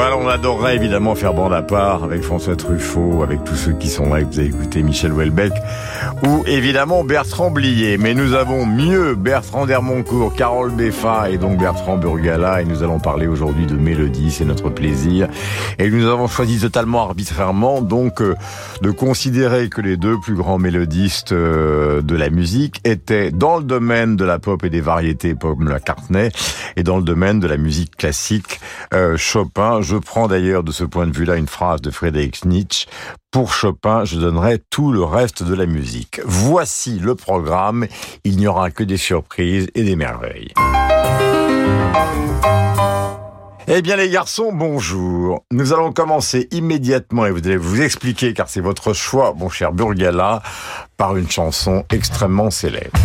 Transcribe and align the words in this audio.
Voilà, 0.00 0.16
on 0.16 0.28
adorerait 0.28 0.76
évidemment 0.76 1.16
faire 1.16 1.34
bande 1.34 1.52
à 1.52 1.60
part 1.60 2.04
avec 2.04 2.22
François 2.22 2.54
Truffaut, 2.54 3.24
avec 3.24 3.42
tous 3.42 3.56
ceux 3.56 3.72
qui 3.72 3.88
sont 3.88 4.14
là, 4.14 4.20
vous 4.22 4.38
avez 4.38 4.46
écouté 4.46 4.84
Michel 4.84 5.12
Houellebecq, 5.12 5.52
ou 6.24 6.44
évidemment 6.46 7.02
Bertrand 7.02 7.50
Blier. 7.50 7.98
Mais 7.98 8.14
nous 8.14 8.34
avons 8.34 8.64
mieux 8.64 9.16
Bertrand 9.16 9.66
Dermoncourt, 9.66 10.36
Carole 10.36 10.70
Beffa 10.70 11.30
et 11.30 11.36
donc 11.36 11.58
Bertrand 11.58 11.96
Burgala, 11.96 12.62
et 12.62 12.64
nous 12.64 12.84
allons 12.84 13.00
parler 13.00 13.26
aujourd'hui 13.26 13.66
de 13.66 13.74
mélodie, 13.74 14.30
c'est 14.30 14.44
notre 14.44 14.70
plaisir. 14.70 15.26
Et 15.80 15.90
nous 15.90 16.06
avons 16.06 16.28
choisi 16.28 16.60
totalement 16.60 17.02
arbitrairement 17.02 17.82
donc 17.82 18.22
euh, 18.22 18.36
de 18.82 18.92
considérer 18.92 19.68
que 19.68 19.80
les 19.80 19.96
deux 19.96 20.16
plus 20.20 20.36
grands 20.36 20.58
mélodistes 20.58 21.32
euh, 21.32 22.02
de 22.02 22.14
la 22.14 22.30
musique 22.30 22.80
étaient 22.84 23.32
dans 23.32 23.56
le 23.56 23.64
domaine 23.64 24.14
de 24.14 24.24
la 24.24 24.38
pop 24.38 24.62
et 24.62 24.70
des 24.70 24.80
variétés 24.80 25.34
pop 25.34 25.58
McCartney, 25.58 26.30
et 26.76 26.84
dans 26.84 26.98
le 26.98 27.02
domaine 27.02 27.40
de 27.40 27.48
la 27.48 27.56
musique 27.56 27.96
classique 27.96 28.60
euh, 28.94 29.16
Chopin. 29.16 29.82
Je 29.88 29.96
prends 29.96 30.28
d'ailleurs 30.28 30.64
de 30.64 30.70
ce 30.70 30.84
point 30.84 31.06
de 31.06 31.16
vue-là 31.16 31.36
une 31.36 31.48
phrase 31.48 31.80
de 31.80 31.90
Friedrich 31.90 32.44
Nietzsche. 32.44 32.86
Pour 33.30 33.54
Chopin, 33.54 34.04
je 34.04 34.18
donnerai 34.18 34.58
tout 34.68 34.92
le 34.92 35.02
reste 35.02 35.42
de 35.42 35.54
la 35.54 35.64
musique. 35.64 36.20
Voici 36.26 36.98
le 36.98 37.14
programme. 37.14 37.86
Il 38.22 38.36
n'y 38.36 38.46
aura 38.46 38.70
que 38.70 38.84
des 38.84 38.98
surprises 38.98 39.68
et 39.74 39.84
des 39.84 39.96
merveilles. 39.96 40.52
Eh 43.66 43.80
bien 43.80 43.96
les 43.96 44.10
garçons, 44.10 44.52
bonjour. 44.52 45.46
Nous 45.50 45.72
allons 45.72 45.94
commencer 45.94 46.48
immédiatement 46.50 47.24
et 47.24 47.30
vous 47.30 47.46
allez 47.46 47.56
vous 47.56 47.80
expliquer, 47.80 48.34
car 48.34 48.50
c'est 48.50 48.60
votre 48.60 48.92
choix, 48.92 49.32
mon 49.34 49.48
cher 49.48 49.72
Burgala, 49.72 50.42
par 50.98 51.16
une 51.16 51.30
chanson 51.30 51.86
extrêmement 51.90 52.50
célèbre. 52.50 53.00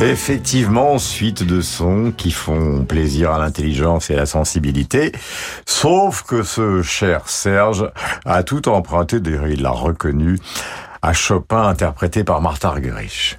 Effectivement, 0.02 0.98
suite 0.98 1.42
de 1.42 1.60
sons 1.60 2.12
qui 2.16 2.30
font 2.30 2.84
plaisir 2.84 3.32
à 3.32 3.38
l'intelligence 3.38 4.08
et 4.08 4.14
à 4.14 4.18
la 4.18 4.26
sensibilité. 4.26 5.12
Sauf 5.66 6.22
que 6.22 6.42
ce 6.42 6.80
cher 6.80 7.28
Serge 7.28 7.90
a 8.24 8.42
tout 8.42 8.68
emprunté, 8.68 9.18
il 9.48 9.62
l'a 9.62 9.70
reconnu, 9.70 10.38
à 11.02 11.12
Chopin 11.12 11.62
interprété 11.62 12.24
par 12.24 12.40
Martha 12.40 12.68
Argerich. 12.68 13.38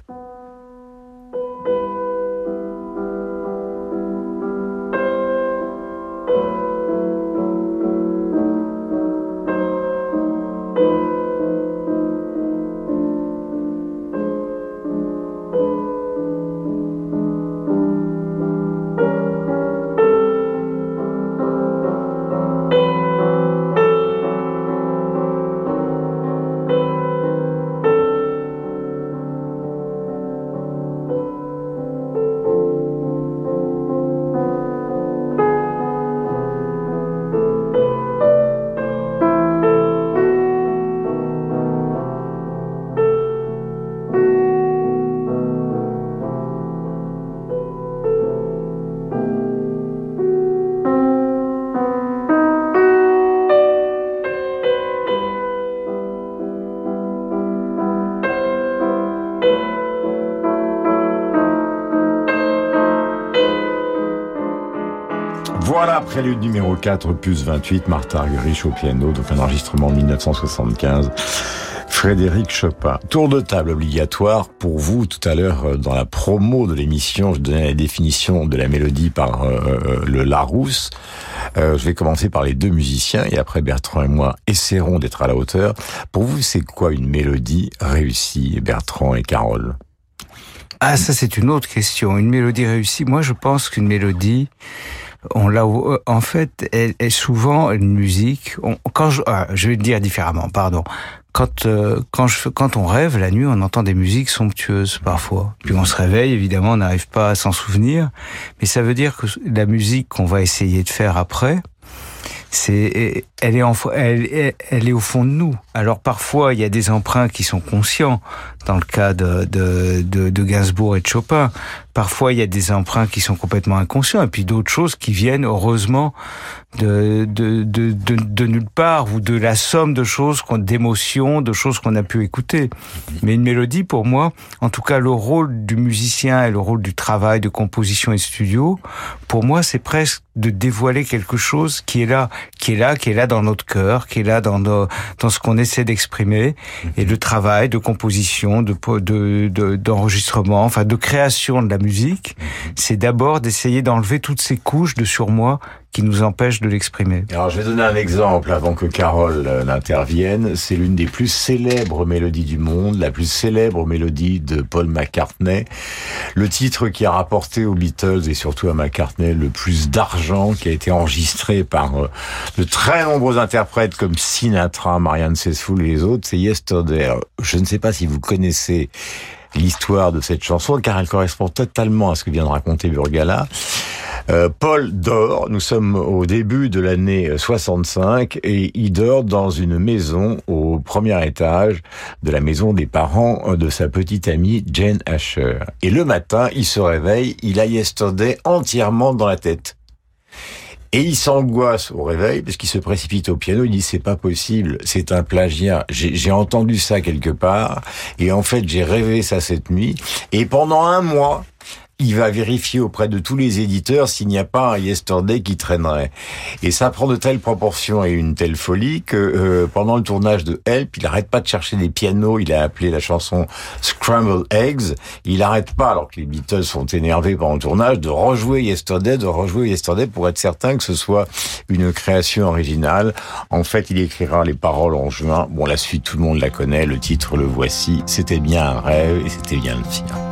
4, 66.82 67.12
plus 67.12 67.44
28, 67.44 67.86
Martha 67.86 68.18
Argerich 68.18 68.66
au 68.66 68.70
piano, 68.70 69.12
donc 69.12 69.24
un 69.30 69.38
enregistrement 69.38 69.88
de 69.88 69.96
1975. 69.96 71.12
Frédéric 71.86 72.50
Chopin. 72.50 72.98
Tour 73.08 73.28
de 73.28 73.40
table 73.40 73.70
obligatoire 73.70 74.48
pour 74.48 74.80
vous 74.80 75.06
tout 75.06 75.20
à 75.28 75.36
l'heure 75.36 75.64
euh, 75.64 75.76
dans 75.76 75.94
la 75.94 76.04
promo 76.04 76.66
de 76.66 76.74
l'émission. 76.74 77.34
Je 77.34 77.38
donnais 77.38 77.66
la 77.66 77.74
définition 77.74 78.46
de 78.46 78.56
la 78.56 78.66
mélodie 78.66 79.10
par 79.10 79.44
euh, 79.44 79.60
euh, 79.66 80.04
le 80.06 80.24
Larousse. 80.24 80.90
je 81.56 81.84
vais 81.84 81.94
commencer 81.94 82.28
par 82.28 82.42
les 82.42 82.54
deux 82.54 82.70
musiciens 82.70 83.24
et 83.30 83.38
après 83.38 83.62
Bertrand 83.62 84.02
et 84.02 84.08
moi 84.08 84.34
essaierons 84.48 84.98
d'être 84.98 85.22
à 85.22 85.28
la 85.28 85.36
hauteur. 85.36 85.74
Pour 86.10 86.24
vous, 86.24 86.42
c'est 86.42 86.62
quoi 86.62 86.92
une 86.92 87.06
mélodie 87.06 87.70
réussie, 87.80 88.58
Bertrand 88.60 89.14
et 89.14 89.22
Carole? 89.22 89.76
Ah, 90.80 90.96
ça 90.96 91.12
c'est 91.12 91.36
une 91.36 91.48
autre 91.48 91.68
question. 91.68 92.18
Une 92.18 92.28
mélodie 92.28 92.66
réussie. 92.66 93.04
Moi, 93.04 93.22
je 93.22 93.32
pense 93.32 93.68
qu'une 93.68 93.86
mélodie, 93.86 94.48
on 95.34 95.48
l'a 95.48 95.64
en 95.66 96.20
fait 96.20 96.68
elle 96.72 96.94
est 96.98 97.10
souvent 97.10 97.70
une 97.70 97.92
musique 97.92 98.56
on, 98.62 98.76
quand 98.92 99.10
je, 99.10 99.22
ah, 99.26 99.46
vais 99.50 99.68
le 99.68 99.76
dire 99.76 100.00
différemment 100.00 100.48
pardon. 100.48 100.84
Quand 101.32 101.64
euh, 101.64 102.00
quand 102.12 102.76
on 102.76 102.86
rêve 102.86 103.18
la 103.18 103.30
nuit 103.30 103.46
on 103.46 103.60
entend 103.62 103.82
des 103.82 103.94
musiques 103.94 104.28
somptueuses 104.28 104.98
parfois. 104.98 105.54
Puis 105.64 105.74
on 105.74 105.84
se 105.84 105.94
réveille 105.94 106.32
évidemment 106.32 106.72
on 106.72 106.78
n'arrive 106.78 107.08
pas 107.08 107.30
à 107.30 107.34
s'en 107.34 107.52
souvenir. 107.52 108.10
Mais 108.60 108.66
ça 108.66 108.82
veut 108.82 108.94
dire 108.94 109.16
que 109.16 109.26
la 109.46 109.66
musique 109.66 110.08
qu'on 110.08 110.26
va 110.26 110.42
essayer 110.42 110.82
de 110.82 110.90
faire 110.90 111.16
après 111.16 111.62
c'est 112.50 113.24
elle 113.40 113.56
est 113.56 113.62
en, 113.62 113.72
elle 113.94 114.88
est 114.88 114.92
au 114.92 115.00
fond 115.00 115.24
de 115.24 115.30
nous 115.30 115.56
alors 115.74 116.00
parfois 116.00 116.54
il 116.54 116.60
y 116.60 116.64
a 116.64 116.68
des 116.68 116.90
emprunts 116.90 117.28
qui 117.28 117.42
sont 117.42 117.60
conscients 117.60 118.20
dans 118.66 118.76
le 118.76 118.82
cas 118.82 119.14
de, 119.14 119.44
de, 119.44 120.02
de, 120.02 120.30
de 120.30 120.44
Gainsbourg 120.44 120.96
et 120.96 121.00
de 121.00 121.06
Chopin 121.06 121.50
parfois 121.94 122.32
il 122.32 122.38
y 122.38 122.42
a 122.42 122.46
des 122.46 122.72
emprunts 122.72 123.06
qui 123.06 123.20
sont 123.20 123.34
complètement 123.34 123.76
inconscients 123.76 124.22
et 124.22 124.26
puis 124.26 124.44
d'autres 124.44 124.70
choses 124.70 124.96
qui 124.96 125.12
viennent 125.12 125.44
heureusement 125.44 126.14
de, 126.78 127.26
de, 127.28 127.64
de, 127.64 127.92
de, 127.92 128.46
nulle 128.46 128.68
part 128.74 129.12
ou 129.12 129.20
de 129.20 129.36
la 129.36 129.54
somme 129.54 129.92
de 129.92 130.04
choses, 130.04 130.42
d'émotions, 130.50 131.42
de 131.42 131.52
choses 131.52 131.78
qu'on 131.78 131.94
a 131.96 132.02
pu 132.02 132.24
écouter. 132.24 132.70
Mais 133.22 133.34
une 133.34 133.42
mélodie, 133.42 133.84
pour 133.84 134.06
moi, 134.06 134.32
en 134.62 134.70
tout 134.70 134.80
cas 134.80 134.98
le 134.98 135.10
rôle 135.10 135.66
du 135.66 135.76
musicien 135.76 136.46
et 136.46 136.50
le 136.50 136.58
rôle 136.58 136.80
du 136.80 136.94
travail 136.94 137.40
de 137.40 137.50
composition 137.50 138.12
et 138.12 138.18
studio, 138.18 138.78
pour 139.28 139.44
moi 139.44 139.62
c'est 139.62 139.78
presque 139.78 140.22
de 140.34 140.48
dévoiler 140.48 141.04
quelque 141.04 141.36
chose 141.36 141.82
qui 141.82 142.02
est 142.02 142.06
là, 142.06 142.30
qui 142.58 142.72
est 142.72 142.76
là, 142.76 142.96
qui 142.96 143.10
est 143.10 143.14
là 143.14 143.26
dans 143.26 143.42
notre 143.42 143.66
cœur, 143.66 144.06
qui 144.06 144.20
est 144.20 144.24
là 144.24 144.40
dans 144.40 144.58
nos, 144.58 144.88
dans 145.18 145.28
ce 145.28 145.38
qu'on 145.38 145.58
essaie 145.62 145.84
d'exprimer 145.84 146.54
et 146.96 147.04
le 147.04 147.16
travail 147.16 147.68
de 147.68 147.78
composition, 147.78 148.62
de 148.62 148.74
de 148.98 149.76
d'enregistrement, 149.76 150.64
enfin 150.64 150.84
de 150.84 150.96
création 150.96 151.62
de 151.62 151.70
la 151.70 151.78
musique, 151.78 152.36
c'est 152.76 152.96
d'abord 152.96 153.40
d'essayer 153.40 153.82
d'enlever 153.82 154.20
toutes 154.20 154.40
ces 154.40 154.56
couches 154.56 154.94
de 154.94 155.04
surmoi 155.04 155.60
qui 155.92 156.02
nous 156.02 156.22
empêche 156.22 156.60
de 156.60 156.68
l'exprimer. 156.68 157.24
Alors 157.30 157.50
je 157.50 157.58
vais 157.58 157.64
donner 157.64 157.82
un 157.82 157.94
exemple 157.94 158.50
avant 158.50 158.74
que 158.74 158.86
Carole 158.86 159.44
euh, 159.46 159.62
n'intervienne. 159.62 160.56
C'est 160.56 160.74
l'une 160.74 160.96
des 160.96 161.04
plus 161.04 161.28
célèbres 161.28 162.06
mélodies 162.06 162.44
du 162.44 162.56
monde, 162.56 162.98
la 162.98 163.10
plus 163.10 163.30
célèbre 163.30 163.86
mélodie 163.86 164.40
de 164.40 164.62
Paul 164.62 164.86
McCartney. 164.86 165.66
Le 166.34 166.48
titre 166.48 166.88
qui 166.88 167.04
a 167.04 167.10
rapporté 167.10 167.66
aux 167.66 167.74
Beatles 167.74 168.28
et 168.28 168.34
surtout 168.34 168.70
à 168.70 168.74
McCartney 168.74 169.34
le 169.34 169.50
plus 169.50 169.90
d'argent, 169.90 170.54
qui 170.54 170.70
a 170.70 170.72
été 170.72 170.90
enregistré 170.90 171.62
par 171.62 171.94
euh, 171.96 172.10
de 172.56 172.64
très 172.64 173.04
nombreux 173.04 173.36
interprètes 173.36 173.94
comme 173.94 174.16
Sinatra, 174.16 174.98
Marianne 174.98 175.36
Faithfull 175.36 175.82
et 175.82 175.88
les 175.88 176.04
autres, 176.04 176.26
c'est 176.26 176.38
Yesterday. 176.38 177.10
je 177.42 177.58
ne 177.58 177.66
sais 177.66 177.78
pas 177.78 177.92
si 177.92 178.06
vous 178.06 178.18
connaissez 178.18 178.88
l'histoire 179.54 180.12
de 180.12 180.20
cette 180.20 180.42
chanson, 180.42 180.80
car 180.80 180.98
elle 180.98 181.08
correspond 181.08 181.48
totalement 181.48 182.10
à 182.10 182.14
ce 182.14 182.24
que 182.24 182.30
vient 182.30 182.44
de 182.44 182.48
raconter 182.48 182.88
Burgala. 182.88 183.46
Euh, 184.30 184.48
Paul 184.56 184.92
dort, 184.92 185.48
nous 185.50 185.60
sommes 185.60 185.96
au 185.96 186.26
début 186.26 186.70
de 186.70 186.80
l'année 186.80 187.36
65 187.36 188.38
et 188.44 188.70
il 188.74 188.92
dort 188.92 189.24
dans 189.24 189.50
une 189.50 189.78
maison 189.78 190.38
au 190.46 190.78
premier 190.78 191.26
étage 191.26 191.82
de 192.22 192.30
la 192.30 192.40
maison 192.40 192.72
des 192.72 192.86
parents 192.86 193.54
de 193.56 193.68
sa 193.68 193.88
petite 193.88 194.28
amie 194.28 194.64
Jane 194.72 195.00
Asher. 195.06 195.58
Et 195.82 195.90
le 195.90 196.04
matin, 196.04 196.48
il 196.54 196.64
se 196.64 196.78
réveille, 196.78 197.36
il 197.42 197.58
a 197.58 197.66
Yesterday 197.66 198.38
entièrement 198.44 199.12
dans 199.12 199.26
la 199.26 199.36
tête. 199.36 199.76
Et 200.94 201.00
il 201.00 201.16
s'angoisse 201.16 201.90
au 201.90 202.02
réveil 202.02 202.42
parce 202.42 202.58
qu'il 202.58 202.68
se 202.68 202.78
précipite 202.78 203.30
au 203.30 203.36
piano. 203.36 203.64
Il 203.64 203.70
dit 203.70 203.80
c'est 203.80 203.98
pas 203.98 204.16
possible, 204.16 204.76
c'est 204.84 205.10
un 205.10 205.22
plagiat. 205.22 205.86
J'ai 205.88 206.30
entendu 206.30 206.78
ça 206.78 207.00
quelque 207.00 207.30
part 207.30 207.80
et 208.18 208.30
en 208.30 208.42
fait 208.42 208.68
j'ai 208.68 208.84
rêvé 208.84 209.22
ça 209.22 209.40
cette 209.40 209.70
nuit. 209.70 209.94
Et 210.32 210.44
pendant 210.44 210.82
un 210.82 211.00
mois, 211.00 211.44
il 211.98 212.16
va 212.16 212.30
vérifier 212.30 212.80
auprès 212.80 213.08
de 213.08 213.18
tous 213.18 213.36
les 213.36 213.60
éditeurs 213.60 214.08
s'il 214.08 214.26
n'y 214.26 214.38
a 214.38 214.44
pas 214.44 214.74
un 214.74 214.78
Yesterday 214.78 215.40
qui 215.40 215.56
traînerait. 215.56 216.10
Et 216.62 216.70
ça 216.70 216.90
prend 216.90 217.06
de 217.06 217.16
telles 217.16 217.38
proportions 217.38 218.04
et 218.04 218.10
une 218.10 218.34
telle 218.34 218.56
folie 218.56 219.02
que 219.02 219.16
euh, 219.16 219.66
pendant 219.72 219.96
le 219.96 220.02
tournage 220.02 220.44
de 220.44 220.60
Help, 220.64 220.96
il 220.96 221.04
n'arrête 221.04 221.28
pas 221.28 221.40
de 221.40 221.46
chercher 221.46 221.76
des 221.76 221.88
pianos. 221.88 222.38
Il 222.40 222.52
a 222.52 222.62
appelé 222.62 222.90
la 222.90 222.98
chanson 222.98 223.46
Scrambled 223.80 224.46
Eggs. 224.50 224.94
Il 225.24 225.38
n'arrête 225.38 225.72
pas, 225.72 225.90
alors 225.90 226.08
que 226.08 226.18
les 226.18 226.26
Beatles 226.26 226.64
sont 226.64 226.86
énervés 226.86 227.36
pendant 227.36 227.54
le 227.54 227.60
tournage, 227.60 228.00
de 228.00 228.08
rejouer 228.08 228.62
Yesterday, 228.62 229.16
de 229.16 229.26
rejouer 229.26 229.68
Yesterday 229.68 230.06
pour 230.06 230.28
être 230.28 230.38
certain 230.38 230.76
que 230.76 230.82
ce 230.82 230.94
soit 230.94 231.28
une 231.68 231.92
création 231.92 232.48
originale. 232.48 233.14
En 233.50 233.64
fait, 233.64 233.90
il 233.90 233.98
écrira 233.98 234.44
les 234.44 234.54
paroles 234.54 234.94
en 234.94 235.10
juin. 235.10 235.46
Bon, 235.50 235.66
la 235.66 235.76
suite, 235.76 236.04
tout 236.04 236.16
le 236.16 236.24
monde 236.24 236.40
la 236.40 236.50
connaît. 236.50 236.86
Le 236.86 236.98
titre, 236.98 237.36
le 237.36 237.44
voici. 237.44 238.02
C'était 238.06 238.40
bien 238.40 238.64
un 238.64 238.80
rêve 238.80 239.24
et 239.24 239.28
c'était 239.28 239.56
bien 239.56 239.76
le 239.76 239.84
sien. 239.90 240.31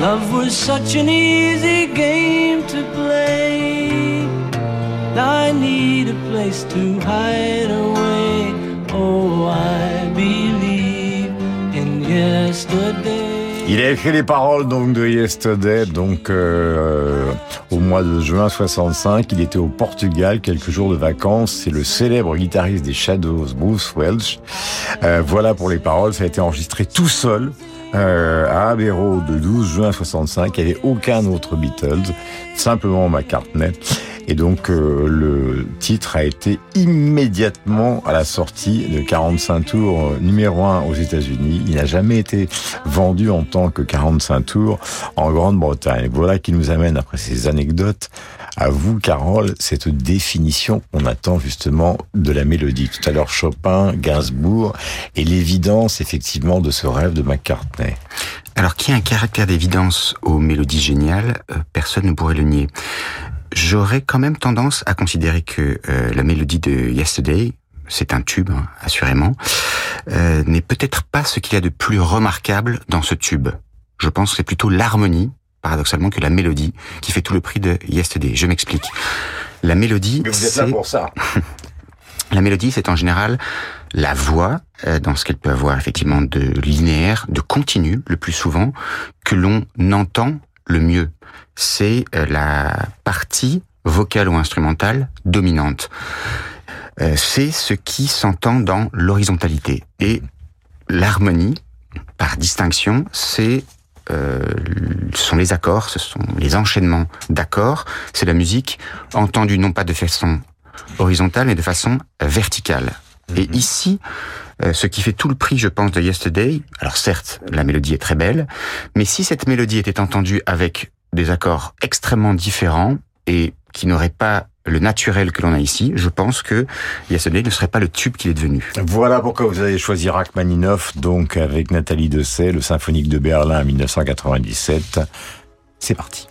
Love 0.00 0.32
was 0.32 0.50
such 0.56 0.94
an 0.94 1.08
easy 1.08 1.88
game 1.92 2.64
to 2.68 2.84
play. 2.94 4.22
I 5.16 5.50
need 5.50 6.08
a 6.08 6.14
place 6.30 6.62
to 6.72 7.00
hide 7.00 7.68
away. 7.68 8.54
Oh, 8.92 9.48
I 9.48 10.08
believe 10.14 11.32
in 11.74 12.02
yesterday. 12.02 13.64
Il 13.70 13.80
a 13.82 13.90
écrit 13.90 14.12
les 14.12 14.22
paroles 14.22 14.68
donc 14.68 14.92
de 14.92 15.06
Yesterday, 15.06 15.84
donc 15.84 16.30
euh, 16.30 17.32
au 17.72 17.80
mois 17.80 18.04
de 18.04 18.20
juin 18.20 18.48
65. 18.48 19.32
Il 19.32 19.40
était 19.40 19.58
au 19.58 19.66
Portugal, 19.66 20.40
quelques 20.40 20.70
jours 20.70 20.90
de 20.90 20.96
vacances. 20.96 21.52
C'est 21.64 21.70
le 21.70 21.82
célèbre 21.82 22.36
guitariste 22.36 22.84
des 22.84 22.94
Shadows, 22.94 23.48
Bruce 23.56 23.92
Welch. 23.96 24.38
Euh, 25.02 25.22
voilà 25.26 25.54
pour 25.54 25.68
les 25.68 25.78
paroles. 25.78 26.14
Ça 26.14 26.22
a 26.22 26.28
été 26.28 26.40
enregistré 26.40 26.86
tout 26.86 27.08
seul 27.08 27.50
euh, 27.94 28.46
à 28.48 28.70
Abbey 28.70 28.86
de 28.86 29.38
12 29.38 29.66
juin 29.66 29.92
65. 29.92 30.56
Il 30.58 30.64
n'y 30.64 30.70
avait 30.72 30.80
aucun 30.82 31.24
autre 31.26 31.56
Beatles, 31.56 32.12
simplement 32.54 33.08
McCartney. 33.08 33.72
Et 34.28 34.34
donc 34.34 34.70
euh, 34.70 35.08
le 35.08 35.66
titre 35.80 36.16
a 36.16 36.22
été 36.22 36.60
immédiatement 36.74 38.02
à 38.06 38.12
la 38.12 38.24
sortie 38.24 38.86
de 38.86 39.00
45 39.00 39.64
tours 39.64 40.00
euh, 40.00 40.18
numéro 40.20 40.64
1 40.64 40.82
aux 40.82 40.94
États-Unis. 40.94 41.62
Il 41.66 41.76
n'a 41.76 41.86
jamais 41.86 42.18
été 42.18 42.46
vendu 42.84 43.30
en 43.30 43.42
tant 43.42 43.70
que 43.70 43.80
45 43.80 44.40
tours 44.42 44.78
en 45.16 45.32
Grande-Bretagne. 45.32 46.10
Voilà 46.12 46.38
qui 46.38 46.52
nous 46.52 46.70
amène 46.70 46.98
après 46.98 47.16
ces 47.16 47.48
anecdotes 47.48 48.10
à 48.58 48.68
vous, 48.70 48.98
Carole, 48.98 49.54
cette 49.60 49.88
définition 49.88 50.82
qu'on 50.92 51.06
attend 51.06 51.38
justement 51.38 51.96
de 52.14 52.32
la 52.32 52.44
mélodie. 52.44 52.88
Tout 52.88 53.08
à 53.08 53.12
l'heure, 53.12 53.30
Chopin, 53.30 53.94
Gainsbourg, 53.94 54.74
et 55.14 55.24
l'évidence 55.24 56.00
effectivement 56.00 56.60
de 56.60 56.72
ce 56.72 56.88
rêve 56.88 57.12
de 57.12 57.22
McCartney. 57.22 57.94
Alors, 58.56 58.74
qui 58.74 58.90
a 58.90 58.96
un 58.96 59.00
caractère 59.00 59.46
d'évidence 59.46 60.14
aux 60.22 60.38
mélodies 60.38 60.80
géniales, 60.80 61.40
euh, 61.52 61.54
personne 61.72 62.06
ne 62.06 62.12
pourrait 62.12 62.34
le 62.34 62.42
nier. 62.42 62.66
J'aurais 63.52 64.02
quand 64.02 64.18
même 64.18 64.36
tendance 64.36 64.82
à 64.86 64.94
considérer 64.94 65.42
que 65.42 65.80
euh, 65.88 66.12
la 66.12 66.22
mélodie 66.22 66.58
de 66.58 66.90
Yesterday, 66.90 67.52
c'est 67.88 68.12
un 68.12 68.20
tube, 68.20 68.50
hein, 68.50 68.66
assurément, 68.80 69.34
euh, 70.10 70.42
n'est 70.46 70.60
peut-être 70.60 71.02
pas 71.04 71.24
ce 71.24 71.40
qu'il 71.40 71.54
y 71.54 71.56
a 71.56 71.60
de 71.60 71.68
plus 71.68 72.00
remarquable 72.00 72.80
dans 72.88 73.02
ce 73.02 73.14
tube. 73.14 73.48
Je 73.98 74.08
pense 74.08 74.30
que 74.30 74.36
c'est 74.36 74.42
plutôt 74.42 74.68
l'harmonie 74.68 75.30
paradoxalement 75.62 76.10
que 76.10 76.20
la 76.20 76.30
mélodie 76.30 76.72
qui 77.00 77.12
fait 77.12 77.22
tout 77.22 77.34
le 77.34 77.40
prix 77.40 77.60
de 77.60 77.78
Yesterday. 77.88 78.34
Je 78.34 78.46
m'explique. 78.46 78.84
La 79.62 79.74
mélodie, 79.74 80.22
Mais 80.24 80.30
vous 80.30 80.44
êtes 80.44 80.56
là 80.56 80.66
pour 80.66 80.86
ça. 80.86 81.10
la 82.32 82.40
mélodie, 82.40 82.70
c'est 82.70 82.88
en 82.88 82.96
général 82.96 83.38
la 83.92 84.14
voix, 84.14 84.60
euh, 84.86 84.98
dans 85.00 85.16
ce 85.16 85.24
qu'elle 85.24 85.38
peut 85.38 85.50
avoir 85.50 85.76
effectivement 85.78 86.20
de 86.20 86.40
linéaire, 86.60 87.26
de 87.28 87.40
continu, 87.40 88.00
le 88.06 88.16
plus 88.16 88.32
souvent, 88.32 88.72
que 89.24 89.34
l'on 89.34 89.66
entend 89.92 90.38
le 90.66 90.80
mieux. 90.80 91.10
C'est 91.60 92.04
euh, 92.14 92.24
la 92.26 92.86
partie 93.02 93.64
vocale 93.84 94.28
ou 94.28 94.36
instrumentale 94.36 95.08
dominante. 95.24 95.90
Euh, 97.00 97.16
c'est 97.16 97.50
ce 97.50 97.74
qui 97.74 98.06
s'entend 98.06 98.60
dans 98.60 98.88
l'horizontalité. 98.92 99.82
Et 99.98 100.22
l'harmonie, 100.88 101.56
par 102.16 102.36
distinction, 102.36 103.06
c'est 103.10 103.64
euh, 104.12 104.40
ce 105.16 105.20
sont 105.20 105.34
les 105.34 105.52
accords, 105.52 105.90
ce 105.90 105.98
sont 105.98 106.20
les 106.38 106.54
enchaînements 106.54 107.06
d'accords. 107.28 107.86
C'est 108.12 108.24
la 108.24 108.34
musique 108.34 108.78
entendue 109.12 109.58
non 109.58 109.72
pas 109.72 109.82
de 109.82 109.92
façon 109.92 110.40
horizontale, 111.00 111.48
mais 111.48 111.56
de 111.56 111.62
façon 111.62 111.98
verticale. 112.22 112.92
Et 113.34 113.48
mhm. 113.48 113.54
ici, 113.54 113.98
euh, 114.64 114.72
ce 114.72 114.86
qui 114.86 115.02
fait 115.02 115.12
tout 115.12 115.28
le 115.28 115.34
prix, 115.34 115.58
je 115.58 115.66
pense, 115.66 115.90
de 115.90 116.00
Yesterday, 116.00 116.62
alors 116.78 116.96
certes, 116.96 117.40
la 117.50 117.64
mélodie 117.64 117.94
est 117.94 118.02
très 118.02 118.14
belle, 118.14 118.46
mais 118.94 119.04
si 119.04 119.24
cette 119.24 119.48
mélodie 119.48 119.78
était 119.78 119.98
entendue 119.98 120.40
avec 120.46 120.92
des 121.12 121.30
accords 121.30 121.74
extrêmement 121.82 122.34
différents 122.34 122.96
et 123.26 123.54
qui 123.72 123.86
n'auraient 123.86 124.08
pas 124.08 124.46
le 124.68 124.78
naturel 124.78 125.32
que 125.32 125.42
l'on 125.42 125.52
a 125.52 125.60
ici, 125.60 125.92
je 125.94 126.08
pense 126.08 126.42
que 126.42 126.66
Yesterday 127.10 127.42
ne 127.42 127.50
serait 127.50 127.68
pas 127.68 127.80
le 127.80 127.88
tube 127.88 128.16
qu'il 128.16 128.30
est 128.30 128.34
devenu. 128.34 128.70
Voilà 128.84 129.20
pourquoi 129.20 129.46
vous 129.46 129.60
avez 129.60 129.78
choisi 129.78 130.10
Rachmaninoff, 130.10 130.96
donc 130.96 131.36
avec 131.36 131.70
Nathalie 131.70 132.08
Dessay, 132.08 132.52
le 132.52 132.60
symphonique 132.60 133.08
de 133.08 133.18
Berlin 133.18 133.62
en 133.62 133.64
1997. 133.64 135.00
C'est 135.78 135.94
parti. 135.94 136.28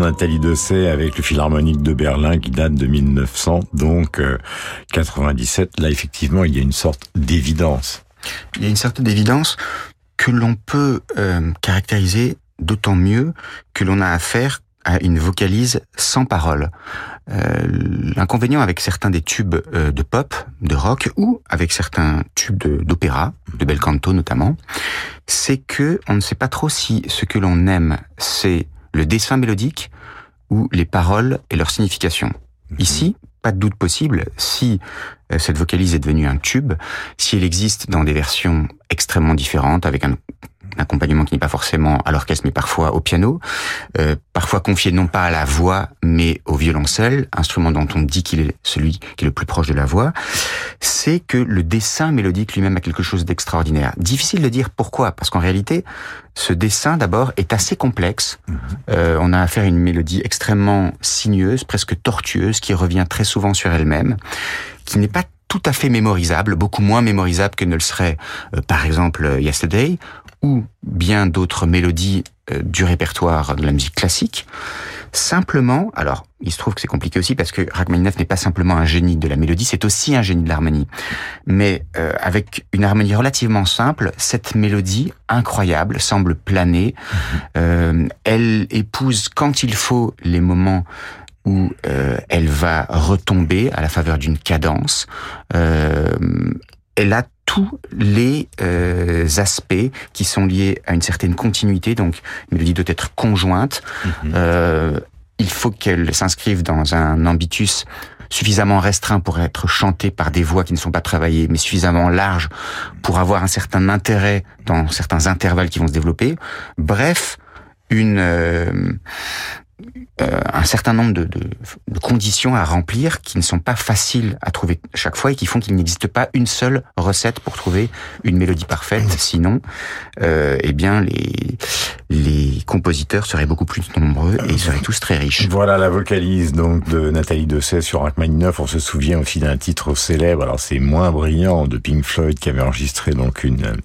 Nathalie 0.00 0.38
Dessay 0.38 0.88
avec 0.88 1.16
le 1.16 1.22
Philharmonique 1.22 1.82
de 1.82 1.92
Berlin 1.92 2.38
qui 2.38 2.50
date 2.50 2.74
de 2.74 2.86
1900, 2.86 3.60
donc 3.72 4.20
97. 4.92 5.80
Là, 5.80 5.90
effectivement, 5.90 6.44
il 6.44 6.54
y 6.54 6.58
a 6.58 6.62
une 6.62 6.72
sorte 6.72 7.10
d'évidence. 7.14 8.04
Il 8.56 8.62
y 8.62 8.66
a 8.66 8.68
une 8.68 8.76
certaine 8.76 9.06
évidence 9.06 9.56
que 10.16 10.30
l'on 10.30 10.54
peut 10.54 11.00
euh, 11.16 11.52
caractériser 11.62 12.36
d'autant 12.58 12.94
mieux 12.94 13.32
que 13.72 13.84
l'on 13.84 14.00
a 14.00 14.10
affaire 14.10 14.60
à 14.84 15.02
une 15.02 15.18
vocalise 15.18 15.80
sans 15.96 16.24
parole. 16.24 16.70
Euh, 17.30 17.66
L'inconvénient 18.16 18.60
avec 18.60 18.80
certains 18.80 19.10
des 19.10 19.22
tubes 19.22 19.56
euh, 19.74 19.92
de 19.92 20.02
pop, 20.02 20.34
de 20.60 20.74
rock 20.74 21.10
ou 21.16 21.40
avec 21.48 21.72
certains 21.72 22.22
tubes 22.34 22.82
d'opéra, 22.82 23.32
de, 23.58 23.64
bel 23.64 23.78
canto 23.78 24.12
notamment, 24.12 24.56
c'est 25.26 25.58
que 25.58 26.00
on 26.08 26.14
ne 26.14 26.20
sait 26.20 26.34
pas 26.34 26.48
trop 26.48 26.68
si 26.68 27.02
ce 27.08 27.24
que 27.24 27.38
l'on 27.38 27.66
aime 27.66 27.98
c'est 28.18 28.66
le 28.92 29.06
dessin 29.06 29.36
mélodique 29.36 29.90
ou 30.50 30.68
les 30.72 30.84
paroles 30.84 31.38
et 31.50 31.56
leur 31.56 31.70
signification. 31.70 32.32
Mhm. 32.70 32.76
Ici, 32.78 33.16
pas 33.42 33.52
de 33.52 33.58
doute 33.58 33.74
possible, 33.74 34.26
si 34.36 34.80
euh, 35.32 35.38
cette 35.38 35.56
vocalise 35.56 35.94
est 35.94 35.98
devenue 35.98 36.26
un 36.26 36.36
tube, 36.36 36.74
si 37.16 37.36
elle 37.36 37.44
existe 37.44 37.90
dans 37.90 38.04
des 38.04 38.12
versions 38.12 38.68
extrêmement 38.90 39.34
différentes, 39.34 39.86
avec 39.86 40.04
un 40.04 40.16
accompagnement 40.78 41.24
qui 41.24 41.34
n'est 41.34 41.40
pas 41.40 41.48
forcément 41.48 41.98
à 42.04 42.12
l'orchestre 42.12 42.44
mais 42.44 42.50
parfois 42.50 42.94
au 42.94 43.00
piano, 43.00 43.40
euh, 43.98 44.16
parfois 44.32 44.60
confié 44.60 44.92
non 44.92 45.06
pas 45.06 45.24
à 45.24 45.30
la 45.30 45.44
voix 45.44 45.88
mais 46.02 46.40
au 46.44 46.56
violoncelle, 46.56 47.28
instrument 47.32 47.70
dont 47.70 47.88
on 47.94 48.02
dit 48.02 48.22
qu'il 48.22 48.40
est 48.40 48.56
celui 48.62 48.98
qui 49.16 49.24
est 49.24 49.26
le 49.26 49.32
plus 49.32 49.46
proche 49.46 49.66
de 49.66 49.74
la 49.74 49.84
voix, 49.84 50.12
c'est 50.80 51.20
que 51.20 51.38
le 51.38 51.62
dessin 51.62 52.12
mélodique 52.12 52.54
lui-même 52.54 52.76
a 52.76 52.80
quelque 52.80 53.02
chose 53.02 53.24
d'extraordinaire. 53.24 53.92
Difficile 53.96 54.42
de 54.42 54.48
dire 54.48 54.70
pourquoi, 54.70 55.12
parce 55.12 55.30
qu'en 55.30 55.38
réalité, 55.40 55.84
ce 56.34 56.52
dessin 56.52 56.96
d'abord 56.96 57.32
est 57.36 57.52
assez 57.52 57.76
complexe. 57.76 58.38
Mhm. 58.48 58.58
Euh, 58.90 59.18
on 59.20 59.32
a 59.32 59.40
affaire 59.40 59.64
à 59.64 59.66
une 59.66 59.78
mélodie 59.78 60.20
extrêmement 60.24 60.92
sinueuse, 61.00 61.64
presque 61.64 62.00
tortueuse, 62.02 62.60
qui 62.60 62.74
revient 62.74 63.06
très 63.08 63.24
souvent 63.24 63.54
sur 63.54 63.72
elle-même, 63.72 64.16
qui 64.84 64.98
n'est 64.98 65.08
pas 65.08 65.24
tout 65.48 65.62
à 65.66 65.72
fait 65.72 65.88
mémorisable, 65.88 66.54
beaucoup 66.54 66.82
moins 66.82 67.02
mémorisable 67.02 67.56
que 67.56 67.64
ne 67.64 67.74
le 67.74 67.80
serait 67.80 68.16
euh, 68.54 68.60
par 68.62 68.86
exemple 68.86 69.38
Yesterday 69.40 69.98
ou 70.42 70.64
bien 70.82 71.26
d'autres 71.26 71.66
mélodies 71.66 72.24
euh, 72.50 72.62
du 72.62 72.84
répertoire 72.84 73.56
de 73.56 73.64
la 73.64 73.72
musique 73.72 73.94
classique. 73.94 74.46
Simplement, 75.12 75.90
alors 75.96 76.24
il 76.40 76.52
se 76.52 76.58
trouve 76.58 76.74
que 76.74 76.80
c'est 76.80 76.86
compliqué 76.86 77.18
aussi 77.18 77.34
parce 77.34 77.50
que 77.50 77.66
Rachmaninoff 77.72 78.16
n'est 78.18 78.24
pas 78.24 78.36
simplement 78.36 78.76
un 78.76 78.84
génie 78.84 79.16
de 79.16 79.26
la 79.26 79.36
mélodie, 79.36 79.64
c'est 79.64 79.84
aussi 79.84 80.14
un 80.14 80.22
génie 80.22 80.44
de 80.44 80.48
l'harmonie. 80.48 80.86
Mais 81.46 81.84
euh, 81.96 82.12
avec 82.20 82.64
une 82.72 82.84
harmonie 82.84 83.14
relativement 83.14 83.64
simple, 83.64 84.12
cette 84.16 84.54
mélodie 84.54 85.12
incroyable 85.28 86.00
semble 86.00 86.36
planer. 86.36 86.94
Mhm. 86.94 87.40
Euh, 87.56 88.08
elle 88.24 88.66
épouse 88.70 89.28
quand 89.28 89.64
il 89.64 89.74
faut 89.74 90.14
les 90.22 90.40
moments 90.40 90.84
où 91.44 91.70
euh, 91.86 92.18
elle 92.28 92.48
va 92.48 92.86
retomber 92.88 93.70
à 93.72 93.80
la 93.80 93.88
faveur 93.88 94.18
d'une 94.18 94.38
cadence. 94.38 95.06
Euh, 95.54 96.08
elle 96.96 97.12
a 97.12 97.24
tous 97.50 97.80
les 97.90 98.48
euh, 98.60 99.26
aspects 99.38 99.90
qui 100.12 100.22
sont 100.22 100.46
liés 100.46 100.80
à 100.86 100.94
une 100.94 101.02
certaine 101.02 101.34
continuité. 101.34 101.96
Donc, 101.96 102.14
une 102.52 102.58
mélodie 102.58 102.74
doit 102.74 102.84
être 102.86 103.12
conjointe. 103.16 103.82
Mhm. 104.04 104.32
Euh, 104.36 105.00
il 105.40 105.50
faut 105.50 105.72
qu'elle 105.72 106.14
s'inscrive 106.14 106.62
dans 106.62 106.94
un 106.94 107.26
ambitus 107.26 107.86
suffisamment 108.28 108.78
restreint 108.78 109.18
pour 109.18 109.40
être 109.40 109.66
chantée 109.66 110.12
par 110.12 110.30
des 110.30 110.44
voix 110.44 110.62
qui 110.62 110.74
ne 110.74 110.78
sont 110.78 110.92
pas 110.92 111.00
travaillées, 111.00 111.48
mais 111.48 111.58
suffisamment 111.58 112.08
large 112.08 112.50
pour 113.02 113.18
avoir 113.18 113.42
un 113.42 113.48
certain 113.48 113.88
intérêt 113.88 114.44
dans 114.66 114.86
certains 114.86 115.26
intervalles 115.26 115.70
qui 115.70 115.80
vont 115.80 115.88
se 115.88 115.92
développer. 115.92 116.36
Bref, 116.78 117.36
une 117.90 118.18
euh, 118.20 118.92
euh, 120.20 120.40
un 120.52 120.64
certain 120.64 120.92
nombre 120.92 121.12
de, 121.12 121.24
de, 121.24 121.40
de, 121.88 121.98
conditions 121.98 122.54
à 122.54 122.64
remplir 122.64 123.20
qui 123.20 123.38
ne 123.38 123.42
sont 123.42 123.58
pas 123.58 123.76
faciles 123.76 124.38
à 124.42 124.50
trouver 124.50 124.80
chaque 124.94 125.16
fois 125.16 125.32
et 125.32 125.34
qui 125.34 125.46
font 125.46 125.60
qu'il 125.60 125.74
n'existe 125.74 126.06
pas 126.06 126.28
une 126.34 126.46
seule 126.46 126.82
recette 126.96 127.40
pour 127.40 127.56
trouver 127.56 127.88
une 128.24 128.36
mélodie 128.36 128.64
parfaite. 128.64 129.08
Sinon, 129.18 129.60
euh, 130.20 130.58
eh 130.62 130.72
bien, 130.72 131.00
les, 131.00 131.56
les 132.10 132.62
compositeurs 132.66 133.26
seraient 133.26 133.46
beaucoup 133.46 133.64
plus 133.64 133.82
nombreux 133.96 134.36
et 134.46 134.52
ils 134.52 134.58
seraient 134.58 134.80
tous 134.80 135.00
très 135.00 135.16
riches. 135.16 135.46
Voilà 135.48 135.78
la 135.78 135.88
vocalise 135.88 136.52
donc 136.52 136.88
de 136.88 137.10
Nathalie 137.10 137.46
Dessay 137.46 137.80
sur 137.80 138.02
Rachmaninoff. 138.02 138.60
On 138.60 138.66
se 138.66 138.78
souvient 138.78 139.18
aussi 139.18 139.38
d'un 139.38 139.56
titre 139.56 139.94
célèbre. 139.94 140.42
Alors 140.42 140.60
c'est 140.60 140.78
moins 140.78 141.10
brillant 141.10 141.66
de 141.66 141.78
Pink 141.78 142.04
Floyd 142.04 142.38
qui 142.38 142.48
avait 142.48 142.60
enregistré 142.60 143.12
donc 143.12 143.44
une 143.44 143.76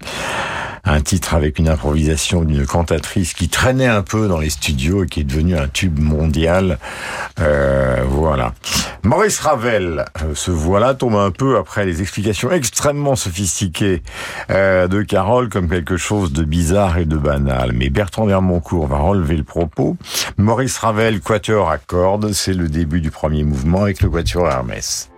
un 0.85 1.01
titre 1.01 1.33
avec 1.33 1.59
une 1.59 1.67
improvisation 1.67 2.43
d'une 2.43 2.65
cantatrice 2.65 3.33
qui 3.33 3.49
traînait 3.49 3.87
un 3.87 4.01
peu 4.01 4.27
dans 4.27 4.39
les 4.39 4.49
studios 4.49 5.03
et 5.03 5.07
qui 5.07 5.21
est 5.21 5.23
devenu 5.23 5.57
un 5.57 5.67
tube 5.67 5.99
mondial. 5.99 6.77
Euh, 7.39 8.03
voilà. 8.07 8.53
Maurice 9.03 9.39
Ravel, 9.39 10.05
euh, 10.23 10.31
ce 10.33 10.51
voilà 10.51 10.93
tombe 10.93 11.15
un 11.15 11.31
peu 11.31 11.57
après 11.57 11.85
les 11.85 12.01
explications 12.01 12.51
extrêmement 12.51 13.15
sophistiquées 13.15 14.01
euh, 14.49 14.87
de 14.87 15.01
Carole 15.01 15.49
comme 15.49 15.69
quelque 15.69 15.97
chose 15.97 16.33
de 16.33 16.43
bizarre 16.43 16.97
et 16.97 17.05
de 17.05 17.17
banal. 17.17 17.71
Mais 17.73 17.89
Bertrand 17.89 18.25
Vermoncourt 18.25 18.87
va 18.87 18.97
relever 18.97 19.37
le 19.37 19.43
propos. 19.43 19.97
Maurice 20.37 20.77
Ravel, 20.77 21.19
quatuor 21.19 21.69
à 21.69 21.77
cordes, 21.77 22.31
c'est 22.33 22.53
le 22.53 22.67
début 22.67 23.01
du 23.01 23.11
premier 23.11 23.43
mouvement 23.43 23.83
avec 23.83 24.01
le 24.01 24.09
quatuor 24.09 24.49
Hermès. 24.49 25.09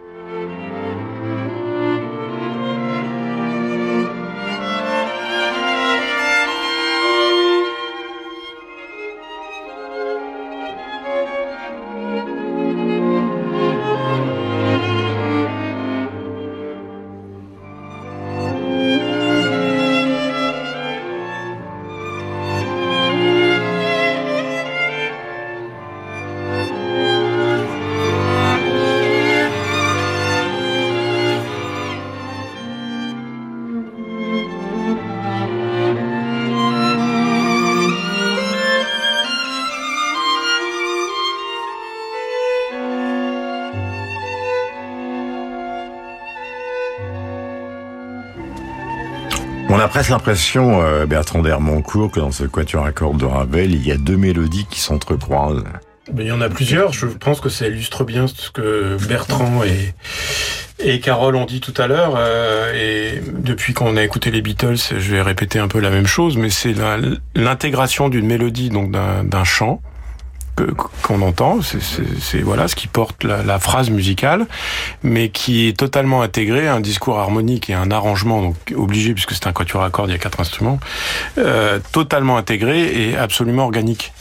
Presque 50.08 50.20
l'impression, 50.22 50.82
euh, 50.82 51.06
Bertrand 51.06 51.42
d'Hermoncourt, 51.42 52.12
que 52.12 52.22
dans 52.22 52.32
ce 52.32 52.46
quatuor 52.46 52.86
à 52.86 52.94
cordes 52.94 53.18
de 53.18 53.26
Ravel, 53.26 53.74
il 53.74 53.86
y 53.86 53.92
a 53.92 53.98
deux 53.98 54.16
mélodies 54.16 54.66
qui 54.70 54.80
s'entrecroisent. 54.80 55.66
Mais 56.14 56.24
il 56.24 56.28
y 56.28 56.32
en 56.32 56.40
a 56.40 56.48
plusieurs. 56.48 56.94
Je 56.94 57.08
pense 57.08 57.42
que 57.42 57.50
ça 57.50 57.68
illustre 57.68 58.06
bien 58.06 58.26
ce 58.28 58.50
que 58.50 58.96
Bertrand 59.06 59.64
et, 59.66 59.94
et 60.80 61.02
Carole 61.02 61.36
ont 61.36 61.44
dit 61.44 61.60
tout 61.60 61.74
à 61.76 61.88
l'heure. 61.88 62.14
Euh, 62.16 62.74
et 62.74 63.22
depuis 63.34 63.74
qu'on 63.74 63.98
a 63.98 64.04
écouté 64.04 64.32
les 64.32 64.42
Beatles, 64.42 64.78
je 64.78 65.12
vais 65.12 65.22
répéter 65.22 65.60
un 65.60 65.68
peu 65.68 65.82
la 65.82 65.90
même 65.90 66.08
chose, 66.08 66.38
mais 66.38 66.50
c'est 66.50 66.74
l'intégration 67.36 68.08
d'une 68.08 68.28
mélodie, 68.28 68.70
donc 68.70 68.92
d'un 68.92 69.44
chant, 69.44 69.82
qu'on 71.04 71.22
entend, 71.22 71.60
c'est 71.62 72.40
voilà 72.40 72.68
ce 72.68 72.76
qui 72.76 72.88
porte 72.88 73.24
la, 73.24 73.60
phrase 73.60 73.90
musicale, 73.90 74.46
mais 75.04 75.30
qui 75.30 75.68
est 75.68 75.78
totalement 75.78 76.22
intégré 76.22 76.68
un 76.68 76.80
discours 76.80 77.20
harmonique 77.20 77.70
et 77.70 77.74
un 77.74 77.92
arrangement 77.92 78.42
donc 78.42 78.56
obligé 78.76 79.14
puisque 79.14 79.34
c'est 79.34 79.48
un 79.48 79.54
quatuor 79.54 79.84
à 79.84 79.90
cordes, 79.90 80.10
il 80.10 80.14
y 80.14 80.16
a 80.16 80.20
quatre 80.20 80.40
instruments, 80.40 80.80
euh, 81.38 81.80
totalement 81.92 82.38
intégré 82.38 83.10
et 83.10 83.18
absolument 83.18 83.64
organique. 83.64 84.12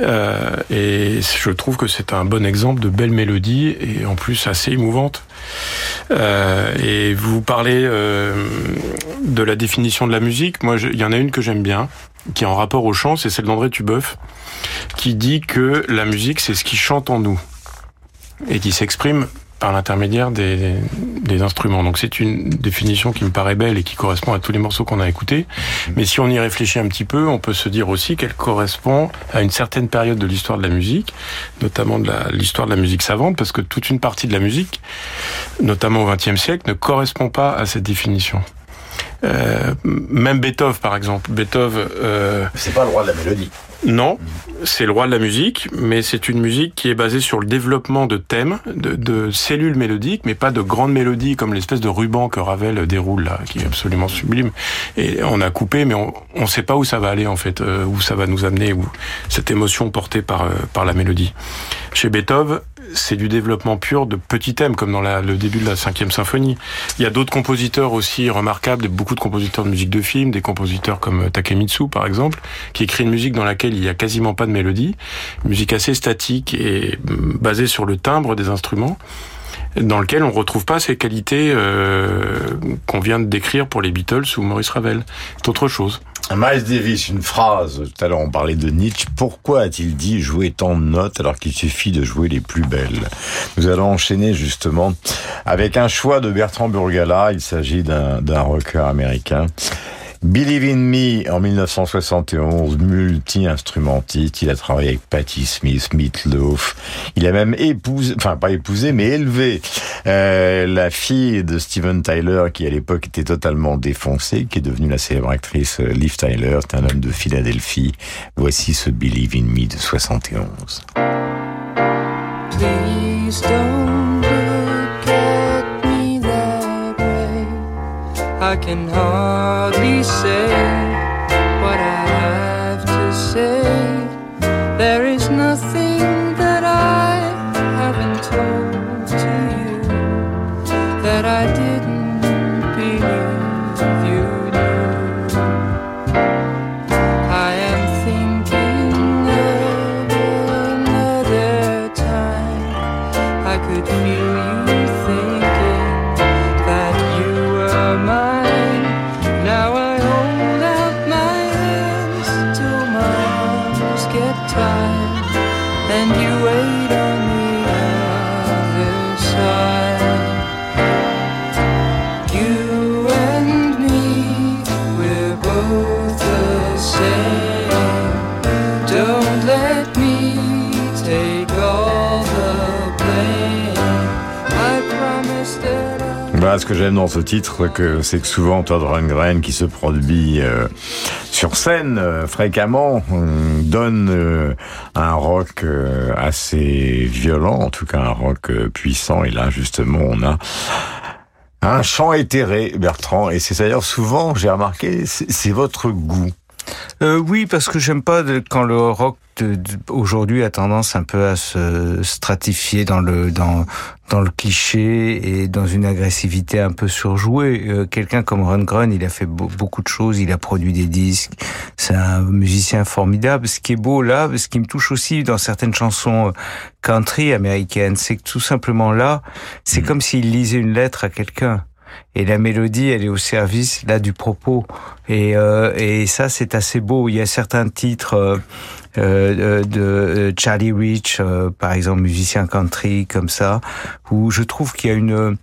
Euh, 0.00 0.56
et 0.70 1.20
je 1.20 1.50
trouve 1.50 1.76
que 1.76 1.86
c'est 1.86 2.12
un 2.12 2.24
bon 2.24 2.46
exemple 2.46 2.80
de 2.80 2.88
belle 2.88 3.10
mélodie 3.10 3.76
et 3.80 4.06
en 4.06 4.14
plus 4.14 4.46
assez 4.46 4.72
émouvante. 4.72 5.24
Euh, 6.10 6.74
et 6.82 7.14
vous 7.14 7.40
parlez 7.40 7.82
euh, 7.84 8.46
de 9.22 9.42
la 9.42 9.56
définition 9.56 10.06
de 10.06 10.12
la 10.12 10.20
musique. 10.20 10.62
Moi, 10.62 10.76
il 10.80 10.98
y 10.98 11.04
en 11.04 11.12
a 11.12 11.16
une 11.16 11.30
que 11.30 11.40
j'aime 11.40 11.62
bien, 11.62 11.88
qui 12.34 12.44
est 12.44 12.46
en 12.46 12.54
rapport 12.54 12.84
au 12.84 12.92
chant, 12.92 13.16
c'est 13.16 13.30
celle 13.30 13.46
d'André 13.46 13.70
Tubeuf, 13.70 14.18
qui 14.96 15.14
dit 15.14 15.40
que 15.40 15.84
la 15.88 16.04
musique, 16.04 16.40
c'est 16.40 16.54
ce 16.54 16.64
qui 16.64 16.76
chante 16.76 17.10
en 17.10 17.18
nous 17.18 17.40
et 18.48 18.58
qui 18.58 18.72
s'exprime 18.72 19.26
par 19.60 19.72
l'intermédiaire 19.72 20.30
des, 20.30 20.74
des, 21.20 21.42
instruments. 21.42 21.84
Donc 21.84 21.98
c'est 21.98 22.18
une 22.18 22.48
définition 22.48 23.12
qui 23.12 23.24
me 23.24 23.30
paraît 23.30 23.54
belle 23.54 23.76
et 23.76 23.82
qui 23.82 23.94
correspond 23.94 24.32
à 24.32 24.38
tous 24.38 24.52
les 24.52 24.58
morceaux 24.58 24.84
qu'on 24.84 25.00
a 25.00 25.08
écoutés. 25.08 25.46
Mais 25.96 26.06
si 26.06 26.18
on 26.18 26.28
y 26.28 26.38
réfléchit 26.40 26.78
un 26.78 26.88
petit 26.88 27.04
peu, 27.04 27.28
on 27.28 27.38
peut 27.38 27.52
se 27.52 27.68
dire 27.68 27.90
aussi 27.90 28.16
qu'elle 28.16 28.32
correspond 28.32 29.10
à 29.34 29.42
une 29.42 29.50
certaine 29.50 29.88
période 29.88 30.18
de 30.18 30.26
l'histoire 30.26 30.56
de 30.56 30.62
la 30.62 30.74
musique, 30.74 31.12
notamment 31.60 31.98
de 31.98 32.10
l'histoire 32.32 32.66
de 32.66 32.74
la 32.74 32.80
musique 32.80 33.02
savante, 33.02 33.36
parce 33.36 33.52
que 33.52 33.60
toute 33.60 33.90
une 33.90 34.00
partie 34.00 34.26
de 34.26 34.32
la 34.32 34.40
musique, 34.40 34.80
notamment 35.62 36.04
au 36.04 36.10
XXe 36.10 36.40
siècle, 36.40 36.66
ne 36.66 36.72
correspond 36.72 37.28
pas 37.28 37.52
à 37.52 37.66
cette 37.66 37.82
définition. 37.82 38.42
Euh, 39.24 39.74
même 39.84 40.40
Beethoven, 40.40 40.76
par 40.76 40.96
exemple. 40.96 41.30
Beethoven. 41.30 41.88
Euh, 42.00 42.46
c'est 42.54 42.74
pas 42.74 42.84
le 42.84 42.90
roi 42.90 43.02
de 43.02 43.08
la 43.08 43.14
mélodie. 43.14 43.50
Non, 43.86 44.18
c'est 44.64 44.84
le 44.84 44.92
roi 44.92 45.06
de 45.06 45.10
la 45.10 45.18
musique, 45.18 45.68
mais 45.72 46.02
c'est 46.02 46.28
une 46.28 46.38
musique 46.38 46.74
qui 46.74 46.90
est 46.90 46.94
basée 46.94 47.20
sur 47.20 47.40
le 47.40 47.46
développement 47.46 48.06
de 48.06 48.18
thèmes, 48.18 48.58
de, 48.66 48.94
de 48.94 49.30
cellules 49.30 49.74
mélodiques, 49.74 50.22
mais 50.26 50.34
pas 50.34 50.50
de 50.50 50.60
grandes 50.60 50.92
mélodies 50.92 51.34
comme 51.34 51.54
l'espèce 51.54 51.80
de 51.80 51.88
ruban 51.88 52.28
que 52.28 52.40
Ravel 52.40 52.86
déroule 52.86 53.24
là, 53.24 53.40
qui 53.46 53.60
est 53.60 53.64
absolument 53.64 54.08
sublime. 54.08 54.50
Et 54.98 55.20
on 55.22 55.40
a 55.40 55.50
coupé, 55.50 55.86
mais 55.86 55.94
on 55.94 56.12
ne 56.36 56.46
sait 56.46 56.62
pas 56.62 56.76
où 56.76 56.84
ça 56.84 56.98
va 56.98 57.08
aller 57.08 57.26
en 57.26 57.36
fait, 57.36 57.62
euh, 57.62 57.86
où 57.86 58.02
ça 58.02 58.14
va 58.14 58.26
nous 58.26 58.44
amener, 58.44 58.74
où 58.74 58.84
cette 59.30 59.50
émotion 59.50 59.90
portée 59.90 60.20
par 60.20 60.42
euh, 60.42 60.50
par 60.74 60.84
la 60.84 60.92
mélodie. 60.92 61.32
Chez 61.94 62.10
Beethoven, 62.10 62.60
c'est 62.94 63.16
du 63.16 63.28
développement 63.28 63.76
pur 63.76 64.06
de 64.06 64.16
petits 64.16 64.54
thèmes, 64.54 64.76
comme 64.76 64.92
dans 64.92 65.00
la, 65.00 65.20
le 65.20 65.36
début 65.36 65.58
de 65.58 65.66
la 65.66 65.76
cinquième 65.76 66.10
symphonie. 66.10 66.56
Il 66.98 67.02
y 67.02 67.06
a 67.06 67.10
d'autres 67.10 67.32
compositeurs 67.32 67.92
aussi 67.92 68.30
remarquables, 68.30 68.88
beaucoup 68.88 69.14
de 69.14 69.20
compositeurs 69.20 69.64
de 69.64 69.70
musique 69.70 69.90
de 69.90 70.00
film, 70.00 70.30
des 70.30 70.42
compositeurs 70.42 71.00
comme 71.00 71.30
Takemitsu 71.30 71.88
par 71.88 72.06
exemple, 72.06 72.40
qui 72.72 72.84
écrit 72.84 73.04
une 73.04 73.10
musique 73.10 73.32
dans 73.32 73.44
laquelle 73.44 73.74
il 73.74 73.84
y 73.84 73.88
a 73.88 73.94
quasiment 73.94 74.34
pas 74.34 74.46
de 74.46 74.52
mélodie, 74.52 74.96
musique 75.44 75.72
assez 75.72 75.94
statique 75.94 76.54
et 76.54 76.98
mm, 77.04 77.38
basée 77.40 77.66
sur 77.66 77.86
le 77.86 77.96
timbre 77.96 78.34
des 78.34 78.48
instruments 78.48 78.98
dans 79.76 80.00
lequel 80.00 80.24
on 80.24 80.30
retrouve 80.30 80.64
pas 80.64 80.80
ces 80.80 80.96
qualités 80.96 81.52
euh, 81.54 82.38
qu'on 82.86 83.00
vient 83.00 83.20
de 83.20 83.26
décrire 83.26 83.66
pour 83.66 83.82
les 83.82 83.92
Beatles 83.92 84.24
ou 84.36 84.42
Maurice 84.42 84.70
Ravel. 84.70 85.04
C'est 85.36 85.48
autre 85.48 85.68
chose. 85.68 86.00
Miles 86.34 86.64
Davis, 86.64 87.08
une 87.08 87.22
phrase. 87.22 87.82
Tout 87.82 88.04
à 88.04 88.08
l'heure, 88.08 88.20
on 88.20 88.30
parlait 88.30 88.54
de 88.54 88.70
Nietzsche. 88.70 89.06
Pourquoi 89.16 89.62
a-t-il 89.62 89.96
dit 89.96 90.20
jouer 90.20 90.50
tant 90.50 90.76
de 90.76 90.84
notes 90.84 91.18
alors 91.20 91.36
qu'il 91.36 91.52
suffit 91.52 91.90
de 91.90 92.04
jouer 92.04 92.28
les 92.28 92.40
plus 92.40 92.62
belles 92.62 93.08
Nous 93.56 93.66
allons 93.66 93.90
enchaîner 93.90 94.32
justement 94.32 94.94
avec 95.44 95.76
un 95.76 95.88
choix 95.88 96.20
de 96.20 96.30
Bertrand 96.30 96.68
Burgala. 96.68 97.32
Il 97.32 97.40
s'agit 97.40 97.82
d'un 97.82 98.40
rocker 98.40 98.78
américain. 98.86 99.46
Believe 100.22 100.64
in 100.64 100.76
Me 100.76 101.30
en 101.30 101.40
1971, 101.40 102.76
multi-instrumentiste. 102.76 104.42
Il 104.42 104.50
a 104.50 104.54
travaillé 104.54 104.90
avec 104.90 105.00
Patti 105.00 105.46
Smith, 105.46 105.94
Meatloaf. 105.94 106.76
Il 107.16 107.26
a 107.26 107.32
même 107.32 107.54
épousé, 107.58 108.14
enfin 108.16 108.36
pas 108.36 108.50
épousé, 108.50 108.92
mais 108.92 109.06
élevé 109.06 109.62
euh, 110.06 110.66
la 110.66 110.90
fille 110.90 111.42
de 111.42 111.58
Steven 111.58 112.02
Tyler 112.02 112.44
qui 112.52 112.66
à 112.66 112.70
l'époque 112.70 113.06
était 113.06 113.24
totalement 113.24 113.78
défoncée, 113.78 114.44
qui 114.44 114.58
est 114.58 114.62
devenue 114.62 114.90
la 114.90 114.98
célèbre 114.98 115.30
actrice 115.30 115.80
euh, 115.80 115.88
Liv 115.88 116.16
Tyler. 116.16 116.58
C'est 116.60 116.76
un 116.76 116.84
homme 116.84 117.00
de 117.00 117.10
Philadelphie. 117.10 117.92
Voici 118.36 118.74
ce 118.74 118.90
Believe 118.90 119.36
in 119.36 119.44
Me 119.44 119.66
de 119.66 119.78
71. 119.78 120.82
Please 122.58 123.40
don't 123.40 123.89
I 128.50 128.56
can 128.56 128.88
hardly 128.88 130.02
say 130.02 130.48
what 131.62 131.78
I 131.78 132.00
have 132.18 132.84
to 132.84 133.14
say. 133.14 133.62
There 134.76 135.06
is 135.06 135.19
ce 186.60 186.66
que 186.66 186.74
j'aime 186.74 186.96
dans 186.96 187.06
ce 187.06 187.20
titre, 187.20 187.70
c'est 188.02 188.20
que 188.20 188.26
souvent 188.26 188.62
Todd 188.62 188.82
Rundgren 188.82 189.40
qui 189.40 189.52
se 189.52 189.64
produit 189.64 190.42
euh, 190.42 190.68
sur 191.30 191.56
scène 191.56 191.96
euh, 191.98 192.26
fréquemment 192.26 193.02
donne 193.62 194.08
euh, 194.10 194.54
un 194.94 195.14
rock 195.14 195.64
assez 196.16 197.08
violent, 197.10 197.60
en 197.60 197.70
tout 197.70 197.86
cas 197.86 198.00
un 198.00 198.10
rock 198.10 198.52
puissant. 198.74 199.24
Et 199.24 199.30
là 199.30 199.48
justement 199.48 200.00
on 200.02 200.22
a 200.22 200.36
un 201.62 201.82
chant 201.82 202.12
éthéré, 202.12 202.74
Bertrand. 202.76 203.30
Et 203.30 203.38
c'est 203.38 203.58
d'ailleurs 203.58 203.84
souvent, 203.84 204.34
j'ai 204.34 204.50
remarqué, 204.50 205.06
c'est 205.06 205.52
votre 205.52 205.90
goût. 205.90 206.30
Euh, 207.02 207.18
oui, 207.18 207.46
parce 207.46 207.66
que 207.68 207.78
j'aime 207.78 208.02
pas 208.02 208.22
de- 208.22 208.42
quand 208.48 208.62
le 208.62 208.76
rock 208.78 209.16
aujourd'hui 209.88 210.42
a 210.44 210.50
tendance 210.50 210.96
un 210.96 211.02
peu 211.02 211.24
à 211.26 211.34
se 211.34 212.02
stratifier 212.02 212.84
dans 212.84 213.00
le 213.00 213.30
dans 213.30 213.64
dans 214.10 214.20
le 214.20 214.28
cliché 214.30 215.40
et 215.40 215.48
dans 215.48 215.66
une 215.66 215.86
agressivité 215.86 216.60
un 216.60 216.72
peu 216.72 216.88
surjouée. 216.88 217.64
Euh, 217.68 217.86
Quelqu'un 217.86 218.22
comme 218.22 218.42
Rundgren, 218.42 218.92
il 218.92 219.02
a 219.02 219.08
fait 219.08 219.24
beau- 219.24 219.48
beaucoup 219.56 219.80
de 219.82 219.88
choses, 219.88 220.18
il 220.18 220.30
a 220.30 220.36
produit 220.36 220.74
des 220.74 220.84
disques. 220.86 221.32
C'est 221.78 221.94
un 221.94 222.20
musicien 222.20 222.84
formidable. 222.84 223.48
Ce 223.48 223.60
qui 223.60 223.72
est 223.72 223.76
beau 223.76 224.02
là, 224.02 224.28
ce 224.36 224.48
qui 224.48 224.58
me 224.60 224.66
touche 224.66 224.92
aussi 224.92 225.22
dans 225.22 225.38
certaines 225.38 225.72
chansons 225.72 226.28
euh, 226.28 226.32
country 226.82 227.32
américaines, 227.32 227.96
c'est 227.96 228.16
que 228.16 228.22
tout 228.22 228.40
simplement 228.40 228.92
là, 228.92 229.22
c'est 229.64 229.80
comme 229.80 230.02
s'il 230.02 230.30
lisait 230.32 230.58
une 230.58 230.74
lettre 230.74 231.04
à 231.04 231.08
quelqu'un. 231.08 231.64
Et 232.14 232.24
la 232.24 232.38
mélodie, 232.38 232.88
elle 232.88 233.04
est 233.04 233.08
au 233.08 233.16
service 233.16 233.84
là 233.86 233.98
du 233.98 234.12
propos. 234.12 234.66
Et, 235.08 235.36
euh, 235.36 235.72
et 235.76 236.06
ça, 236.06 236.28
c'est 236.28 236.54
assez 236.54 236.80
beau. 236.80 237.08
Il 237.08 237.14
y 237.14 237.20
a 237.20 237.26
certains 237.26 237.68
titres 237.68 238.14
euh, 238.14 238.38
euh, 238.98 239.62
de 239.62 239.80
euh, 239.80 240.32
Charlie 240.38 240.72
Rich, 240.72 241.18
euh, 241.20 241.50
par 241.50 241.72
exemple, 241.72 242.00
musicien 242.02 242.46
country 242.46 243.06
comme 243.06 243.28
ça, 243.28 243.60
où 244.10 244.30
je 244.30 244.42
trouve 244.42 244.72
qu'il 244.72 244.90
y 244.90 244.92
a 244.92 244.96
une 244.96 245.36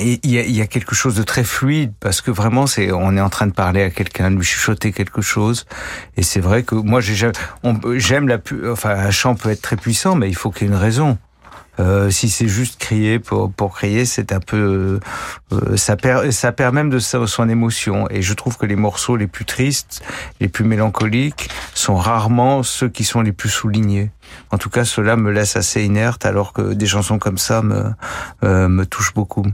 il 0.00 0.18
y, 0.24 0.38
a, 0.38 0.42
il 0.42 0.54
y 0.54 0.60
a 0.60 0.66
quelque 0.66 0.94
chose 0.96 1.14
de 1.14 1.22
très 1.22 1.44
fluide 1.44 1.92
parce 2.00 2.20
que 2.20 2.30
vraiment 2.32 2.66
c'est 2.66 2.90
on 2.92 3.16
est 3.16 3.20
en 3.20 3.30
train 3.30 3.46
de 3.46 3.52
parler 3.52 3.82
à 3.82 3.88
quelqu'un, 3.88 4.30
de 4.32 4.36
lui 4.36 4.44
chuchoter 4.44 4.92
quelque 4.92 5.22
chose 5.22 5.64
et 6.16 6.22
c'est 6.22 6.40
vrai 6.40 6.64
que 6.64 6.74
moi 6.74 7.00
j'aime 7.00 8.28
la 8.28 8.38
pu- 8.38 8.68
enfin 8.68 8.90
un 8.90 9.10
chant 9.12 9.36
peut 9.36 9.48
être 9.48 9.62
très 9.62 9.76
puissant 9.76 10.16
mais 10.16 10.28
il 10.28 10.34
faut 10.34 10.50
qu'il 10.50 10.66
y 10.66 10.70
ait 10.70 10.74
une 10.74 10.78
raison. 10.78 11.18
Euh, 11.78 12.10
si 12.10 12.28
c'est 12.30 12.48
juste 12.48 12.78
crier 12.78 13.18
pour, 13.18 13.50
pour 13.52 13.74
crier, 13.74 14.04
c'est 14.04 14.32
un 14.32 14.40
peu, 14.40 15.00
euh, 15.52 15.76
ça 15.76 15.96
perd, 15.96 16.30
ça 16.30 16.52
perd 16.52 16.74
même 16.74 16.90
de 16.90 16.98
sa- 16.98 17.26
son 17.26 17.48
émotion. 17.48 18.08
Et 18.10 18.22
je 18.22 18.34
trouve 18.34 18.56
que 18.56 18.66
les 18.66 18.76
morceaux 18.76 19.16
les 19.16 19.26
plus 19.26 19.44
tristes, 19.44 20.02
les 20.40 20.48
plus 20.48 20.64
mélancoliques, 20.64 21.48
sont 21.74 21.96
rarement 21.96 22.62
ceux 22.62 22.88
qui 22.88 23.04
sont 23.04 23.20
les 23.20 23.32
plus 23.32 23.50
soulignés. 23.50 24.10
En 24.50 24.58
tout 24.58 24.70
cas, 24.70 24.84
cela 24.84 25.16
me 25.16 25.30
laisse 25.30 25.56
assez 25.56 25.84
inerte, 25.84 26.26
alors 26.26 26.52
que 26.52 26.72
des 26.72 26.86
chansons 26.86 27.18
comme 27.18 27.38
ça 27.38 27.62
me, 27.62 27.84
euh, 28.42 28.68
me 28.68 28.84
touchent 28.84 29.14
beaucoup. 29.14 29.46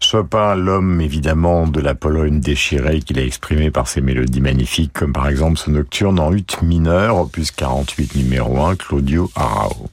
Chopin, 0.00 0.54
l'homme 0.56 1.00
évidemment 1.00 1.66
de 1.68 1.80
la 1.80 1.94
Pologne 1.94 2.40
déchirée 2.40 3.00
qu'il 3.00 3.18
a 3.18 3.24
exprimé 3.24 3.70
par 3.70 3.86
ses 3.86 4.00
mélodies 4.00 4.40
magnifiques, 4.40 4.92
comme 4.94 5.12
par 5.12 5.28
exemple 5.28 5.58
ce 5.58 5.70
nocturne 5.70 6.18
en 6.18 6.32
ut 6.32 6.44
mineur, 6.62 7.18
opus 7.18 7.50
48 7.52 8.16
numéro 8.16 8.64
1, 8.64 8.76
Claudio 8.76 9.30
Arao. 9.36 9.90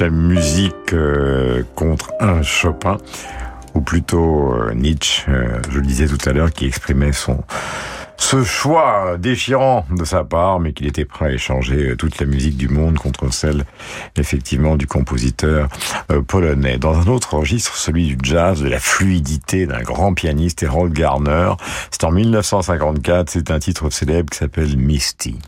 La 0.00 0.10
musique 0.10 0.92
euh, 0.92 1.62
contre 1.74 2.12
un 2.20 2.42
Chopin, 2.42 2.98
ou 3.74 3.80
plutôt 3.80 4.52
euh, 4.52 4.74
Nietzsche, 4.74 5.24
euh, 5.28 5.60
je 5.70 5.78
le 5.78 5.86
disais 5.86 6.06
tout 6.06 6.18
à 6.28 6.32
l'heure, 6.32 6.50
qui 6.50 6.66
exprimait 6.66 7.12
son 7.12 7.42
ce 8.18 8.42
choix 8.42 9.16
déchirant 9.18 9.84
de 9.90 10.04
sa 10.06 10.24
part, 10.24 10.58
mais 10.58 10.72
qu'il 10.72 10.86
était 10.86 11.04
prêt 11.04 11.26
à 11.26 11.30
échanger 11.32 11.94
toute 11.98 12.18
la 12.18 12.24
musique 12.24 12.56
du 12.56 12.68
monde 12.68 12.96
contre 12.96 13.30
celle, 13.30 13.64
effectivement, 14.16 14.76
du 14.76 14.86
compositeur 14.86 15.68
polonais. 16.26 16.78
Dans 16.78 16.98
un 16.98 17.08
autre 17.08 17.34
registre, 17.34 17.76
celui 17.76 18.16
du 18.16 18.16
jazz, 18.22 18.62
de 18.62 18.68
la 18.70 18.80
fluidité 18.80 19.66
d'un 19.66 19.82
grand 19.82 20.14
pianiste, 20.14 20.64
Harold 20.64 20.94
Garner. 20.94 21.52
C'est 21.90 22.04
en 22.04 22.10
1954, 22.10 23.28
c'est 23.28 23.50
un 23.50 23.58
titre 23.58 23.90
célèbre 23.90 24.30
qui 24.30 24.38
s'appelle 24.38 24.78
Misty. 24.78 25.38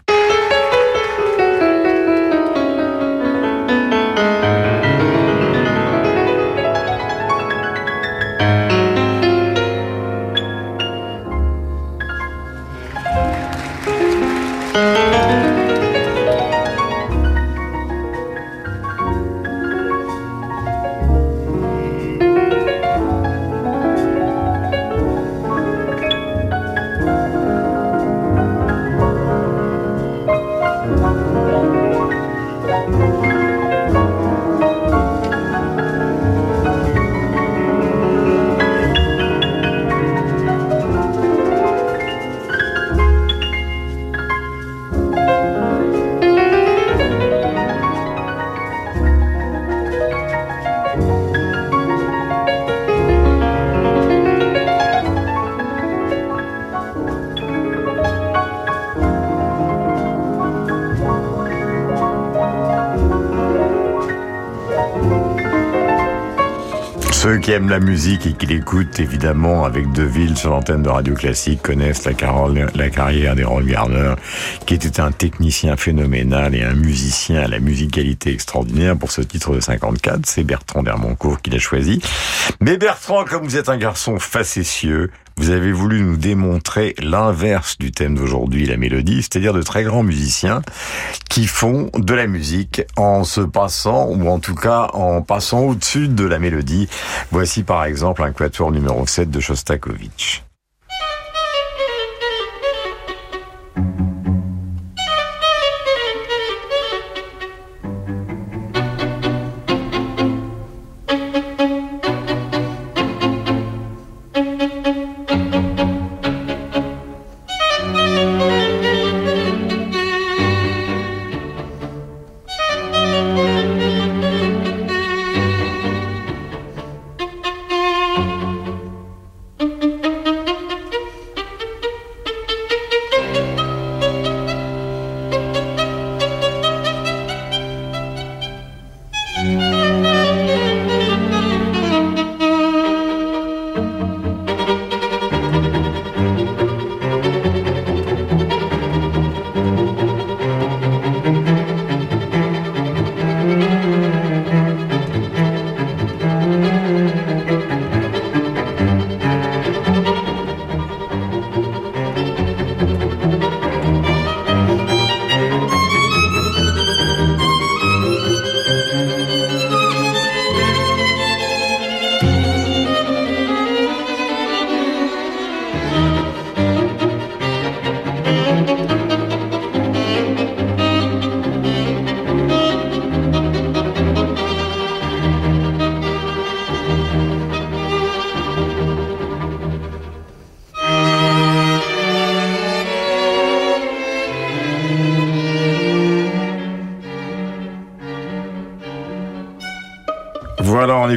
Qui 67.49 67.55
aiment 67.55 67.71
la 67.71 67.81
musique 67.81 68.27
et 68.27 68.35
qui 68.35 68.45
l'écoutent 68.45 69.01
évidemment 69.01 69.65
avec 69.65 69.91
Deville 69.93 70.37
sur 70.37 70.51
l'antenne 70.51 70.83
de 70.83 70.91
Radio 70.91 71.15
Classique 71.15 71.63
connaissent 71.63 72.05
la, 72.05 72.13
carole, 72.13 72.67
la 72.75 72.91
carrière 72.91 73.35
d'Errol 73.35 73.65
Garner, 73.65 74.17
qui 74.67 74.75
était 74.75 75.01
un 75.01 75.13
technicien 75.13 75.79
phénoménal 75.79 76.55
et 76.55 76.63
un 76.63 76.75
musicien 76.75 77.41
à 77.41 77.49
la 77.49 77.59
musicalité 77.59 78.35
extraordinaire. 78.35 78.99
Pour 78.99 79.11
ce 79.13 79.23
titre 79.23 79.55
de 79.55 79.61
54, 79.61 80.27
c'est 80.27 80.45
Bertrand 80.45 80.83
d'Hermoncourt 80.83 81.41
qui 81.41 81.49
l'a 81.49 81.59
choisi. 81.59 82.03
Mais 82.61 82.77
Bertrand, 82.77 83.25
comme 83.25 83.45
vous 83.45 83.57
êtes 83.57 83.71
un 83.71 83.79
garçon 83.79 84.19
facétieux, 84.19 85.11
vous 85.39 85.51
avez 85.51 85.71
voulu 85.71 86.03
nous 86.03 86.17
démontrer 86.17 86.95
l'inverse 86.99 87.79
du 87.79 87.93
thème 87.93 88.17
d'aujourd'hui, 88.17 88.67
la 88.67 88.77
mélodie, 88.77 89.23
c'est-à-dire 89.23 89.53
de 89.53 89.63
très 89.63 89.85
grands 89.85 90.03
musiciens 90.03 90.63
qui 91.31 91.47
font 91.47 91.91
de 91.97 92.15
la 92.15 92.27
musique 92.27 92.83
en 92.97 93.23
se 93.23 93.41
passant, 93.41 94.09
ou 94.09 94.29
en 94.29 94.41
tout 94.41 94.57
cas 94.57 94.89
en 94.95 95.23
passant 95.23 95.61
au-dessus 95.61 96.09
de 96.09 96.25
la 96.25 96.41
mélodie. 96.41 96.89
Voici 97.31 97.63
par 97.63 97.85
exemple 97.85 98.23
un 98.25 98.33
quatuor 98.33 98.73
numéro 98.73 99.07
7 99.07 99.31
de 99.31 99.39
Shostakovich. 99.39 100.48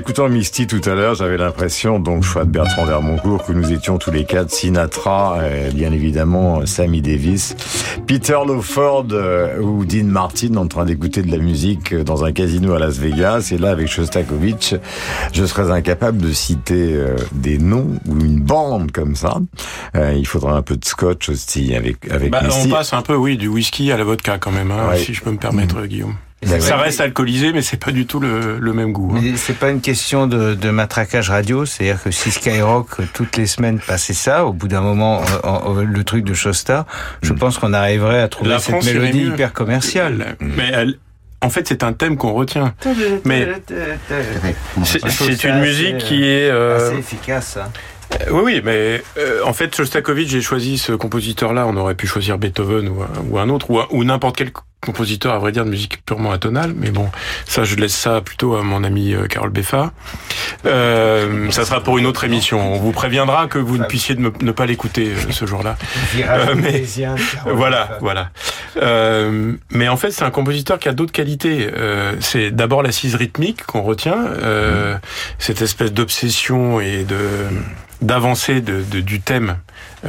Écoutant 0.01 0.27
Misty 0.29 0.65
tout 0.65 0.81
à 0.89 0.95
l'heure, 0.95 1.13
j'avais 1.13 1.37
l'impression, 1.37 1.99
donc 1.99 2.23
choix 2.23 2.43
de 2.43 2.49
Bertrand 2.49 2.87
d'Hermoncourt, 2.87 3.45
que 3.45 3.51
nous 3.53 3.71
étions 3.71 3.99
tous 3.99 4.09
les 4.09 4.25
quatre 4.25 4.49
Sinatra, 4.49 5.37
et 5.47 5.71
bien 5.71 5.91
évidemment 5.91 6.65
Sammy 6.65 7.03
Davis, 7.03 7.55
Peter 8.07 8.39
Lawford 8.47 9.05
euh, 9.11 9.59
ou 9.59 9.85
Dean 9.85 10.05
Martin 10.05 10.55
en 10.55 10.65
train 10.65 10.85
d'écouter 10.85 11.21
de 11.21 11.29
la 11.29 11.37
musique 11.37 11.93
dans 11.93 12.25
un 12.25 12.31
casino 12.31 12.73
à 12.73 12.79
Las 12.79 12.97
Vegas. 12.97 13.49
Et 13.53 13.59
là, 13.59 13.69
avec 13.69 13.89
Shostakovich, 13.89 14.73
je 15.33 15.45
serais 15.45 15.69
incapable 15.69 16.17
de 16.17 16.31
citer 16.33 16.93
euh, 16.95 17.15
des 17.33 17.59
noms 17.59 17.91
ou 18.07 18.19
une 18.19 18.41
bande 18.41 18.91
comme 18.91 19.15
ça. 19.15 19.37
Euh, 19.95 20.13
il 20.17 20.25
faudra 20.25 20.53
un 20.57 20.63
peu 20.63 20.77
de 20.77 20.85
scotch 20.85 21.29
aussi 21.29 21.75
avec 21.75 22.09
avec 22.09 22.31
Bah, 22.31 22.41
Misty. 22.43 22.67
on 22.67 22.69
passe 22.71 22.93
un 22.93 23.03
peu, 23.03 23.13
oui, 23.15 23.37
du 23.37 23.47
whisky 23.47 23.91
à 23.91 23.97
la 23.97 24.03
vodka 24.03 24.39
quand 24.39 24.51
même, 24.51 24.71
hein, 24.71 24.89
Ouais. 24.89 24.97
si 24.97 25.13
je 25.13 25.21
peux 25.21 25.29
me 25.31 25.37
permettre, 25.37 25.79
Guillaume. 25.85 26.15
Ça 26.59 26.77
reste 26.77 26.99
alcoolisé, 27.01 27.53
mais 27.53 27.61
c'est 27.61 27.77
pas 27.83 27.91
du 27.91 28.05
tout 28.07 28.19
le, 28.19 28.57
le 28.59 28.73
même 28.73 28.91
goût. 28.91 29.15
hein. 29.15 29.21
C'est 29.35 29.57
pas 29.57 29.69
une 29.69 29.81
question 29.81 30.25
de, 30.27 30.55
de 30.55 30.69
matraquage 30.71 31.29
radio, 31.29 31.65
c'est-à-dire 31.65 32.01
que 32.01 32.09
si 32.11 32.31
Skyrock 32.31 32.99
euh, 32.99 33.03
toutes 33.13 33.37
les 33.37 33.45
semaines 33.45 33.79
passait 33.79 34.13
ça, 34.13 34.45
au 34.45 34.51
bout 34.53 34.67
d'un 34.67 34.81
moment, 34.81 35.21
euh, 35.45 35.83
le 35.83 36.03
truc 36.03 36.23
de 36.25 36.33
Shosta, 36.33 36.85
je 37.21 37.33
pense 37.33 37.57
qu'on 37.59 37.73
arriverait 37.73 38.21
à 38.21 38.27
trouver 38.27 38.49
La 38.49 38.59
cette 38.59 38.71
France 38.71 38.85
mélodie 38.85 39.25
hyper 39.27 39.53
commerciale. 39.53 40.35
Mais 40.39 40.69
elle- 40.73 40.97
en 41.43 41.49
fait, 41.49 41.67
c'est 41.67 41.83
un 41.83 41.93
thème 41.93 42.17
qu'on 42.17 42.33
retient. 42.33 42.73
Mais 43.25 43.47
c'est 44.83 45.43
une 45.43 45.59
musique 45.59 45.97
qui 45.99 46.23
est. 46.23 46.49
euh, 46.49 46.89
assez 46.89 46.97
efficace. 46.99 47.57
hein. 47.57 47.69
Euh, 48.27 48.31
Oui, 48.31 48.41
oui, 48.43 48.61
mais 48.63 49.01
euh, 49.17 49.41
en 49.45 49.53
fait, 49.53 49.75
Shostakovich, 49.75 50.29
j'ai 50.29 50.41
choisi 50.41 50.77
ce 50.77 50.91
compositeur-là. 50.91 51.65
On 51.67 51.77
aurait 51.77 51.95
pu 51.95 52.07
choisir 52.07 52.37
Beethoven 52.37 52.89
ou, 52.89 53.01
un- 53.01 53.07
ou 53.29 53.39
un 53.39 53.49
autre, 53.49 53.67
ou 53.91 54.03
n'importe 54.03 54.35
quel 54.37 54.51
compositeur, 54.81 55.33
à 55.33 55.39
vrai 55.39 55.51
dire, 55.51 55.63
de 55.65 55.69
musique 55.69 56.03
purement 56.05 56.31
atonale. 56.31 56.73
Mais 56.75 56.89
bon, 56.91 57.09
ça, 57.45 57.63
je 57.63 57.75
laisse 57.75 57.93
ça 57.95 58.21
plutôt 58.21 58.55
à 58.55 58.63
mon 58.63 58.83
ami 58.83 59.13
euh, 59.13 59.27
Carole 59.27 59.51
Beffa. 59.51 59.91
Euh, 60.65 61.49
ça 61.51 61.65
sera 61.65 61.81
pour 61.81 61.97
une 61.97 62.05
autre 62.05 62.23
émission. 62.23 62.73
On 62.73 62.77
vous 62.79 62.91
préviendra 62.91 63.47
que 63.47 63.57
vous 63.59 63.77
ne 63.77 63.83
puissiez 63.85 64.15
ne, 64.15 64.29
ne 64.41 64.51
pas 64.51 64.65
l'écouter 64.65 65.11
euh, 65.15 65.31
ce 65.31 65.45
jour-là. 65.45 65.77
Euh, 66.17 66.55
mais- 66.55 66.71
Voilà, 67.45 67.97
voilà. 68.01 68.29
Euh, 68.77 69.53
mais 69.71 69.87
en 69.87 69.97
fait, 69.97 70.11
c'est 70.11 70.23
un 70.23 70.31
compositeur 70.31 70.79
qui 70.79 70.89
a 70.89 70.93
d'autres 70.93 71.11
qualités. 71.11 71.69
Euh, 71.77 72.13
c'est 72.19 72.51
d'abord 72.51 72.83
l'assise 72.83 73.15
rythmique 73.15 73.63
qu'on 73.65 73.81
retient, 73.83 74.17
euh, 74.41 74.95
cette 75.39 75.61
espèce 75.61 75.93
d'obsession 75.93 76.79
et 76.81 77.03
de 77.03 77.17
d'avancée 78.01 78.61
de, 78.61 78.81
de- 78.81 78.99
du 79.01 79.21
thème, 79.21 79.57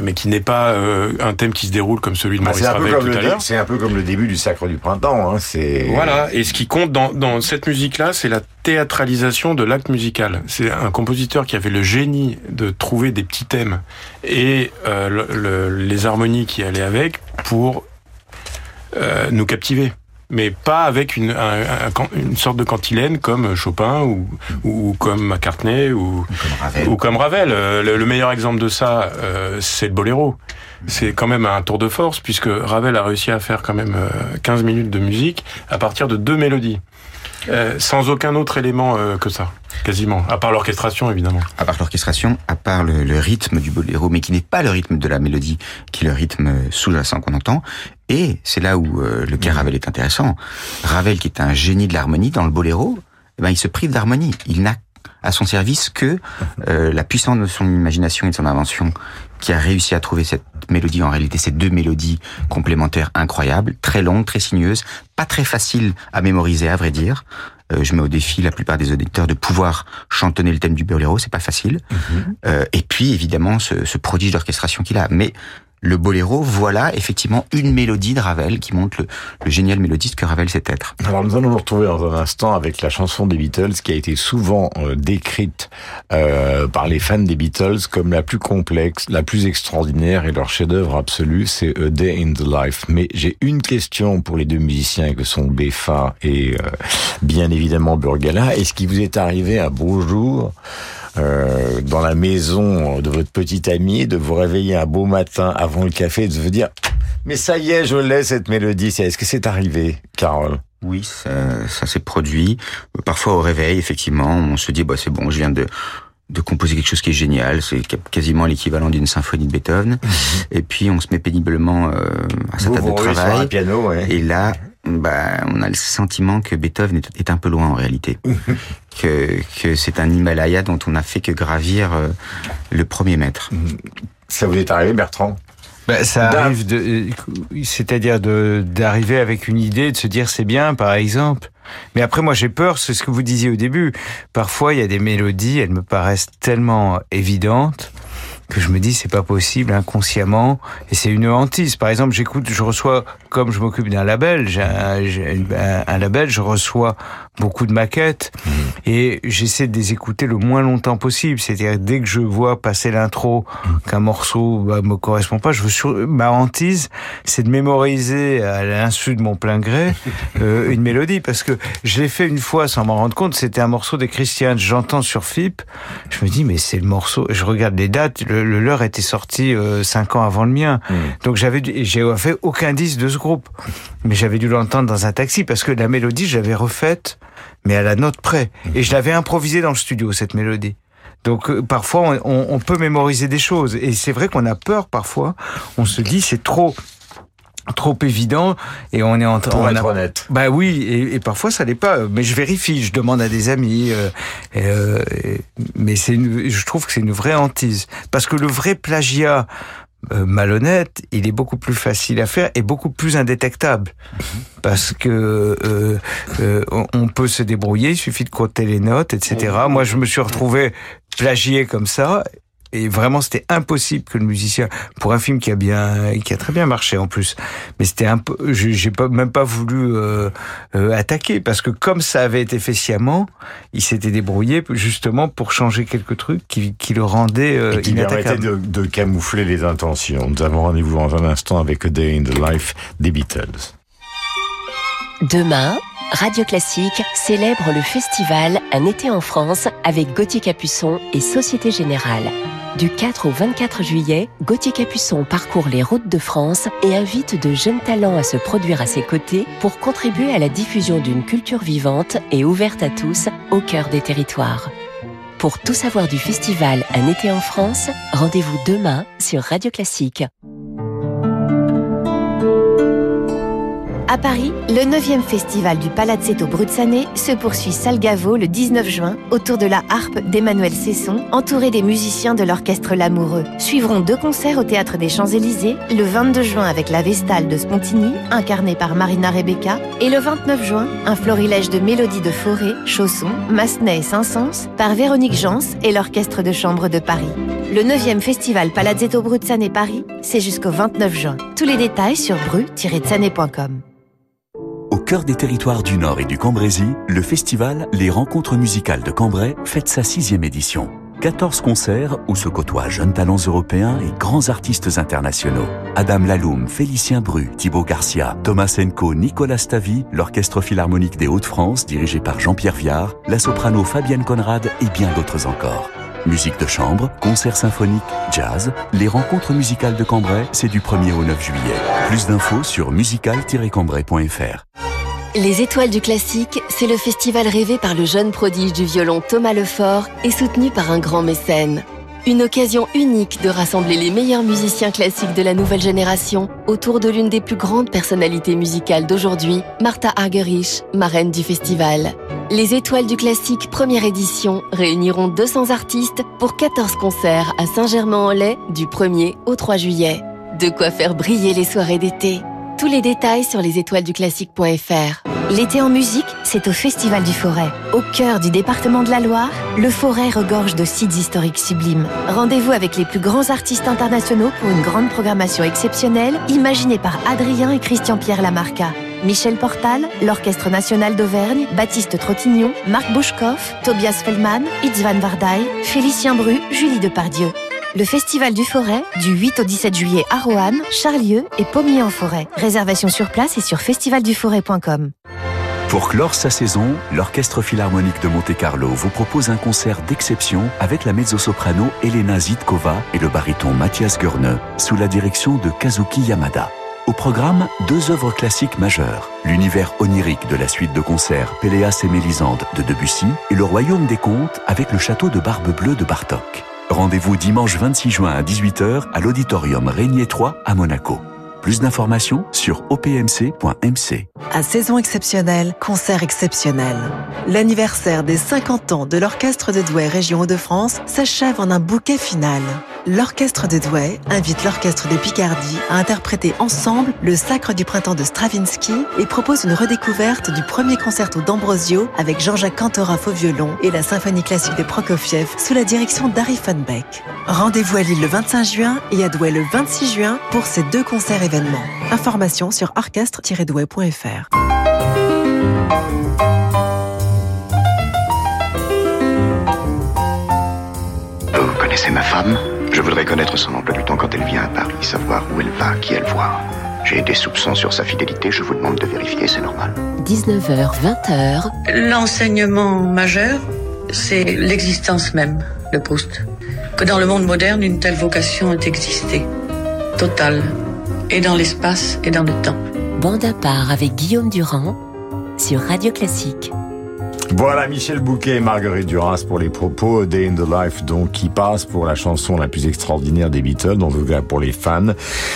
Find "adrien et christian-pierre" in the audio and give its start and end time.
377.27-378.41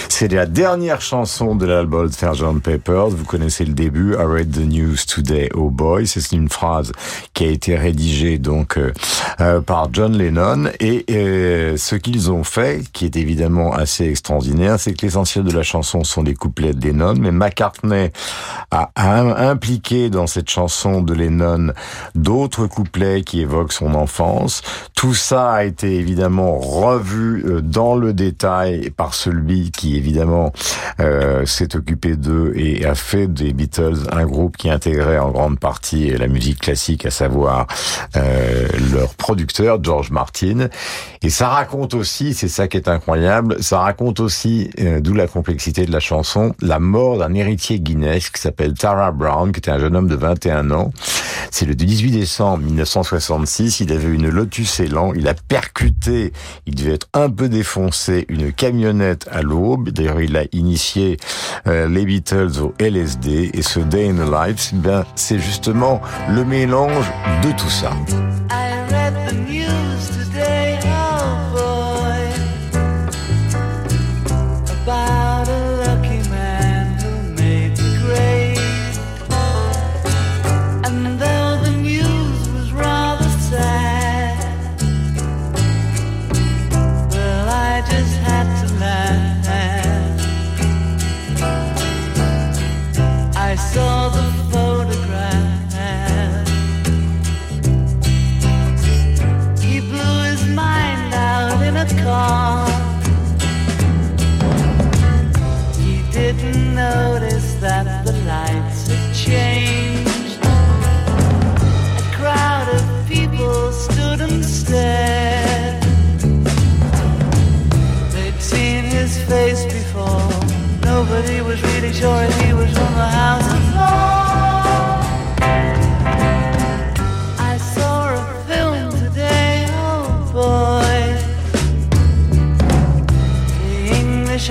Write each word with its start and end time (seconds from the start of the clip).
C'est 0.07 0.31
la 0.31 0.45
dernière 0.45 1.01
chanson 1.01 1.55
de 1.55 1.65
l'album 1.65 2.07
Sgt 2.11 2.61
Pepper. 2.61 3.05
Vous 3.09 3.25
connaissez 3.25 3.65
le 3.65 3.73
début. 3.73 4.13
I 4.13 4.23
read 4.23 4.51
the 4.51 4.67
news 4.67 4.97
today, 5.07 5.49
oh 5.55 5.71
boy. 5.71 6.05
C'est 6.05 6.31
une 6.33 6.49
phrase 6.49 6.91
qui 7.33 7.45
a 7.45 7.47
été 7.47 7.75
rédigée 7.75 8.37
donc 8.37 8.77
euh, 8.77 8.93
euh, 9.41 9.61
par 9.61 9.89
John 9.91 10.15
Lennon 10.15 10.69
et 10.79 11.03
euh, 11.09 11.77
ce 11.77 11.95
qu'ils 11.95 12.31
ont 12.31 12.43
fait, 12.43 12.83
qui 12.93 13.05
est 13.05 13.15
évidemment 13.15 13.73
assez 13.73 14.07
extraordinaire, 14.07 14.79
c'est 14.79 14.93
que 14.93 15.03
l'essentiel 15.03 15.45
de 15.45 15.51
la 15.51 15.63
chanson 15.63 16.03
sont 16.03 16.21
des 16.21 16.35
couplets 16.35 16.73
de 16.73 16.87
Lennon, 16.87 17.15
mais 17.19 17.31
McCartney 17.31 18.11
a, 18.69 18.91
a 18.95 19.49
impliqué 19.49 20.11
dans 20.11 20.27
cette 20.27 20.49
chanson 20.49 21.01
de 21.01 21.15
Lennon 21.15 21.73
d'autres 22.15 22.67
couplets 22.67 23.21
qui 23.21 23.41
évoquent 23.41 23.73
son 23.73 23.93
enfance. 23.95 24.61
Tout 24.95 25.13
ça 25.13 25.51
a 25.51 25.63
été 25.63 25.95
évidemment 25.95 26.57
revu 26.57 27.43
euh, 27.45 27.61
dans 27.61 27.95
le 27.95 28.13
détail 28.13 28.89
par 28.91 29.13
celui 29.13 29.71
qui 29.71 29.95
évidemment 29.95 30.53
euh, 30.99 31.45
s'est 31.45 31.75
occupé 31.75 32.15
d'eux 32.15 32.53
et 32.55 32.85
a 32.85 32.95
fait 32.95 33.27
des 33.27 33.53
Beatles 33.53 34.07
un 34.11 34.25
groupe 34.25 34.57
qui 34.57 34.69
intégrait 34.69 35.19
en 35.19 35.31
grande 35.31 35.59
partie 35.59 36.09
la 36.09 36.27
musique 36.27 36.59
classique, 36.59 37.05
à 37.05 37.11
savoir 37.11 37.67
euh, 38.15 38.67
leur 38.91 39.13
producteur 39.15 39.83
George 39.83 40.11
Martin. 40.11 40.69
Et 41.21 41.29
ça 41.29 41.49
raconte 41.49 41.93
aussi, 41.93 42.33
c'est 42.33 42.47
ça 42.47 42.67
qui 42.67 42.77
est 42.77 42.87
incroyable, 42.87 43.61
ça 43.61 43.79
raconte 43.79 44.19
aussi, 44.19 44.69
d'où 45.01 45.13
la 45.13 45.27
complexité 45.27 45.85
de 45.85 45.91
la 45.91 45.99
chanson, 45.99 46.53
la 46.61 46.79
mort 46.79 47.17
d'un 47.17 47.33
héritier 47.33 47.79
Guinness 47.79 48.29
qui 48.29 48.41
s'appelle 48.41 48.73
Tara 48.73 49.11
Brown, 49.11 49.51
qui 49.51 49.59
était 49.59 49.71
un 49.71 49.79
jeune 49.79 49.95
homme 49.95 50.07
de 50.07 50.15
21 50.15 50.71
ans. 50.71 50.91
C'est 51.51 51.65
le 51.65 51.75
18 51.85 52.11
décembre 52.11 52.63
1966, 52.63 53.81
il 53.81 53.91
avait 53.91 54.07
une 54.07 54.29
Lotus 54.29 54.79
Elan, 54.79 55.13
il 55.13 55.27
a 55.27 55.33
percuté, 55.33 56.33
il 56.65 56.75
devait 56.75 56.93
être 56.93 57.07
un 57.13 57.29
peu 57.29 57.49
défoncé, 57.49 58.25
une 58.29 58.51
camionnette 58.51 59.27
à 59.31 59.41
l'aube. 59.41 59.89
D'ailleurs, 59.89 60.21
il 60.21 60.35
a 60.37 60.43
initié 60.51 61.17
euh, 61.67 61.87
les 61.87 62.05
Beatles 62.05 62.59
au 62.61 62.73
LSD 62.79 63.51
et 63.53 63.61
ce 63.61 63.79
Day 63.79 64.09
in 64.09 64.15
the 64.15 64.29
Life, 64.29 64.73
ben, 64.73 65.05
c'est 65.15 65.39
justement 65.39 66.01
le 66.29 66.43
mélange 66.43 67.05
de 67.43 67.51
tout 67.51 67.69
ça. 67.69 67.91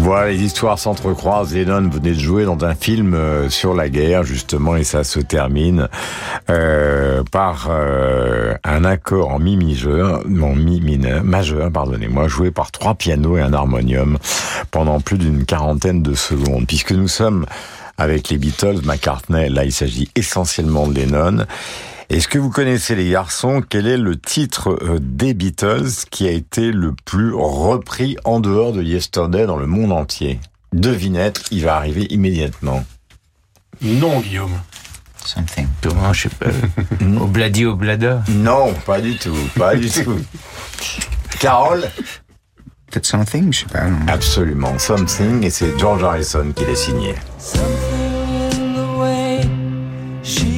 Voilà, 0.00 0.30
les 0.30 0.42
histoires 0.42 0.78
s'entrecroisent. 0.78 1.52
Lennon 1.52 1.88
venait 1.88 2.12
de 2.12 2.18
jouer 2.18 2.44
dans 2.44 2.64
un 2.64 2.74
film 2.76 3.14
euh, 3.14 3.50
sur 3.50 3.74
la 3.74 3.88
guerre, 3.88 4.22
justement, 4.22 4.76
et 4.76 4.84
ça 4.84 5.02
se 5.02 5.18
termine 5.18 5.88
euh, 6.50 7.24
par 7.32 7.66
euh, 7.68 8.54
un 8.62 8.84
accord 8.84 9.30
en 9.30 9.40
mi 9.40 9.56
majeur, 9.56 10.22
non 10.26 10.54
mi 10.54 10.80
mineur, 10.80 11.24
majeur, 11.24 11.72
pardonnez-moi, 11.72 12.28
joué 12.28 12.52
par 12.52 12.70
trois 12.70 12.94
pianos 12.94 13.38
et 13.38 13.40
un 13.40 13.52
harmonium 13.52 14.18
pendant 14.70 15.00
plus 15.00 15.18
d'une 15.18 15.44
quarantaine 15.44 16.00
de 16.00 16.14
secondes, 16.14 16.66
puisque 16.66 16.92
nous 16.92 17.08
sommes 17.08 17.44
avec 17.98 18.28
les 18.28 18.38
Beatles, 18.38 18.82
McCartney, 18.84 19.48
là 19.48 19.64
il 19.64 19.72
s'agit 19.72 20.08
essentiellement 20.14 20.86
de 20.86 20.94
Lennon. 20.94 21.44
Est-ce 22.10 22.26
que 22.28 22.38
vous 22.38 22.48
connaissez 22.50 22.94
les 22.94 23.10
garçons? 23.10 23.62
Quel 23.68 23.86
est 23.86 23.98
le 23.98 24.18
titre 24.18 24.78
euh, 24.82 24.98
des 25.00 25.34
Beatles 25.34 25.90
qui 26.10 26.26
a 26.26 26.30
été 26.30 26.72
le 26.72 26.94
plus 27.04 27.34
repris 27.34 28.16
en 28.24 28.40
dehors 28.40 28.72
de 28.72 28.82
Yesterday 28.82 29.44
dans 29.46 29.58
le 29.58 29.66
monde 29.66 29.92
entier? 29.92 30.40
Devinette, 30.72 31.42
il 31.50 31.64
va 31.64 31.76
arriver 31.76 32.06
immédiatement. 32.10 32.84
Non, 33.82 34.20
Guillaume. 34.20 34.58
Something. 35.24 35.66
Comment, 35.82 36.12
je 36.14 36.22
sais 36.22 36.28
pas. 36.34 36.46
Obladi 37.20 37.66
Oblada 37.66 38.22
Non, 38.30 38.72
pas 38.86 39.00
du 39.02 39.16
tout, 39.18 39.36
pas 39.56 39.76
du 39.76 39.90
tout. 39.90 40.18
Carole? 41.40 41.82
Peut-être 42.90 43.04
Something, 43.06 43.52
je 43.52 43.58
sais 43.60 43.66
pas. 43.66 43.84
non. 43.84 43.98
Absolument, 44.08 44.78
Something, 44.78 45.44
et 45.44 45.50
c'est 45.50 45.78
George 45.78 46.02
Harrison 46.02 46.52
qui 46.56 46.64
l'a 46.64 46.74
signé. 46.74 47.14
Something 47.38 48.52
in 48.54 48.74
the 48.74 48.98
way 48.98 49.40
she 50.22 50.57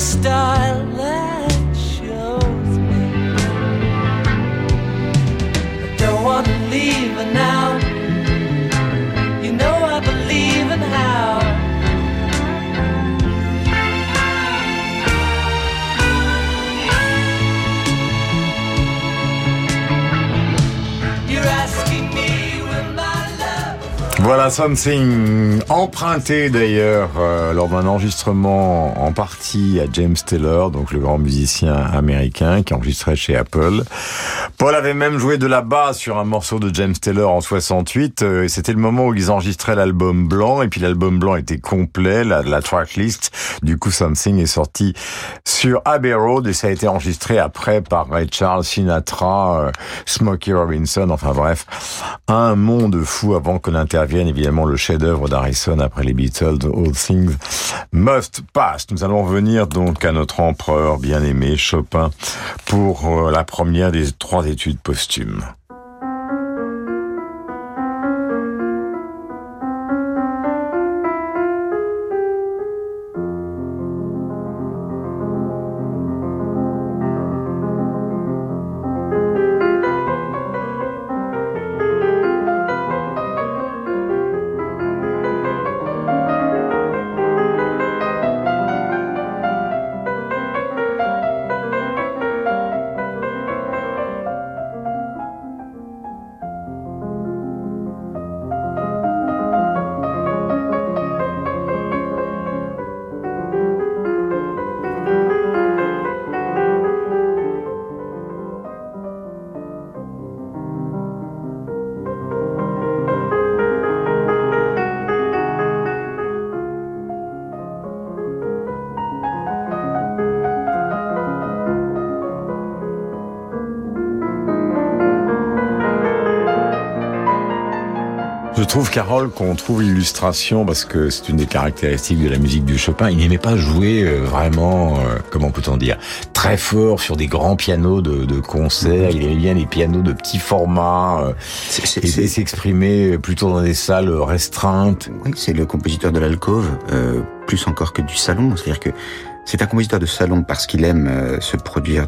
Style 0.00 0.86
that 0.96 1.76
shows 1.76 2.78
me 2.78 3.34
I 5.84 5.96
don't 5.98 6.24
want 6.24 6.46
to 6.46 6.58
leave 6.70 7.12
her 7.12 7.30
now. 7.34 7.69
Voilà 24.22 24.50
Something, 24.50 25.62
emprunté 25.70 26.50
d'ailleurs 26.50 27.08
euh, 27.18 27.54
lors 27.54 27.68
d'un 27.68 27.86
enregistrement 27.86 29.02
en 29.02 29.12
partie 29.12 29.80
à 29.80 29.86
James 29.90 30.14
Taylor, 30.14 30.70
donc 30.70 30.92
le 30.92 30.98
grand 30.98 31.16
musicien 31.16 31.72
américain 31.74 32.62
qui 32.62 32.74
enregistrait 32.74 33.16
chez 33.16 33.34
Apple. 33.34 33.82
Paul 34.58 34.74
avait 34.74 34.92
même 34.92 35.16
joué 35.16 35.38
de 35.38 35.46
la 35.46 35.62
basse 35.62 35.96
sur 35.96 36.18
un 36.18 36.24
morceau 36.24 36.58
de 36.58 36.72
James 36.74 36.92
Taylor 36.92 37.32
en 37.32 37.40
68, 37.40 38.22
euh, 38.22 38.44
et 38.44 38.48
c'était 38.48 38.74
le 38.74 38.78
moment 38.78 39.06
où 39.06 39.14
ils 39.14 39.30
enregistraient 39.30 39.74
l'album 39.74 40.28
blanc, 40.28 40.60
et 40.60 40.68
puis 40.68 40.82
l'album 40.82 41.18
blanc 41.18 41.36
était 41.36 41.58
complet, 41.58 42.22
la, 42.22 42.42
la 42.42 42.60
tracklist, 42.60 43.30
du 43.62 43.78
coup 43.78 43.90
Something 43.90 44.38
est 44.38 44.46
sorti 44.46 44.92
sur 45.46 45.80
Abbey 45.86 46.12
Road, 46.12 46.46
et 46.46 46.52
ça 46.52 46.66
a 46.66 46.70
été 46.70 46.86
enregistré 46.86 47.38
après 47.38 47.80
par 47.80 48.10
Ray 48.10 48.28
Charles, 48.30 48.64
Sinatra, 48.64 49.62
euh, 49.62 49.70
Smokey 50.04 50.52
Robinson, 50.52 51.08
enfin 51.08 51.32
bref, 51.32 51.64
un 52.28 52.54
monde 52.54 53.02
fou 53.02 53.34
avant 53.34 53.58
qu'on 53.58 53.74
intervienne 54.10 54.28
évidemment 54.28 54.64
le 54.64 54.74
chef-d'œuvre 54.74 55.28
d'Harrison 55.28 55.78
après 55.78 56.02
les 56.02 56.14
Beatles, 56.14 56.58
All 56.64 56.90
Things 56.90 57.36
Must 57.92 58.42
Pass. 58.52 58.88
Nous 58.90 59.04
allons 59.04 59.22
venir 59.22 59.68
donc 59.68 60.04
à 60.04 60.10
notre 60.10 60.40
empereur 60.40 60.98
bien-aimé 60.98 61.56
Chopin 61.56 62.10
pour 62.66 63.06
euh, 63.06 63.30
la 63.30 63.44
première 63.44 63.92
des 63.92 64.10
trois 64.10 64.48
études 64.48 64.80
posthumes. 64.80 65.44
Trouve, 128.90 129.04
Carole, 129.04 129.30
qu'on 129.30 129.54
trouve 129.54 129.82
l'illustration, 129.82 130.64
parce 130.64 130.84
que 130.84 131.10
c'est 131.10 131.28
une 131.28 131.36
des 131.36 131.46
caractéristiques 131.46 132.22
de 132.22 132.28
la 132.28 132.38
musique 132.38 132.64
du 132.64 132.76
Chopin, 132.76 133.10
il 133.10 133.18
n'aimait 133.18 133.38
pas 133.38 133.56
jouer 133.56 134.02
euh, 134.02 134.20
vraiment, 134.24 134.98
euh, 134.98 135.18
comment 135.30 135.50
peut-on 135.50 135.76
dire, 135.76 135.98
très 136.32 136.56
fort 136.56 137.00
sur 137.00 137.16
des 137.16 137.26
grands 137.26 137.56
pianos 137.56 138.00
de, 138.02 138.24
de 138.24 138.40
concert, 138.40 139.10
il 139.10 139.22
aimait 139.22 139.36
bien 139.36 139.54
les 139.54 139.66
pianos 139.66 140.02
de 140.02 140.12
petit 140.12 140.38
format, 140.38 141.22
euh, 141.22 141.32
et 142.02 142.26
s'exprimer 142.26 143.18
plutôt 143.18 143.50
dans 143.50 143.62
des 143.62 143.74
salles 143.74 144.10
restreintes. 144.10 145.10
Oui, 145.24 145.32
c'est 145.36 145.52
le 145.52 145.66
compositeur 145.66 146.12
de 146.12 146.18
l'alcôve, 146.18 146.68
euh, 146.92 147.22
plus 147.46 147.66
encore 147.66 147.92
que 147.92 148.02
du 148.02 148.16
salon, 148.16 148.54
c'est-à-dire 148.56 148.80
que 148.80 148.90
c'est 149.44 149.62
un 149.62 149.66
compositeur 149.66 149.98
de 149.98 150.06
salon 150.06 150.42
parce 150.42 150.66
qu'il 150.66 150.84
aime 150.84 151.08
euh, 151.08 151.40
se 151.40 151.56
produire 151.56 152.06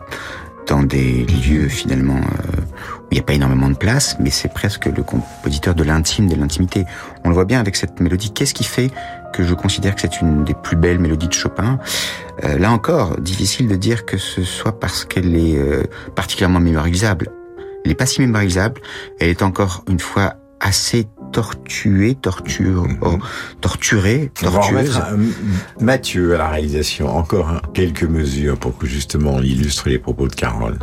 dans 0.67 0.83
des 0.83 1.25
lieux 1.25 1.69
finalement 1.69 2.17
euh, 2.17 2.61
où 3.01 3.09
il 3.11 3.15
n'y 3.15 3.21
a 3.21 3.23
pas 3.23 3.35
énormément 3.35 3.69
de 3.69 3.77
place, 3.77 4.17
mais 4.21 4.31
c'est 4.31 4.53
presque 4.53 4.87
le 4.87 5.03
compositeur 5.03 5.75
de 5.75 5.85
l'intime, 5.85 6.29
de 6.29 6.35
l'intimité. 6.35 6.85
On 7.25 7.29
le 7.29 7.35
voit 7.35 7.45
bien 7.45 7.61
avec 7.61 7.77
cette 7.77 8.01
mélodie. 8.01 8.33
Qu'est-ce 8.33 8.55
qui 8.55 8.65
fait 8.65 8.91
que 9.33 9.43
je 9.43 9.55
considère 9.55 9.95
que 9.95 10.01
c'est 10.01 10.21
une 10.21 10.45
des 10.45 10.55
plus 10.55 10.77
belles 10.77 10.99
mélodies 10.99 11.29
de 11.29 11.33
Chopin? 11.33 11.79
Euh, 12.45 12.59
Là 12.59 12.71
encore, 12.71 13.21
difficile 13.21 13.69
de 13.69 13.77
dire 13.77 14.05
que 14.05 14.19
ce 14.19 14.45
soit 14.45 14.79
parce 14.79 15.05
qu'elle 15.05 15.35
est 15.35 15.59
euh, 15.59 15.83
particulièrement 16.15 16.61
mémorisable. 16.61 17.29
Elle 17.85 17.91
n'est 17.91 17.97
pas 17.97 18.07
si 18.07 18.21
mémorisable. 18.21 18.81
Elle 19.19 19.31
est 19.31 19.43
encore 19.43 19.85
une 19.89 19.99
fois 19.99 20.37
assez 20.63 21.07
tortuée, 21.33 22.15
torture, 22.15 22.87
oh, 23.03 23.11
va 23.11 23.19
tortueuse. 23.61 24.97
un- 24.99 25.85
Mathieu 25.85 26.35
à 26.35 26.39
la 26.39 26.49
réalisation. 26.49 27.15
Encore 27.17 27.61
quelques 27.75 28.05
mesures 28.05 28.57
pour 28.57 28.77
que 28.79 28.87
justement 28.87 29.33
on 29.35 29.43
illustre 29.43 29.89
les 29.89 29.99
propos 29.99 30.29
de 30.29 30.35
Carole. 30.35 30.79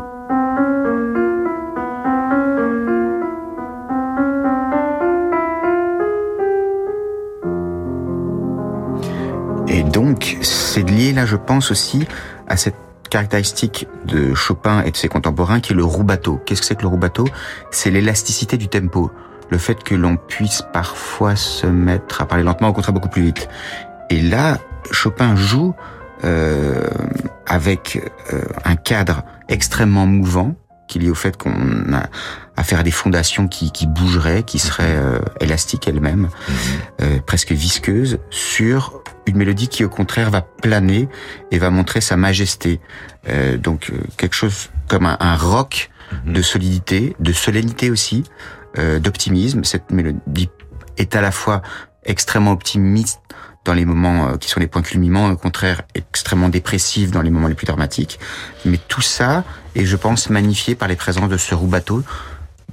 Et 9.67 9.84
donc, 9.84 10.38
c'est 10.41 10.84
lié 10.89 11.13
là, 11.13 11.25
je 11.25 11.36
pense 11.36 11.71
aussi, 11.71 12.07
à 12.47 12.57
cette 12.57 12.75
caractéristique 13.09 13.88
de 14.05 14.34
Chopin 14.34 14.84
et 14.84 14.91
de 14.91 14.97
ses 14.97 15.07
contemporains 15.07 15.59
qui 15.59 15.73
est 15.73 15.75
le 15.75 15.84
rubato. 15.86 16.39
Qu'est-ce 16.45 16.61
que 16.61 16.67
c'est 16.67 16.75
que 16.75 16.82
le 16.84 16.88
rubato? 16.88 17.25
C'est 17.71 17.91
l'élasticité 17.91 18.57
du 18.57 18.67
tempo. 18.67 19.11
Le 19.50 19.58
fait 19.58 19.84
que 19.84 19.95
l'on 19.95 20.18
puisse 20.18 20.62
parfois 20.74 21.36
se 21.36 21.68
mettre 21.68 22.22
à 22.22 22.28
parler 22.28 22.43
lentement, 22.43 22.70
au 22.70 22.74
contraire 22.74 22.93
beaucoup 22.93 23.10
plus 23.10 23.24
vite. 23.24 23.50
Et 24.10 24.22
là, 24.22 24.58
Chopin 24.91 25.36
joue 25.36 25.76
euh, 26.24 26.88
avec 27.45 28.02
euh, 28.34 28.41
un 28.66 28.76
cadre 28.76 29.24
extrêmement 29.47 30.06
mouvant 30.06 30.56
qui 30.89 30.97
est 30.97 31.02
lié 31.02 31.10
au 31.10 31.16
fait 31.16 31.38
qu'on 31.38 31.93
a 31.93 32.10
affaire 32.58 32.80
à 32.80 32.84
des 32.84 32.91
fondations 32.91 33.47
qui, 33.47 33.72
qui 33.72 33.88
bougeraient, 33.88 34.43
qui 34.43 34.60
seraient 34.60 34.97
euh, 34.97 35.20
élastiques 35.39 35.88
elles-mêmes, 35.88 36.30
euh, 37.02 37.20
presque 37.26 37.54
visqueuses, 37.54 38.20
sur 38.32 39.02
une 39.28 39.38
mélodie 39.38 39.70
qui 39.70 39.86
au 39.86 39.89
contraire 39.89 40.30
va 40.30 40.41
planer 40.41 41.08
et 41.52 41.60
va 41.60 41.70
montrer 41.70 42.02
sa 42.02 42.18
majesté. 42.18 42.82
Euh, 43.30 43.58
donc 43.58 43.91
euh, 43.91 43.97
quelque 44.18 44.36
chose 44.36 44.72
comme 44.89 45.06
un, 45.06 45.16
un 45.20 45.36
rock 45.36 45.89
de 46.26 46.41
solidité, 46.41 47.16
de 47.20 47.32
solennité 47.32 47.91
aussi, 47.91 48.24
d'optimisme. 48.76 49.63
Cette 49.63 49.91
mélodie 49.91 50.49
est 50.97 51.15
à 51.15 51.22
la 51.22 51.32
fois 51.32 51.61
extrêmement 52.05 52.51
optimiste 52.51 53.22
dans 53.65 53.74
les 53.74 53.86
moments 53.86 54.30
euh, 54.30 54.38
qui 54.38 54.49
sont 54.49 54.59
les 54.59 54.67
points 54.67 54.82
culminants, 54.82 55.32
au 55.32 55.36
contraire 55.36 55.84
extrêmement 55.93 56.49
dépressive 56.49 57.11
dans 57.11 57.22
les 57.22 57.30
moments 57.30 57.47
les 57.47 57.55
plus 57.55 57.67
dramatiques. 57.67 58.20
Mais 58.65 58.80
tout 58.88 59.01
ça 59.01 59.43
est, 59.76 59.86
je 59.86 59.95
pense, 59.95 60.30
magnifié 60.30 60.76
par 60.76 60.88
les 60.88 60.95
présences 60.95 61.30
de 61.30 61.38
ce 61.38 61.53
rubato, 61.55 62.03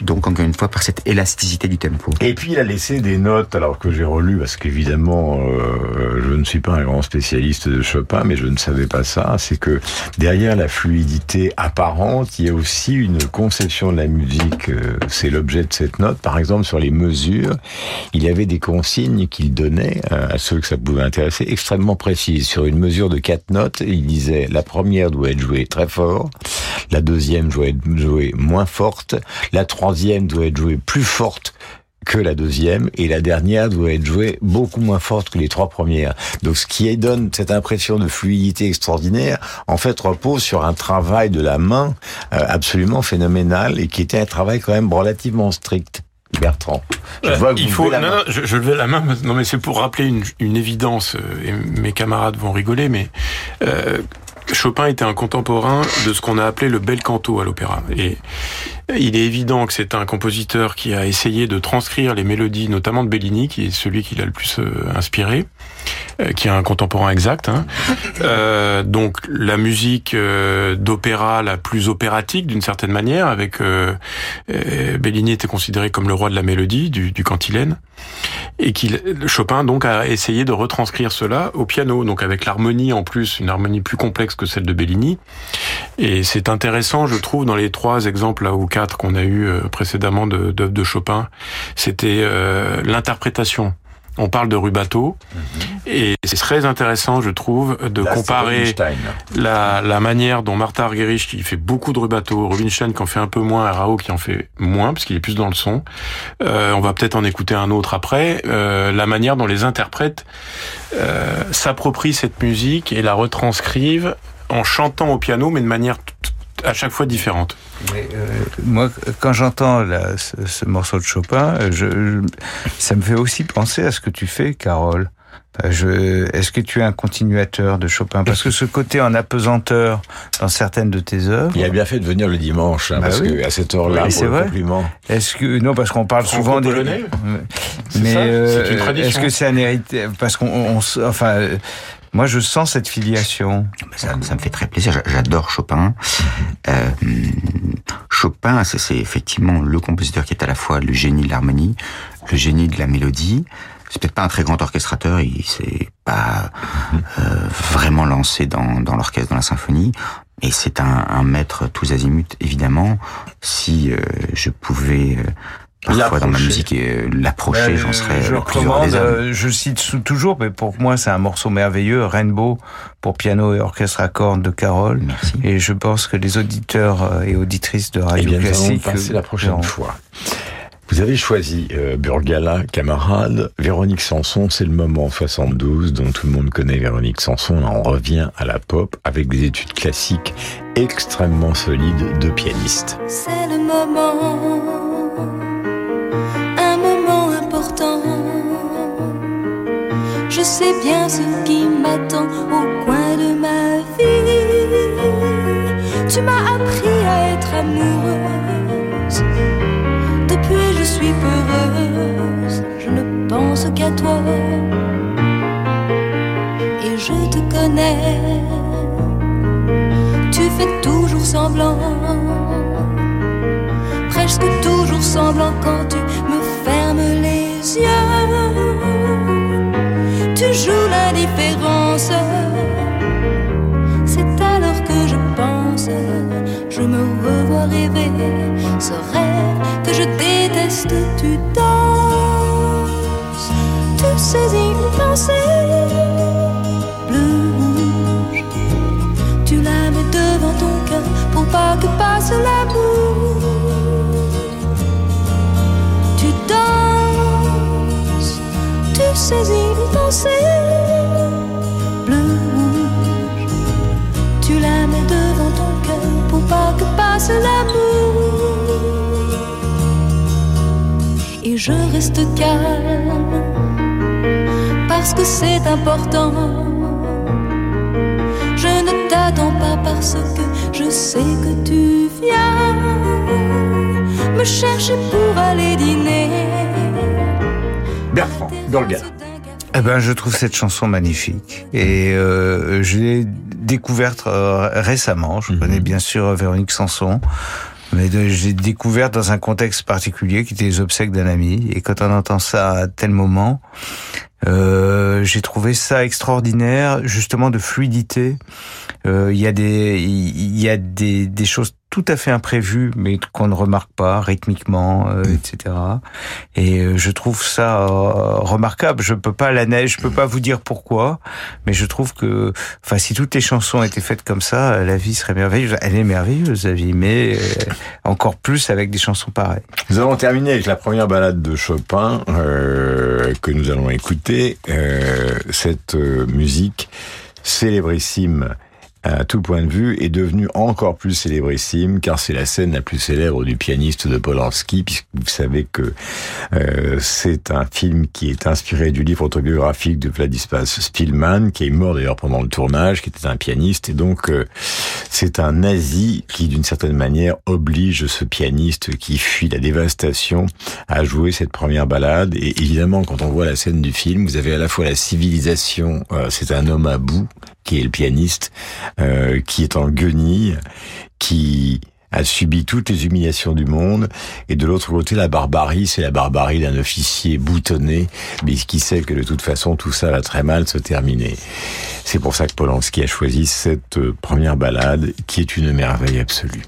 donc 0.00 0.26
encore 0.26 0.44
une 0.44 0.54
fois 0.54 0.68
par 0.68 0.82
cette 0.82 1.02
élasticité 1.06 1.68
du 1.68 1.78
tempo. 1.78 2.12
Et 2.20 2.34
puis 2.34 2.52
il 2.52 2.58
a 2.58 2.62
laissé 2.62 3.00
des 3.00 3.18
notes, 3.18 3.54
alors 3.54 3.78
que 3.78 3.90
j'ai 3.90 4.04
relu, 4.04 4.38
parce 4.38 4.56
qu'évidemment, 4.56 5.40
euh, 5.40 6.22
je 6.22 6.34
ne 6.34 6.44
suis 6.44 6.60
pas 6.60 6.72
un 6.74 6.84
grand 6.84 7.02
spécialiste 7.02 7.68
de 7.68 7.82
Chopin, 7.82 8.22
mais 8.24 8.36
je 8.36 8.46
ne 8.46 8.56
savais 8.56 8.86
pas 8.86 9.04
ça, 9.04 9.36
c'est 9.38 9.58
que 9.58 9.80
derrière 10.18 10.56
la 10.56 10.68
fluidité 10.68 11.52
apparente, 11.56 12.38
il 12.38 12.46
y 12.46 12.48
a 12.48 12.54
aussi 12.54 12.94
une 12.94 13.22
conception 13.24 13.92
de 13.92 13.96
la 13.96 14.06
musique, 14.06 14.68
euh, 14.68 14.98
c'est 15.08 15.30
l'objet 15.30 15.64
de 15.64 15.72
cette 15.72 15.98
note. 15.98 16.18
Par 16.18 16.38
exemple, 16.38 16.64
sur 16.64 16.78
les 16.78 16.90
mesures, 16.90 17.56
il 18.12 18.22
y 18.22 18.28
avait 18.28 18.46
des 18.46 18.58
consignes 18.58 19.26
qu'il 19.28 19.54
donnait 19.54 20.00
à 20.10 20.38
ceux 20.38 20.60
que 20.60 20.66
ça 20.66 20.76
pouvait 20.76 21.02
intéresser, 21.02 21.44
extrêmement 21.48 21.96
précises. 21.96 22.46
Sur 22.46 22.64
une 22.64 22.78
mesure 22.78 23.08
de 23.08 23.18
quatre 23.18 23.50
notes, 23.50 23.80
il 23.80 24.06
disait 24.06 24.48
la 24.50 24.62
première 24.62 25.10
doit 25.10 25.30
être 25.30 25.40
jouée 25.40 25.66
très 25.66 25.88
fort, 25.88 26.30
la 26.90 27.00
deuxième 27.00 27.48
doit 27.48 27.68
être 27.68 27.78
jouée 27.96 28.32
moins 28.36 28.66
forte, 28.66 29.14
la 29.52 29.64
troisième 29.64 29.85
doit 29.92 30.46
être 30.46 30.56
jouée 30.56 30.78
plus 30.84 31.04
forte 31.04 31.54
que 32.04 32.18
la 32.18 32.36
deuxième 32.36 32.88
et 32.94 33.08
la 33.08 33.20
dernière 33.20 33.68
doit 33.68 33.92
être 33.92 34.04
jouée 34.06 34.38
beaucoup 34.40 34.80
moins 34.80 35.00
forte 35.00 35.28
que 35.30 35.38
les 35.38 35.48
trois 35.48 35.68
premières. 35.68 36.14
Donc 36.42 36.56
ce 36.56 36.64
qui 36.66 36.96
donne 36.96 37.30
cette 37.34 37.50
impression 37.50 37.98
de 37.98 38.06
fluidité 38.06 38.66
extraordinaire, 38.68 39.38
en 39.66 39.76
fait 39.76 39.98
repose 40.00 40.40
sur 40.42 40.64
un 40.64 40.72
travail 40.72 41.30
de 41.30 41.40
la 41.40 41.58
main 41.58 41.94
euh, 42.32 42.38
absolument 42.46 43.02
phénoménal 43.02 43.80
et 43.80 43.88
qui 43.88 44.02
était 44.02 44.20
un 44.20 44.26
travail 44.26 44.60
quand 44.60 44.72
même 44.72 44.92
relativement 44.92 45.50
strict. 45.50 46.02
Bertrand, 46.40 46.82
je 47.24 47.30
Euh, 47.30 47.36
vois 47.36 47.54
que 47.54 47.60
il 47.60 47.68
vous 47.68 47.72
faut. 47.72 47.90
la 47.90 48.00
non, 48.00 48.08
main. 48.08 48.16
non, 48.18 48.22
je, 48.26 48.44
je 48.44 48.56
levais 48.56 48.74
la 48.74 48.86
main. 48.88 49.02
Non, 49.24 49.34
mais 49.34 49.44
c'est 49.44 49.58
pour 49.58 49.78
rappeler 49.80 50.06
une, 50.06 50.22
une 50.40 50.56
évidence. 50.56 51.14
euh, 51.16 51.48
Et 51.48 51.80
mes 51.80 51.92
camarades 51.92 52.36
vont 52.36 52.50
rigoler, 52.52 52.88
mais 52.88 53.08
euh, 53.62 53.98
Chopin 54.52 54.86
était 54.86 55.04
un 55.04 55.14
contemporain 55.14 55.82
de 56.06 56.12
ce 56.12 56.20
qu'on 56.20 56.36
a 56.38 56.44
appelé 56.44 56.68
le 56.68 56.80
bel 56.80 57.00
canto 57.02 57.40
à 57.40 57.44
l'opéra. 57.44 57.82
Et 57.96 58.18
il 58.94 59.16
est 59.16 59.24
évident 59.24 59.66
que 59.66 59.72
c'est 59.72 59.94
un 59.94 60.06
compositeur 60.06 60.76
qui 60.76 60.94
a 60.94 61.06
essayé 61.06 61.46
de 61.46 61.58
transcrire 61.58 62.14
les 62.14 62.24
mélodies, 62.24 62.68
notamment 62.68 63.02
de 63.02 63.08
Bellini, 63.08 63.48
qui 63.48 63.66
est 63.66 63.70
celui 63.70 64.02
qui 64.02 64.14
l'a 64.14 64.24
le 64.24 64.30
plus 64.30 64.58
euh, 64.58 64.88
inspiré, 64.94 65.44
euh, 66.20 66.32
qui 66.32 66.46
est 66.46 66.52
un 66.52 66.62
contemporain 66.62 67.10
exact. 67.10 67.48
hein. 67.48 67.66
Euh, 68.20 68.82
donc 68.84 69.18
la 69.28 69.56
musique 69.56 70.14
euh, 70.14 70.76
d'opéra 70.76 71.42
la 71.42 71.56
plus 71.56 71.88
opératique 71.88 72.46
d'une 72.46 72.62
certaine 72.62 72.92
manière, 72.92 73.26
avec 73.26 73.60
euh, 73.60 73.94
Bellini 74.48 75.32
était 75.32 75.48
considéré 75.48 75.90
comme 75.90 76.06
le 76.06 76.14
roi 76.14 76.30
de 76.30 76.34
la 76.34 76.42
mélodie 76.42 76.90
du, 76.90 77.10
du 77.10 77.24
cantilène, 77.24 77.78
et 78.58 78.72
qu'il 78.72 79.00
Chopin 79.26 79.64
donc 79.64 79.84
a 79.84 80.06
essayé 80.06 80.44
de 80.44 80.52
retranscrire 80.52 81.10
cela 81.10 81.50
au 81.54 81.66
piano, 81.66 82.04
donc 82.04 82.22
avec 82.22 82.44
l'harmonie 82.44 82.92
en 82.92 83.02
plus, 83.02 83.40
une 83.40 83.50
harmonie 83.50 83.80
plus 83.80 83.96
complexe 83.96 84.34
que 84.34 84.46
celle 84.46 84.64
de 84.64 84.72
Bellini. 84.72 85.18
Et 85.98 86.22
c'est 86.22 86.48
intéressant, 86.48 87.06
je 87.06 87.16
trouve, 87.16 87.44
dans 87.44 87.56
les 87.56 87.70
trois 87.70 88.06
exemples 88.06 88.44
là 88.44 88.54
ou 88.54 88.66
quatre 88.76 88.98
qu'on 88.98 89.14
a 89.14 89.22
eu 89.22 89.46
euh, 89.46 89.60
précédemment 89.68 90.26
de- 90.26 90.50
d'œuvres 90.52 90.72
de, 90.72 90.84
Chopin, 90.84 91.28
c'était 91.76 92.18
euh, 92.20 92.82
l'interprétation. 92.84 93.74
On 94.18 94.28
parle 94.30 94.48
de 94.48 94.56
rubato, 94.56 95.16
et 95.86 96.14
c'est 96.24 96.38
très 96.38 96.64
intéressant, 96.64 97.20
je 97.20 97.28
trouve, 97.28 97.76
de 97.86 98.02
Là, 98.02 98.14
comparer 98.14 98.74
la, 99.34 99.82
la 99.82 100.00
manière 100.00 100.42
dont 100.42 100.56
Martha 100.56 100.84
Argerich, 100.86 101.28
qui 101.28 101.42
fait 101.42 101.56
beaucoup 101.58 101.92
de 101.92 101.98
rubato, 101.98 102.48
Rubinstein 102.48 102.94
qui 102.94 103.02
en 103.02 103.06
fait 103.06 103.20
un 103.20 103.26
peu 103.26 103.40
moins, 103.40 103.68
et 103.68 103.72
Rao 103.76 103.96
qui 103.98 104.10
en 104.12 104.16
fait 104.16 104.48
moins, 104.58 104.94
parce 104.94 105.04
qu'il 105.04 105.16
est 105.16 105.20
plus 105.20 105.34
dans 105.34 105.48
le 105.48 105.54
son. 105.54 105.82
Euh, 106.42 106.72
on 106.72 106.80
va 106.80 106.94
peut-être 106.94 107.14
en 107.14 107.24
écouter 107.24 107.54
un 107.54 107.70
autre 107.70 107.92
après. 107.92 108.40
Euh, 108.46 108.90
la 108.90 109.06
manière 109.06 109.36
dont 109.36 109.46
les 109.46 109.64
interprètes 109.64 110.24
euh, 110.94 111.42
s'approprient 111.52 112.14
cette 112.14 112.42
musique 112.42 112.92
et 112.94 113.02
la 113.02 113.12
retranscrivent 113.12 114.16
en 114.48 114.64
chantant 114.64 115.08
au 115.12 115.18
piano, 115.18 115.50
mais 115.50 115.60
de 115.60 115.66
manière 115.66 115.98
à 116.64 116.72
chaque 116.74 116.90
fois 116.92 117.06
différente. 117.06 117.56
Mais, 117.92 118.08
euh, 118.14 118.26
moi, 118.64 118.90
quand 119.20 119.32
j'entends 119.32 119.84
ce, 120.16 120.46
ce 120.46 120.64
morceau 120.64 120.98
de 120.98 121.04
Chopin, 121.04 121.54
euh, 121.60 121.68
je, 121.70 121.86
je- 121.90 122.20
ça 122.78 122.94
me 122.96 123.02
fait 123.02 123.14
aussi 123.14 123.44
penser 123.44 123.82
à 123.84 123.92
ce 123.92 124.00
que 124.00 124.10
tu 124.10 124.26
fais, 124.26 124.54
Carole. 124.54 125.10
Euh, 125.64 126.28
est-ce 126.34 126.52
que 126.52 126.60
tu 126.60 126.80
es 126.80 126.82
un 126.82 126.92
continuateur 126.92 127.78
de 127.78 127.88
Chopin? 127.88 128.24
Parce 128.24 128.42
que 128.42 128.50
ce 128.50 128.66
côté 128.66 129.00
en 129.00 129.14
apesanteur 129.14 130.02
dans 130.38 130.48
certaines 130.48 130.90
de 130.90 130.98
tes 131.00 131.28
œuvres. 131.28 131.52
Il 131.56 131.64
a 131.64 131.70
bien 131.70 131.86
fait 131.86 131.98
de 131.98 132.04
venir 132.04 132.28
le 132.28 132.36
dimanche, 132.36 132.90
hein, 132.92 132.96
Bah 133.00 133.08
parce 133.08 133.20
oui. 133.20 133.38
que 133.38 133.42
à 133.44 133.48
cette 133.48 133.74
heure-là, 133.74 134.04
Oui, 134.04 134.12
c'est 134.12 134.26
vrai. 134.26 134.44
compliment. 134.44 134.84
Est-ce 135.08 135.34
que 135.34 135.58
non 135.58 135.74
parce 135.74 135.90
qu'on 135.90 136.04
parle 136.04 136.26
souvent 136.26 136.60
des 136.60 136.70
mais 138.00 138.16
euh, 138.16 138.64
c'est 138.66 138.72
une 138.72 138.78
tradition. 138.78 139.08
est-ce 139.08 139.18
que 139.18 139.28
c'est 139.30 139.46
un 139.46 139.56
hérité 139.56 140.06
parce 140.18 140.36
qu'on 140.36 140.76
enfin 140.78 141.26
euh, 141.36 141.56
moi 142.16 142.26
je 142.26 142.40
sens 142.40 142.72
cette 142.72 142.88
filiation. 142.88 143.68
Ça, 143.94 144.14
ça 144.22 144.34
me 144.34 144.40
fait 144.40 144.50
très 144.50 144.66
plaisir. 144.66 144.92
J'a- 144.92 145.02
J'adore 145.06 145.50
Chopin. 145.50 145.94
Euh, 146.68 146.90
Chopin, 148.08 148.64
c'est 148.64 148.96
effectivement 148.96 149.60
le 149.60 149.78
compositeur 149.80 150.24
qui 150.24 150.32
est 150.32 150.42
à 150.42 150.46
la 150.46 150.54
fois 150.54 150.80
le 150.80 150.92
génie 150.94 151.22
de 151.22 151.28
l'harmonie, 151.30 151.76
le 152.32 152.36
génie 152.38 152.68
de 152.68 152.78
la 152.78 152.86
mélodie. 152.86 153.44
C'est 153.90 154.00
peut-être 154.00 154.14
pas 154.14 154.24
un 154.24 154.28
très 154.28 154.42
grand 154.42 154.60
orchestrateur, 154.60 155.20
il 155.20 155.44
s'est 155.44 155.90
pas 156.04 156.50
euh, 157.18 157.48
vraiment 157.72 158.04
lancé 158.04 158.46
dans, 158.46 158.80
l'orchestre, 158.96 159.30
dans 159.30 159.36
la 159.36 159.42
symphonie, 159.42 159.92
mais 160.42 160.50
c'est 160.50 160.80
un, 160.80 161.22
maître 161.22 161.68
tous 161.68 161.92
azimuts, 161.92 162.34
évidemment. 162.40 162.98
Si 163.42 163.92
euh, 163.92 163.98
je 164.32 164.50
pouvais 164.50 165.18
parfois 165.86 166.20
dans 166.20 166.28
ma 166.28 166.38
musique 166.38 166.72
euh, 166.72 167.08
l'approcher, 167.12 167.68
Ben, 167.68 167.76
j'en 167.76 167.92
serais 167.92 168.22
je 168.22 168.34
le 168.34 168.40
plus 168.40 168.60
heureux 168.60 168.80
recommande, 168.80 168.90
des 168.90 168.96
euh, 168.96 169.32
je 169.32 169.48
cite 169.48 170.04
toujours, 170.04 170.36
mais 170.38 170.50
pour 170.50 170.74
moi 170.78 170.96
c'est 170.96 171.10
un 171.10 171.18
morceau 171.18 171.50
merveilleux, 171.50 172.04
Rainbow 172.04 172.58
pour 173.00 173.16
piano 173.16 173.54
et 173.54 173.60
orchestre 173.60 174.00
à 174.00 174.08
cordes 174.08 174.42
de 174.42 174.50
Carole. 174.50 175.00
Et 175.44 175.58
je 175.58 175.72
pense 175.72 176.06
que 176.06 176.16
les 176.16 176.38
auditeurs 176.38 177.02
euh, 177.02 177.22
et 177.22 177.36
auditrices 177.36 177.90
de 177.92 178.00
Eh 178.00 178.04
Radio 178.04 178.30
bien, 178.30 178.38
nous 178.40 178.46
allons 178.46 178.56
Classique 178.56 178.82
passer 178.82 179.12
la 179.12 179.22
prochaine 179.22 179.62
fois. 179.62 179.96
Vous 180.88 181.00
avez 181.00 181.16
choisi 181.16 181.66
euh, 181.72 181.96
Burgala, 181.96 182.62
camarade. 182.70 183.50
Véronique 183.58 184.00
Sanson, 184.00 184.48
c'est 184.50 184.64
le 184.64 184.70
moment 184.70 185.10
72 185.10 185.92
dont 185.92 186.12
tout 186.12 186.26
le 186.26 186.32
monde 186.32 186.50
connaît 186.50 186.78
Véronique 186.78 187.20
Sanson. 187.20 187.60
Là, 187.60 187.70
on 187.72 187.82
revient 187.82 188.28
à 188.36 188.44
la 188.44 188.58
pop 188.58 188.96
avec 189.02 189.28
des 189.28 189.44
études 189.44 189.72
classiques 189.72 190.32
extrêmement 190.76 191.54
solides 191.54 192.18
de 192.20 192.30
pianiste. 192.30 192.98
C'est 193.08 193.48
le 193.48 193.58
moment, 193.58 194.55
sais 200.58 200.74
bien 200.82 201.06
ce 201.06 201.20
qui 201.44 201.66
m'attend 201.66 202.24
au 202.58 202.84
coin 202.84 203.10
de 203.22 203.30
ma 203.44 203.62
vie. 203.96 204.86
Tu 206.08 206.22
m'as 206.22 206.44
appris 206.54 206.98
à 207.14 207.16
être 207.34 207.50
amoureuse. 207.62 209.18
Depuis, 210.30 210.68
je 210.78 210.84
suis 210.94 211.12
peureuse. 211.24 212.62
Je 212.78 212.88
ne 212.88 213.28
pense 213.28 213.66
qu'à 213.74 213.90
toi. 213.90 214.18
Et 216.86 216.96
je 217.06 217.16
te 217.34 217.40
connais. 217.54 218.40
Tu 220.32 220.44
fais 220.56 220.72
toujours 220.80 221.26
semblant. 221.36 221.78
Presque 224.08 224.46
toujours 224.62 225.02
semblant 225.02 225.52
quand 225.62 225.84
tu 225.90 226.00
me 226.30 226.40
fermes 226.64 227.06
les 227.26 227.76
yeux. 227.78 228.85
Tu 230.46 230.54
joues 230.54 230.88
l'indifférence. 230.88 232.12
C'est 234.06 234.40
alors 234.40 234.80
que 234.84 234.98
je 235.08 235.16
pense, 235.36 235.88
je 236.70 236.82
me 236.82 237.02
revois 237.24 237.64
rêver 237.64 238.12
ce 238.78 238.92
rêve 239.12 239.58
que 239.84 239.92
je 239.92 240.04
déteste. 240.22 240.94
Tu 241.16 241.36
danses, 241.52 243.50
tu 243.98 244.04
saisis 244.16 244.56
une 244.56 244.88
pensée 244.96 245.32
bleu 247.08 247.50
rouge. 247.58 248.44
Tu 249.44 249.56
la 249.62 249.90
mets 249.90 250.10
devant 250.12 250.54
ton 250.60 250.74
cœur 250.88 251.06
pour 251.32 251.44
pas 251.46 251.76
que 251.80 251.88
passe 251.98 252.30
l'amour. 252.30 253.42
Tu 256.18 256.28
danses, 256.48 258.40
tu 258.94 259.06
saisis 259.14 259.65
pensée 260.06 260.28
bleu 262.06 262.26
rouge. 262.54 263.50
Tu 264.40 264.54
la 264.66 264.86
mets 264.90 265.06
devant 265.14 265.52
ton 265.60 265.72
cœur 265.84 266.06
pour 266.28 266.42
pas 266.52 266.72
que 266.78 266.84
passe 266.96 267.30
l'amour. 267.46 268.14
Et 271.42 271.56
je 271.56 271.72
reste 271.92 272.20
calme 272.36 273.32
parce 274.88 275.12
que 275.12 275.24
c'est 275.24 275.62
important. 275.76 276.32
Je 278.62 278.72
ne 278.88 279.08
t'attends 279.10 279.54
pas 279.64 279.76
parce 279.82 280.14
que 280.36 280.44
je 280.72 280.88
sais 280.88 281.30
que 281.44 281.52
tu 281.68 282.08
viens 282.22 282.74
me 284.38 284.44
chercher 284.44 284.96
pour 285.10 285.32
aller 285.48 285.74
dîner. 285.74 286.30
Bertrand, 288.14 288.50
Burgala. 288.68 289.15
Eh 289.78 289.82
ben, 289.82 289.98
je 289.98 290.10
trouve 290.12 290.34
cette 290.34 290.56
chanson 290.56 290.86
magnifique 290.86 291.66
et 291.74 292.12
euh, 292.14 292.82
je 292.82 292.98
l'ai 292.98 293.24
découverte 293.26 294.26
euh, 294.26 294.70
récemment. 294.72 295.42
Je 295.42 295.52
connais 295.52 295.80
bien 295.80 295.98
sûr 295.98 296.34
Véronique 296.34 296.70
Sanson, 296.70 297.20
mais 297.92 298.08
l'ai 298.08 298.54
découverte 298.54 299.12
dans 299.12 299.32
un 299.32 299.38
contexte 299.38 299.82
particulier 299.82 300.46
qui 300.46 300.54
était 300.54 300.64
les 300.64 300.80
obsèques 300.80 301.10
d'un 301.10 301.26
ami. 301.26 301.68
Et 301.74 301.82
quand 301.82 302.00
on 302.00 302.10
entend 302.10 302.38
ça 302.38 302.70
à 302.70 302.88
tel 302.88 303.10
moment, 303.10 303.60
euh, 304.46 305.22
j'ai 305.24 305.42
trouvé 305.42 305.74
ça 305.74 306.06
extraordinaire, 306.06 307.06
justement 307.06 307.50
de 307.50 307.58
fluidité. 307.58 308.38
Euh, 309.06 309.30
Il 309.30 309.38
y 309.38 309.46
a 309.46 309.52
des, 309.52 310.00
il 310.00 310.58
y 310.58 310.70
a 310.70 310.78
des, 310.78 311.26
des 311.26 311.44
choses 311.44 311.74
tout 311.90 312.04
à 312.08 312.16
fait 312.16 312.30
imprévues, 312.30 312.90
mais 312.96 313.18
qu'on 313.32 313.48
ne 313.48 313.54
remarque 313.54 313.90
pas 313.92 314.20
rythmiquement, 314.20 315.08
euh, 315.08 315.22
etc. 315.22 315.74
Et 316.54 316.80
euh, 316.80 316.96
je 316.96 317.10
trouve 317.10 317.42
ça 317.42 317.82
euh, 317.82 318.36
remarquable. 318.38 319.02
Je 319.02 319.14
peux 319.14 319.32
pas 319.32 319.52
la 319.52 319.66
neige, 319.66 319.96
je 319.96 320.02
peux 320.02 320.10
pas 320.10 320.26
vous 320.26 320.40
dire 320.40 320.60
pourquoi, 320.60 321.20
mais 321.64 321.72
je 321.72 321.86
trouve 321.86 322.12
que, 322.12 322.52
enfin, 322.84 322.98
si 322.98 323.14
toutes 323.14 323.34
les 323.34 323.40
chansons 323.40 323.82
étaient 323.82 324.00
faites 324.00 324.22
comme 324.22 324.42
ça, 324.42 324.82
la 324.84 324.96
vie 324.96 325.14
serait 325.14 325.34
merveilleuse. 325.34 325.76
Elle 325.80 325.94
est 325.94 326.04
merveilleuse, 326.04 326.66
la 326.66 326.72
vie, 326.72 326.92
mais 326.92 327.38
encore 328.04 328.36
plus 328.36 328.68
avec 328.68 328.90
des 328.90 328.98
chansons 328.98 329.30
pareilles. 329.30 329.62
Nous 329.88 329.98
allons 329.98 330.16
terminer 330.16 330.52
avec 330.52 330.66
la 330.66 330.76
première 330.76 331.08
balade 331.08 331.40
de 331.40 331.56
Chopin 331.56 332.22
que 332.26 333.50
nous 333.50 333.70
allons 333.70 333.90
écouter. 333.90 334.58
Cette 335.50 335.94
musique 335.94 336.88
célébrissime 337.42 338.54
à 339.06 339.24
tout 339.24 339.40
point 339.40 339.62
de 339.62 339.70
vue 339.70 339.96
est 340.02 340.08
devenue 340.08 340.48
encore 340.54 340.96
plus 340.96 341.14
célébrissime 341.14 342.00
car 342.00 342.18
c'est 342.18 342.32
la 342.32 342.46
scène 342.46 342.72
la 342.72 342.80
plus 342.80 342.98
célèbre 342.98 343.44
du 343.44 343.56
pianiste 343.56 344.08
de 344.08 344.18
Polanski 344.18 344.82
puisque 344.82 345.06
vous 345.14 345.26
savez 345.26 345.66
que 345.70 345.94
euh, 346.52 346.98
c'est 347.00 347.50
un 347.50 347.64
film 347.66 348.06
qui 348.08 348.30
est 348.30 348.46
inspiré 348.46 348.90
du 348.90 349.04
livre 349.04 349.24
autobiographique 349.24 349.98
de 349.98 350.08
Vladislas 350.08 350.80
Spielmann 350.80 351.52
qui 351.52 351.66
est 351.66 351.70
mort 351.70 351.94
d'ailleurs 351.94 352.16
pendant 352.16 352.42
le 352.42 352.48
tournage 352.48 353.02
qui 353.02 353.10
était 353.10 353.26
un 353.26 353.36
pianiste. 353.36 353.88
Et 353.88 353.92
donc 353.92 354.28
euh, 354.28 354.44
c'est 355.08 355.38
un 355.38 355.52
nazi 355.52 356.24
qui 356.28 356.48
d'une 356.48 356.64
certaine 356.64 356.96
manière 356.96 357.36
oblige 357.46 358.06
ce 358.06 358.24
pianiste 358.24 358.96
qui 358.96 359.18
fuit 359.18 359.48
la 359.48 359.58
dévastation 359.58 360.46
à 360.88 361.04
jouer 361.04 361.32
cette 361.32 361.52
première 361.52 361.86
balade. 361.86 362.34
Et 362.34 362.60
évidemment 362.60 363.04
quand 363.04 363.22
on 363.22 363.28
voit 363.28 363.46
la 363.46 363.56
scène 363.56 363.80
du 363.80 363.92
film 363.92 364.26
vous 364.26 364.36
avez 364.36 364.54
à 364.54 364.58
la 364.58 364.68
fois 364.68 364.84
la 364.84 364.94
civilisation 364.94 366.04
euh, 366.12 366.28
c'est 366.30 366.50
un 366.50 366.66
homme 366.66 366.86
à 366.86 366.98
bout 366.98 367.28
qui 367.66 367.78
est 367.78 367.82
le 367.82 367.90
pianiste 367.90 368.52
euh, 369.00 369.40
qui 369.42 369.64
est 369.64 369.76
en 369.76 369.90
guenille 369.90 370.56
qui 371.18 371.80
a 372.12 372.24
subi 372.24 372.64
toutes 372.64 372.88
les 372.88 373.06
humiliations 373.06 373.52
du 373.52 373.64
monde, 373.64 374.08
et 374.48 374.56
de 374.56 374.66
l'autre 374.66 374.90
côté, 374.90 375.14
la 375.14 375.28
barbarie, 375.28 375.86
c'est 375.86 376.02
la 376.02 376.10
barbarie 376.10 376.60
d'un 376.60 376.76
officier 376.78 377.36
boutonné, 377.36 378.06
mais 378.44 378.54
qui 378.54 378.80
sait 378.80 379.02
que 379.02 379.12
de 379.12 379.22
toute 379.22 379.42
façon, 379.42 379.76
tout 379.76 379.92
ça 379.92 380.10
va 380.10 380.20
très 380.20 380.42
mal 380.42 380.66
se 380.66 380.78
terminer. 380.78 381.36
C'est 382.04 382.20
pour 382.20 382.34
ça 382.34 382.46
que 382.46 382.54
Polanski 382.54 383.02
a 383.02 383.06
choisi 383.06 383.46
cette 383.46 383.98
euh, 383.98 384.14
première 384.22 384.56
balade, 384.56 385.12
qui 385.26 385.40
est 385.40 385.56
une 385.56 385.72
merveille 385.72 386.20
absolue. 386.20 386.62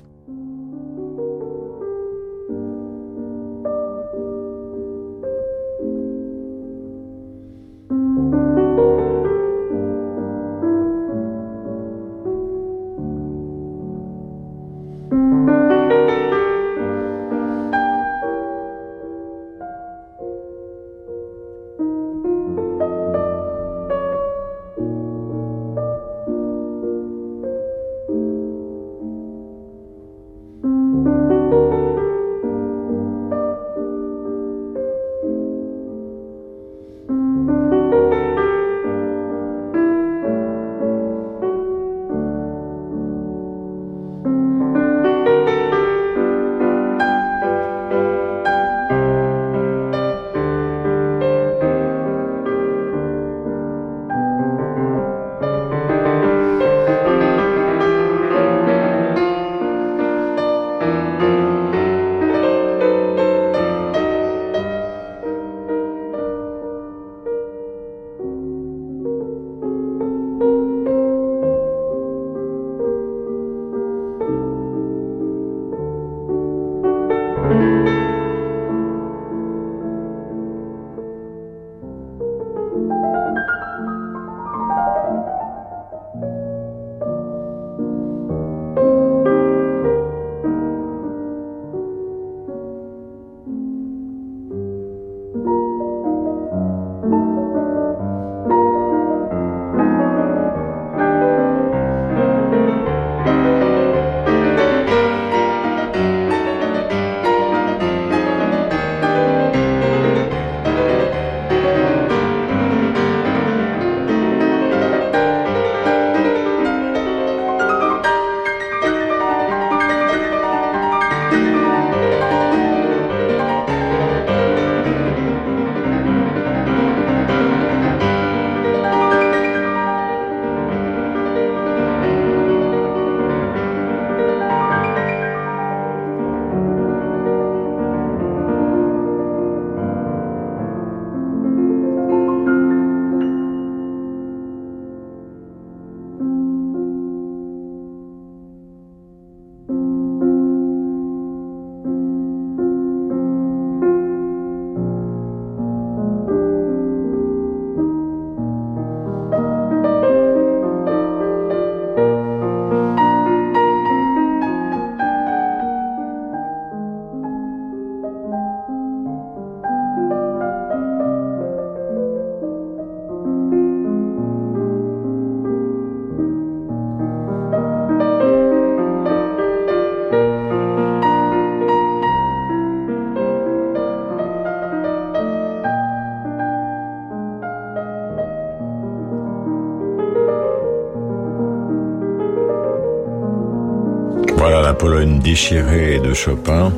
Déchirée 195.38 196.00
de 196.00 196.14
Chopin. 196.14 196.72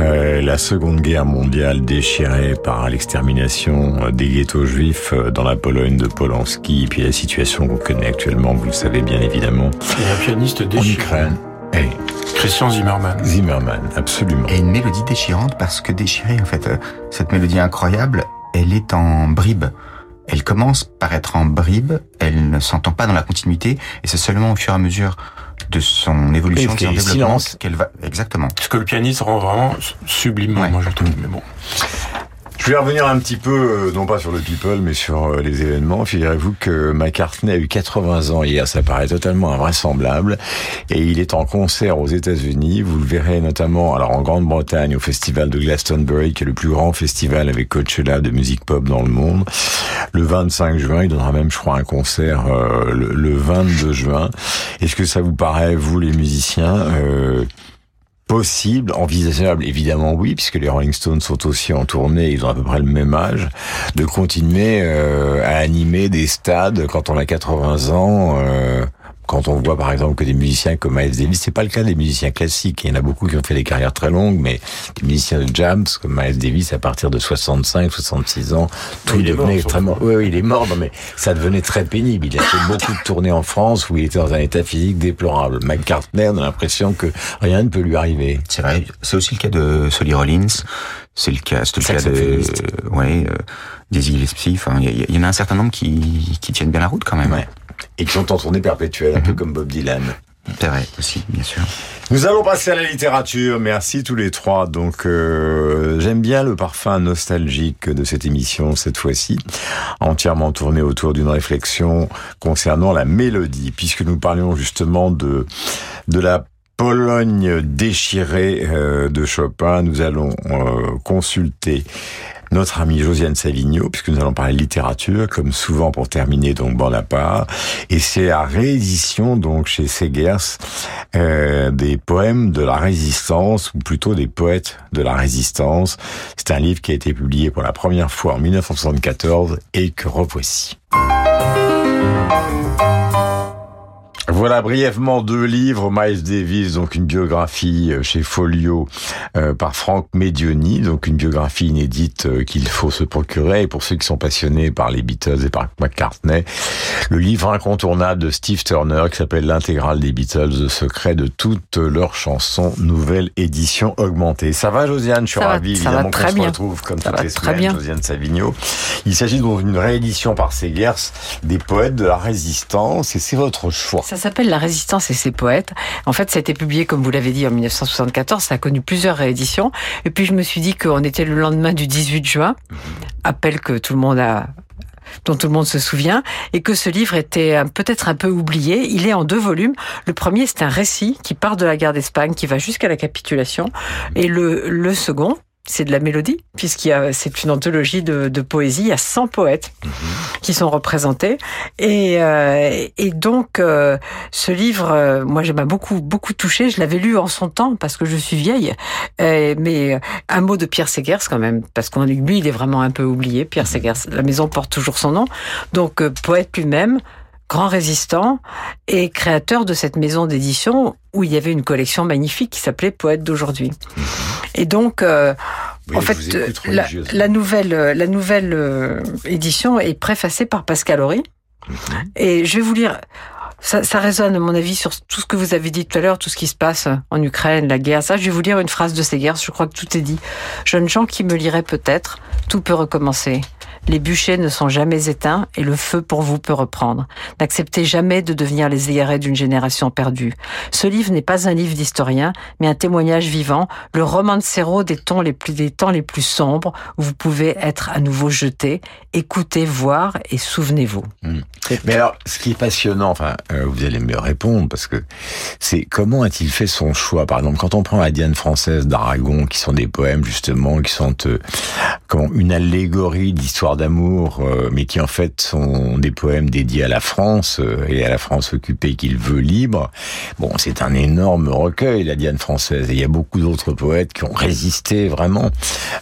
Euh, 0.00 0.40
la 0.40 0.56
Seconde 0.56 1.02
Guerre 1.02 1.26
mondiale 1.26 1.84
déchirée 1.84 2.54
par 2.54 2.88
l'extermination 2.88 4.10
des 4.10 4.30
ghettos 4.30 4.64
juifs 4.64 5.12
euh, 5.12 5.30
dans 5.30 5.44
la 5.44 5.56
Pologne 5.56 5.98
de 5.98 6.06
Polanski, 6.06 6.84
et 6.84 6.86
puis 6.86 7.02
la 7.02 7.12
situation 7.12 7.68
qu'on 7.68 7.76
connaît 7.76 8.06
actuellement, 8.06 8.54
vous 8.54 8.64
le 8.64 8.72
savez 8.72 9.02
bien 9.02 9.20
évidemment. 9.20 9.70
Et 10.00 10.10
un 10.10 10.24
pianiste 10.24 10.62
En 10.62 10.68
déchiré. 10.68 10.94
Ukraine. 10.94 11.36
Hey, 11.74 11.90
Christian 12.34 12.70
Zimmermann. 12.70 13.22
Zimmerman, 13.22 13.82
absolument. 13.94 14.48
Et 14.48 14.56
une 14.56 14.70
mélodie 14.70 15.04
déchirante 15.06 15.58
parce 15.58 15.82
que 15.82 15.92
déchirée, 15.92 16.38
en 16.40 16.46
fait, 16.46 16.66
euh, 16.68 16.78
cette 17.10 17.30
mélodie 17.30 17.58
incroyable, 17.58 18.24
elle 18.54 18.72
est 18.72 18.94
en 18.94 19.28
bribes. 19.28 19.66
Elle 20.28 20.44
commence 20.44 20.84
par 20.84 21.12
être 21.12 21.36
en 21.36 21.44
bribes, 21.44 21.98
elle 22.20 22.48
ne 22.48 22.58
s'entend 22.58 22.92
pas 22.92 23.06
dans 23.06 23.12
la 23.12 23.22
continuité, 23.22 23.72
et 24.02 24.06
c'est 24.06 24.16
seulement 24.16 24.52
au 24.52 24.56
fur 24.56 24.72
et 24.72 24.76
à 24.76 24.78
mesure 24.78 25.18
de 25.72 25.80
son 25.80 26.34
évolution, 26.34 26.70
Et 26.70 26.74
de 26.74 26.80
son 26.80 26.92
développement, 26.92 27.38
qu'elle 27.58 27.74
va, 27.74 27.90
exactement. 28.02 28.48
Ce 28.60 28.68
que 28.68 28.76
le 28.76 28.84
pianiste 28.84 29.20
rend 29.22 29.38
vraiment 29.38 29.74
sublimement, 30.06 30.68
moi 30.70 30.82
je 30.82 30.90
trouve. 30.90 31.08
Mais 31.20 31.28
bon. 31.28 31.42
Je 32.64 32.70
vais 32.70 32.76
revenir 32.76 33.08
un 33.08 33.18
petit 33.18 33.38
peu, 33.38 33.50
euh, 33.88 33.92
non 33.92 34.06
pas 34.06 34.20
sur 34.20 34.30
le 34.30 34.38
people, 34.38 34.78
mais 34.80 34.94
sur 34.94 35.24
euh, 35.24 35.40
les 35.40 35.62
événements. 35.62 36.04
Figurez-vous 36.04 36.54
que 36.60 36.92
McCartney 36.92 37.50
a 37.50 37.56
eu 37.56 37.66
80 37.66 38.30
ans 38.30 38.44
hier, 38.44 38.68
ça 38.68 38.84
paraît 38.84 39.08
totalement 39.08 39.52
invraisemblable. 39.52 40.38
Et 40.88 41.00
il 41.00 41.18
est 41.18 41.34
en 41.34 41.44
concert 41.44 41.98
aux 41.98 42.06
États-Unis. 42.06 42.82
Vous 42.82 43.00
le 43.00 43.04
verrez 43.04 43.40
notamment 43.40 43.96
alors 43.96 44.12
en 44.12 44.22
Grande-Bretagne 44.22 44.94
au 44.94 45.00
festival 45.00 45.50
de 45.50 45.58
Glastonbury, 45.58 46.34
qui 46.34 46.44
est 46.44 46.46
le 46.46 46.54
plus 46.54 46.68
grand 46.68 46.92
festival 46.92 47.48
avec 47.48 47.68
Coachella 47.68 48.20
de 48.20 48.30
musique 48.30 48.64
pop 48.64 48.84
dans 48.84 49.02
le 49.02 49.10
monde. 49.10 49.44
Le 50.12 50.22
25 50.22 50.78
juin, 50.78 51.02
il 51.02 51.08
donnera 51.08 51.32
même, 51.32 51.50
je 51.50 51.58
crois, 51.58 51.78
un 51.78 51.84
concert 51.84 52.46
euh, 52.46 52.92
le, 52.92 53.12
le 53.12 53.34
22 53.34 53.92
juin. 53.92 54.30
Est-ce 54.80 54.94
que 54.94 55.04
ça 55.04 55.20
vous 55.20 55.34
paraît, 55.34 55.74
vous 55.74 55.98
les 55.98 56.12
musiciens, 56.12 56.76
euh, 56.76 57.44
possible, 58.32 58.92
envisageable, 58.92 59.62
évidemment 59.62 60.14
oui, 60.14 60.34
puisque 60.34 60.54
les 60.54 60.70
Rolling 60.70 60.94
Stones 60.94 61.20
sont 61.20 61.46
aussi 61.46 61.74
en 61.74 61.84
tournée, 61.84 62.30
ils 62.30 62.46
ont 62.46 62.48
à 62.48 62.54
peu 62.54 62.62
près 62.62 62.78
le 62.78 62.86
même 62.86 63.12
âge, 63.12 63.50
de 63.94 64.06
continuer 64.06 64.80
euh, 64.80 65.44
à 65.44 65.58
animer 65.58 66.08
des 66.08 66.26
stades 66.26 66.86
quand 66.86 67.10
on 67.10 67.18
a 67.18 67.26
80 67.26 67.90
ans. 67.90 68.38
euh, 68.38 68.86
quand 69.26 69.48
on 69.48 69.60
voit 69.60 69.76
par 69.76 69.92
exemple 69.92 70.16
que 70.16 70.24
des 70.24 70.34
musiciens 70.34 70.76
comme 70.76 70.96
Miles 70.96 71.16
Davis, 71.16 71.40
c'est 71.40 71.50
pas 71.50 71.62
le 71.62 71.68
cas 71.68 71.82
des 71.82 71.94
musiciens 71.94 72.30
classiques. 72.30 72.84
Il 72.84 72.90
y 72.90 72.92
en 72.92 72.96
a 72.96 73.00
beaucoup 73.00 73.26
qui 73.26 73.36
ont 73.36 73.42
fait 73.42 73.54
des 73.54 73.64
carrières 73.64 73.92
très 73.92 74.10
longues, 74.10 74.38
mais 74.38 74.60
des 75.00 75.06
musiciens 75.06 75.40
de 75.40 75.54
jams 75.54 75.84
comme 76.00 76.20
Miles 76.20 76.38
Davis, 76.38 76.72
à 76.72 76.78
partir 76.78 77.10
de 77.10 77.18
65, 77.18 77.90
66 77.92 78.52
ans, 78.52 78.66
tout 79.06 79.16
Il 79.18 79.26
est 79.26 79.30
devenait 79.30 79.44
mort, 79.44 79.54
extrêmement. 79.54 79.98
Oui, 80.00 80.14
oui, 80.16 80.28
il 80.28 80.36
est 80.36 80.42
mort, 80.42 80.66
non, 80.66 80.76
mais 80.76 80.90
ça 81.16 81.34
devenait 81.34 81.62
très 81.62 81.84
pénible. 81.84 82.26
Il 82.26 82.38
a 82.38 82.42
fait 82.42 82.58
beaucoup 82.66 82.92
de 82.92 83.02
tournées 83.04 83.32
en 83.32 83.42
France 83.42 83.88
où 83.90 83.96
il 83.96 84.04
était 84.04 84.18
dans 84.18 84.34
un 84.34 84.38
état 84.38 84.62
physique 84.62 84.98
déplorable. 84.98 85.60
McCartney, 85.64 86.28
on 86.28 86.38
a 86.38 86.42
l'impression 86.42 86.92
que 86.92 87.06
rien 87.40 87.62
ne 87.62 87.68
peut 87.68 87.80
lui 87.80 87.96
arriver. 87.96 88.40
C'est 88.48 88.62
vrai. 88.62 88.84
C'est 89.02 89.16
aussi 89.16 89.34
le 89.34 89.40
cas 89.40 89.48
de 89.48 89.88
Solly 89.90 90.14
Rollins. 90.14 90.46
C'est 91.14 91.30
le 91.30 91.40
cas, 91.40 91.64
c'est 91.64 91.76
le 91.76 91.84
cas 91.84 92.02
de, 92.02 92.40
ouais, 92.90 93.26
euh, 93.28 93.36
Dizzy 93.90 94.12
Gillespie. 94.12 94.54
Enfin, 94.54 94.78
il 94.80 95.10
y, 95.10 95.12
y 95.14 95.18
en 95.18 95.22
a 95.24 95.28
un 95.28 95.32
certain 95.32 95.54
nombre 95.54 95.70
qui, 95.70 96.38
qui 96.40 96.52
tiennent 96.52 96.70
bien 96.70 96.80
la 96.80 96.88
route 96.88 97.04
quand 97.04 97.16
même. 97.16 97.32
Ouais. 97.32 97.46
Et 97.98 98.04
qui 98.04 98.12
sont 98.12 98.32
en 98.32 98.36
tournée 98.36 98.60
perpétuelle, 98.60 99.16
un 99.16 99.20
peu 99.20 99.34
comme 99.34 99.52
Bob 99.52 99.68
Dylan. 99.68 100.02
C'est 100.58 100.66
vrai 100.66 100.84
aussi, 100.98 101.24
bien 101.28 101.44
sûr. 101.44 101.62
Nous 102.10 102.26
allons 102.26 102.42
passer 102.42 102.72
à 102.72 102.74
la 102.74 102.82
littérature. 102.82 103.60
Merci 103.60 104.02
tous 104.02 104.16
les 104.16 104.30
trois. 104.30 104.66
Donc, 104.66 105.06
euh, 105.06 106.00
j'aime 106.00 106.20
bien 106.20 106.42
le 106.42 106.56
parfum 106.56 106.98
nostalgique 106.98 107.88
de 107.88 108.04
cette 108.04 108.26
émission 108.26 108.74
cette 108.74 108.98
fois-ci, 108.98 109.38
entièrement 110.00 110.52
tournée 110.52 110.82
autour 110.82 111.12
d'une 111.12 111.28
réflexion 111.28 112.08
concernant 112.40 112.92
la 112.92 113.04
mélodie, 113.04 113.70
puisque 113.70 114.02
nous 114.02 114.18
parlions 114.18 114.56
justement 114.56 115.10
de 115.10 115.46
de 116.08 116.20
la 116.20 116.44
Pologne 116.76 117.60
déchirée 117.62 118.66
euh, 118.68 119.08
de 119.08 119.24
Chopin. 119.24 119.82
Nous 119.82 120.00
allons 120.00 120.30
euh, 120.46 120.98
consulter 121.04 121.84
notre 122.52 122.80
ami 122.80 122.98
Josiane 122.98 123.34
Savigno, 123.34 123.88
puisque 123.88 124.10
nous 124.10 124.20
allons 124.20 124.34
parler 124.34 124.52
littérature, 124.52 125.26
comme 125.28 125.52
souvent 125.52 125.90
pour 125.90 126.08
terminer 126.08 126.54
donc 126.54 126.76
Bonaparte. 126.76 127.50
Et 127.90 127.98
c'est 127.98 128.26
la 128.26 128.42
réédition 128.42 129.36
donc 129.36 129.66
chez 129.66 129.86
Segers 129.86 130.58
euh, 131.16 131.70
des 131.70 131.96
poèmes 131.96 132.52
de 132.52 132.62
la 132.62 132.76
résistance, 132.76 133.72
ou 133.74 133.78
plutôt 133.78 134.14
des 134.14 134.28
poètes 134.28 134.78
de 134.92 135.02
la 135.02 135.14
résistance. 135.14 135.96
C'est 136.36 136.50
un 136.50 136.60
livre 136.60 136.80
qui 136.80 136.92
a 136.92 136.94
été 136.94 137.14
publié 137.14 137.50
pour 137.50 137.62
la 137.62 137.72
première 137.72 138.10
fois 138.10 138.34
en 138.34 138.38
1974 138.38 139.58
et 139.74 139.90
que 139.90 140.08
revoici. 140.08 140.78
Voilà 144.34 144.62
brièvement 144.62 145.20
deux 145.20 145.44
livres, 145.44 145.90
Miles 145.92 146.22
Davis, 146.22 146.74
donc 146.74 146.94
une 146.94 147.04
biographie 147.04 147.92
euh, 147.92 148.02
chez 148.02 148.22
Folio 148.22 148.88
euh, 149.36 149.52
par 149.52 149.76
Franck 149.76 150.08
Medioni, 150.14 150.80
donc 150.80 151.06
une 151.06 151.16
biographie 151.16 151.66
inédite 151.66 152.24
euh, 152.24 152.42
qu'il 152.42 152.66
faut 152.66 152.90
se 152.90 153.04
procurer. 153.04 153.62
Et 153.62 153.66
pour 153.66 153.82
ceux 153.82 153.96
qui 153.96 154.06
sont 154.06 154.16
passionnés 154.16 154.70
par 154.70 154.90
les 154.90 155.02
Beatles 155.02 155.44
et 155.44 155.50
par 155.50 155.68
McCartney, 155.78 156.46
le 157.10 157.18
livre 157.18 157.52
incontournable 157.52 158.22
de 158.22 158.30
Steve 158.30 158.64
Turner 158.64 159.04
qui 159.10 159.18
s'appelle 159.18 159.44
L'intégrale 159.44 160.00
des 160.00 160.12
Beatles, 160.12 160.62
le 160.62 160.68
secret 160.70 161.14
de 161.14 161.26
toutes 161.26 161.76
leurs 161.76 162.14
chansons, 162.14 162.72
nouvelle 162.78 163.30
édition 163.36 163.92
augmentée. 163.98 164.54
Ça 164.54 164.70
va 164.70 164.86
Josiane, 164.86 165.26
je 165.26 165.32
suis 165.32 165.40
ravi 165.40 165.72
évidemment 165.72 166.10
qu'on 166.10 166.28
se 166.28 166.40
retrouve 166.40 166.80
comme 166.80 167.00
Ça 167.00 167.10
toutes 167.10 167.22
les 167.22 167.28
semaines, 167.28 167.58
bien. 167.58 167.72
Josiane 167.72 168.02
Savigno. 168.02 168.54
Il 169.04 169.14
s'agit 169.14 169.40
donc 169.40 169.62
d'une 169.62 169.76
réédition 169.76 170.34
par 170.34 170.54
Segers 170.54 171.12
des 171.42 171.58
poètes 171.58 171.96
de 171.96 172.06
la 172.06 172.16
résistance 172.16 173.14
et 173.14 173.18
c'est 173.18 173.36
votre 173.36 173.68
choix. 173.68 174.02
Ça 174.02 174.21
s'appelle 174.22 174.48
La 174.48 174.58
Résistance 174.58 175.10
et 175.10 175.14
ses 175.14 175.32
poètes. 175.32 175.72
En 176.06 176.12
fait, 176.12 176.30
ça 176.30 176.38
a 176.38 176.40
été 176.40 176.54
publié, 176.54 176.86
comme 176.86 177.02
vous 177.02 177.10
l'avez 177.10 177.32
dit, 177.32 177.46
en 177.46 177.50
1974. 177.50 178.42
Ça 178.42 178.54
a 178.54 178.58
connu 178.58 178.80
plusieurs 178.80 179.16
rééditions. 179.16 179.72
Et 180.04 180.10
puis, 180.10 180.24
je 180.24 180.32
me 180.32 180.42
suis 180.42 180.60
dit 180.60 180.74
qu'on 180.74 181.02
était 181.02 181.24
le 181.24 181.34
lendemain 181.34 181.72
du 181.72 181.86
18 181.86 182.24
juin. 182.24 182.56
Appel 183.24 183.60
que 183.60 183.78
tout 183.78 183.94
le 183.94 183.98
monde 183.98 184.18
a 184.18 184.48
dont 185.24 185.36
tout 185.36 185.46
le 185.46 185.52
monde 185.52 185.66
se 185.66 185.78
souvient, 185.78 186.22
et 186.54 186.62
que 186.62 186.72
ce 186.72 186.88
livre 186.88 187.16
était 187.16 187.62
peut-être 187.74 188.08
un 188.08 188.14
peu 188.14 188.28
oublié. 188.28 188.88
Il 188.88 189.06
est 189.06 189.12
en 189.12 189.24
deux 189.24 189.38
volumes. 189.38 189.74
Le 190.06 190.14
premier, 190.14 190.46
c'est 190.46 190.62
un 190.62 190.68
récit 190.68 191.18
qui 191.22 191.34
part 191.34 191.56
de 191.56 191.66
la 191.66 191.76
guerre 191.76 191.92
d'Espagne, 191.92 192.34
qui 192.34 192.46
va 192.46 192.56
jusqu'à 192.56 192.88
la 192.88 192.96
capitulation. 192.96 193.68
Et 194.14 194.26
le, 194.26 194.70
le 194.70 194.94
second, 194.94 195.36
c'est 195.64 195.84
de 195.84 195.92
la 195.92 196.00
mélodie, 196.00 196.44
puisqu'il 196.56 196.88
y 196.88 196.92
a, 196.92 197.12
c'est 197.12 197.44
une 197.44 197.50
anthologie 197.50 198.02
de, 198.02 198.28
de 198.28 198.40
poésie. 198.40 198.82
Il 198.82 198.88
y 198.88 198.92
a 198.92 198.96
100 198.96 199.28
poètes 199.28 199.72
qui 200.40 200.54
sont 200.54 200.68
représentés. 200.68 201.38
Et, 201.78 202.20
euh, 202.20 202.88
et 202.98 203.10
donc, 203.12 203.60
euh, 203.60 203.96
ce 204.32 204.50
livre, 204.50 204.90
euh, 204.90 205.24
moi, 205.24 205.42
m'a 205.52 205.64
beaucoup, 205.64 206.00
beaucoup 206.00 206.32
touché. 206.32 206.68
Je 206.68 206.80
l'avais 206.80 206.98
lu 206.98 207.16
en 207.16 207.28
son 207.28 207.48
temps 207.48 207.76
parce 207.76 207.96
que 207.96 208.04
je 208.04 208.16
suis 208.16 208.36
vieille. 208.36 208.74
Mais 209.20 210.00
un 210.28 210.40
mot 210.40 210.56
de 210.56 210.66
Pierre 210.66 210.88
Segers 210.88 211.28
quand 211.30 211.38
même, 211.38 211.62
parce 211.74 211.90
qu'on 211.90 212.04
lui, 212.04 212.38
il 212.38 212.48
est 212.48 212.52
vraiment 212.52 212.82
un 212.82 212.90
peu 212.90 213.04
oublié. 213.04 213.44
Pierre 213.44 213.68
Segers, 213.68 214.08
la 214.10 214.22
maison 214.22 214.48
porte 214.48 214.70
toujours 214.70 214.98
son 214.98 215.12
nom. 215.12 215.26
Donc, 215.72 216.02
poète 216.22 216.56
lui-même, 216.56 216.98
grand 217.52 217.68
résistant 217.68 218.38
et 218.88 219.10
créateur 219.10 219.66
de 219.66 219.74
cette 219.74 219.96
maison 219.96 220.24
d'édition 220.24 220.96
où 221.12 221.22
il 221.22 221.30
y 221.30 221.36
avait 221.36 221.52
une 221.52 221.62
collection 221.62 222.02
magnifique 222.02 222.48
qui 222.48 222.60
s'appelait 222.60 222.90
Poète 222.90 223.22
d'aujourd'hui. 223.22 223.70
Et 224.54 224.64
donc, 224.64 225.02
euh, 225.02 225.34
Oui, 225.88 225.98
en 225.98 226.00
fait, 226.00 226.34
euh, 226.34 226.48
la, 227.12 227.28
nouvelle, 227.28 227.74
euh, 227.74 227.92
la 227.92 228.06
nouvelle 228.06 228.54
euh, 228.54 229.02
édition 229.26 229.78
est 229.78 229.92
préfacée 229.92 230.46
par 230.46 230.64
Pascal 230.64 231.00
Horry. 231.00 231.22
Et 232.16 232.46
je 232.46 232.56
vais 232.56 232.62
vous 232.62 232.72
lire. 232.72 232.98
Ça, 233.60 233.82
ça 233.84 234.00
résonne, 234.00 234.34
à 234.34 234.38
mon 234.38 234.54
avis, 234.54 234.74
sur 234.74 234.90
tout 235.02 235.20
ce 235.20 235.26
que 235.26 235.36
vous 235.36 235.52
avez 235.52 235.70
dit 235.70 235.84
tout 235.84 235.98
à 235.98 236.00
l'heure, 236.00 236.18
tout 236.18 236.30
ce 236.30 236.36
qui 236.36 236.46
se 236.46 236.54
passe 236.54 236.88
en 237.10 237.22
Ukraine, 237.22 237.68
la 237.68 237.78
guerre. 237.78 238.02
Ça, 238.02 238.16
je 238.16 238.24
vais 238.24 238.30
vous 238.30 238.40
lire 238.40 238.60
une 238.60 238.70
phrase 238.70 238.94
de 238.94 239.02
Segers. 239.02 239.34
Je 239.40 239.50
crois 239.50 239.66
que 239.66 239.74
tout 239.74 239.94
est 239.94 240.00
dit. 240.00 240.18
Jeunes 240.64 240.88
gens 240.88 241.04
qui 241.04 241.22
me 241.22 241.34
liraient 241.34 241.62
peut-être, 241.62 242.18
tout 242.48 242.62
peut 242.62 242.74
recommencer. 242.74 243.42
Les 243.88 243.98
bûchers 243.98 244.38
ne 244.38 244.48
sont 244.48 244.68
jamais 244.68 245.08
éteints 245.08 245.46
et 245.56 245.64
le 245.64 245.74
feu 245.74 246.02
pour 246.02 246.22
vous 246.22 246.38
peut 246.38 246.52
reprendre. 246.52 247.08
N'acceptez 247.40 247.84
jamais 247.84 248.22
de 248.22 248.32
devenir 248.32 248.68
les 248.68 248.90
égarés 248.90 249.18
d'une 249.18 249.34
génération 249.34 249.90
perdue. 249.90 250.34
Ce 250.70 250.86
livre 250.86 251.12
n'est 251.12 251.22
pas 251.22 251.48
un 251.48 251.54
livre 251.54 251.74
d'historien, 251.74 252.32
mais 252.60 252.68
un 252.68 252.74
témoignage 252.74 253.26
vivant, 253.26 253.68
le 253.92 254.04
roman 254.04 254.36
de 254.36 254.42
Serrault 254.42 254.84
des, 254.84 254.96
temps 254.96 255.20
les 255.20 255.32
plus, 255.32 256.22
sombres 256.22 256.72
où 256.96 257.02
vous 257.02 257.14
pouvez 257.14 257.56
être 257.58 257.90
à 257.90 257.98
nouveau 257.98 258.30
jeté. 258.30 258.80
Écoutez, 259.12 259.64
voir 259.64 260.16
et 260.30 260.38
souvenez-vous. 260.38 261.04
Hmm. 261.22 261.40
Mais 261.84 261.94
alors, 261.94 262.16
ce 262.26 262.38
qui 262.38 262.52
est 262.52 262.58
passionnant, 262.58 263.14
euh, 263.20 263.64
vous 263.66 263.84
allez 263.84 263.98
me 263.98 264.16
répondre 264.18 264.68
parce 264.68 264.86
que 264.86 265.02
c'est 265.58 265.84
comment 265.84 266.22
a-t-il 266.22 266.50
fait 266.50 266.66
son 266.66 266.92
choix? 266.92 267.26
Par 267.26 267.38
exemple, 267.38 267.58
quand 267.58 267.74
on 267.74 267.82
prend 267.82 267.98
la 267.98 268.10
Diane 268.10 268.34
française 268.34 268.86
d'Aragon, 268.86 269.46
qui 269.46 269.58
sont 269.58 269.72
des 269.72 269.86
poèmes 269.86 270.24
justement, 270.24 270.80
qui 270.80 270.92
sont 270.92 271.14
euh, 271.26 271.38
une 272.34 272.52
allégorie 272.52 273.32
d'histoire 273.32 273.71
histoires 273.72 273.76
d'amour, 273.76 274.40
euh, 274.40 274.70
mais 274.72 274.86
qui 274.86 275.00
en 275.00 275.06
fait 275.06 275.40
sont 275.40 275.96
des 275.98 276.10
poèmes 276.10 276.50
dédiés 276.50 276.84
à 276.84 276.88
la 276.88 277.00
France 277.00 277.60
euh, 277.60 277.86
et 277.88 278.04
à 278.04 278.10
la 278.10 278.18
France 278.18 278.52
occupée 278.52 278.96
qu'il 278.96 279.16
veut 279.16 279.40
libre. 279.40 279.90
Bon, 280.38 280.50
c'est 280.58 280.82
un 280.82 280.94
énorme 280.94 281.48
recueil, 281.48 282.04
la 282.04 282.16
Diane 282.16 282.38
française. 282.38 282.90
Et 282.90 282.94
il 282.94 283.00
y 283.00 283.04
a 283.04 283.08
beaucoup 283.08 283.40
d'autres 283.40 283.72
poètes 283.72 284.12
qui 284.12 284.24
ont 284.24 284.32
résisté 284.32 285.08
vraiment. 285.08 285.50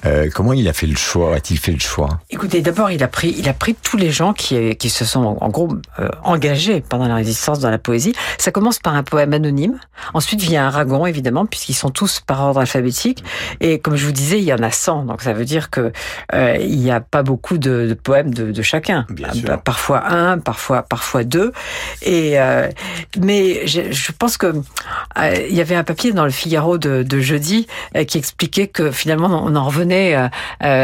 Euh, 0.07 0.29
comment 0.35 0.53
il 0.53 0.69
a 0.69 0.73
fait 0.73 0.87
le 0.87 0.97
choix? 0.97 1.35
A-t-il 1.35 1.59
fait 1.59 1.73
le 1.73 1.81
choix? 1.81 2.09
Écoutez, 2.31 2.63
d'abord, 2.63 2.91
il 2.91 3.03
a 3.03 3.09
pris, 3.09 3.35
il 3.39 3.49
a 3.49 3.53
pris 3.53 3.75
tous 3.75 3.97
les 3.97 4.11
gens 4.11 4.33
qui, 4.33 4.75
qui 4.77 4.91
se 4.91 5.05
sont, 5.05 5.37
en 5.41 5.49
gros, 5.49 5.69
euh, 5.99 6.09
engagés 6.25 6.81
pendant 6.81 7.09
la 7.09 7.17
résistance 7.17 7.61
dans 7.61 7.71
la 7.71 7.79
poésie. 7.79 8.15
Ça 8.39 8.51
commence 8.51 8.79
par 8.79 8.95
un 8.95 9.03
poème 9.03 9.33
anonyme. 9.33 9.79
Ensuite 10.15 10.41
vient 10.41 10.67
un 10.67 10.71
ragon, 10.71 11.07
évidemment, 11.07 11.47
puisqu'ils 11.47 11.75
sont 11.75 11.91
tous 11.91 12.21
par 12.21 12.41
ordre 12.41 12.61
alphabétique. 12.61 13.23
Et 13.61 13.79
comme 13.79 13.97
je 13.97 14.07
vous 14.07 14.13
disais, 14.13 14.39
il 14.39 14.45
y 14.45 14.53
en 14.53 14.63
a 14.63 14.71
100. 14.71 15.05
Donc 15.05 15.23
ça 15.23 15.33
veut 15.33 15.45
dire 15.45 15.71
que 15.71 15.93
euh, 16.35 16.57
il 16.59 16.79
n'y 16.79 16.91
a 16.91 17.01
pas 17.01 17.23
beaucoup 17.23 17.59
de, 17.61 17.87
de 17.87 17.95
poèmes 17.95 18.35
de, 18.35 18.51
de 18.51 18.63
chacun. 18.63 19.07
Euh, 19.11 19.57
Parfois 19.59 20.13
un, 20.13 20.39
parfois 20.39 20.83
parfois 20.83 21.25
deux. 21.25 21.53
Et 22.03 22.41
euh, 22.41 22.69
mais 23.19 23.67
je, 23.67 23.93
je 23.93 24.13
pense 24.13 24.37
que 24.37 24.47
euh, 24.47 25.47
il 25.49 25.55
y 25.55 25.61
avait 25.61 25.75
un 25.75 25.85
papier 25.85 26.13
dans 26.13 26.25
le 26.25 26.31
Figaro 26.31 26.79
de, 26.79 27.03
de 27.03 27.21
jeudi 27.21 27.67
euh, 27.97 28.05
qui 28.05 28.19
expliquait 28.19 28.67
que 28.67 28.91
finalement 28.91 29.29
on 29.45 29.55
en 29.55 29.65
revenait 29.65 30.31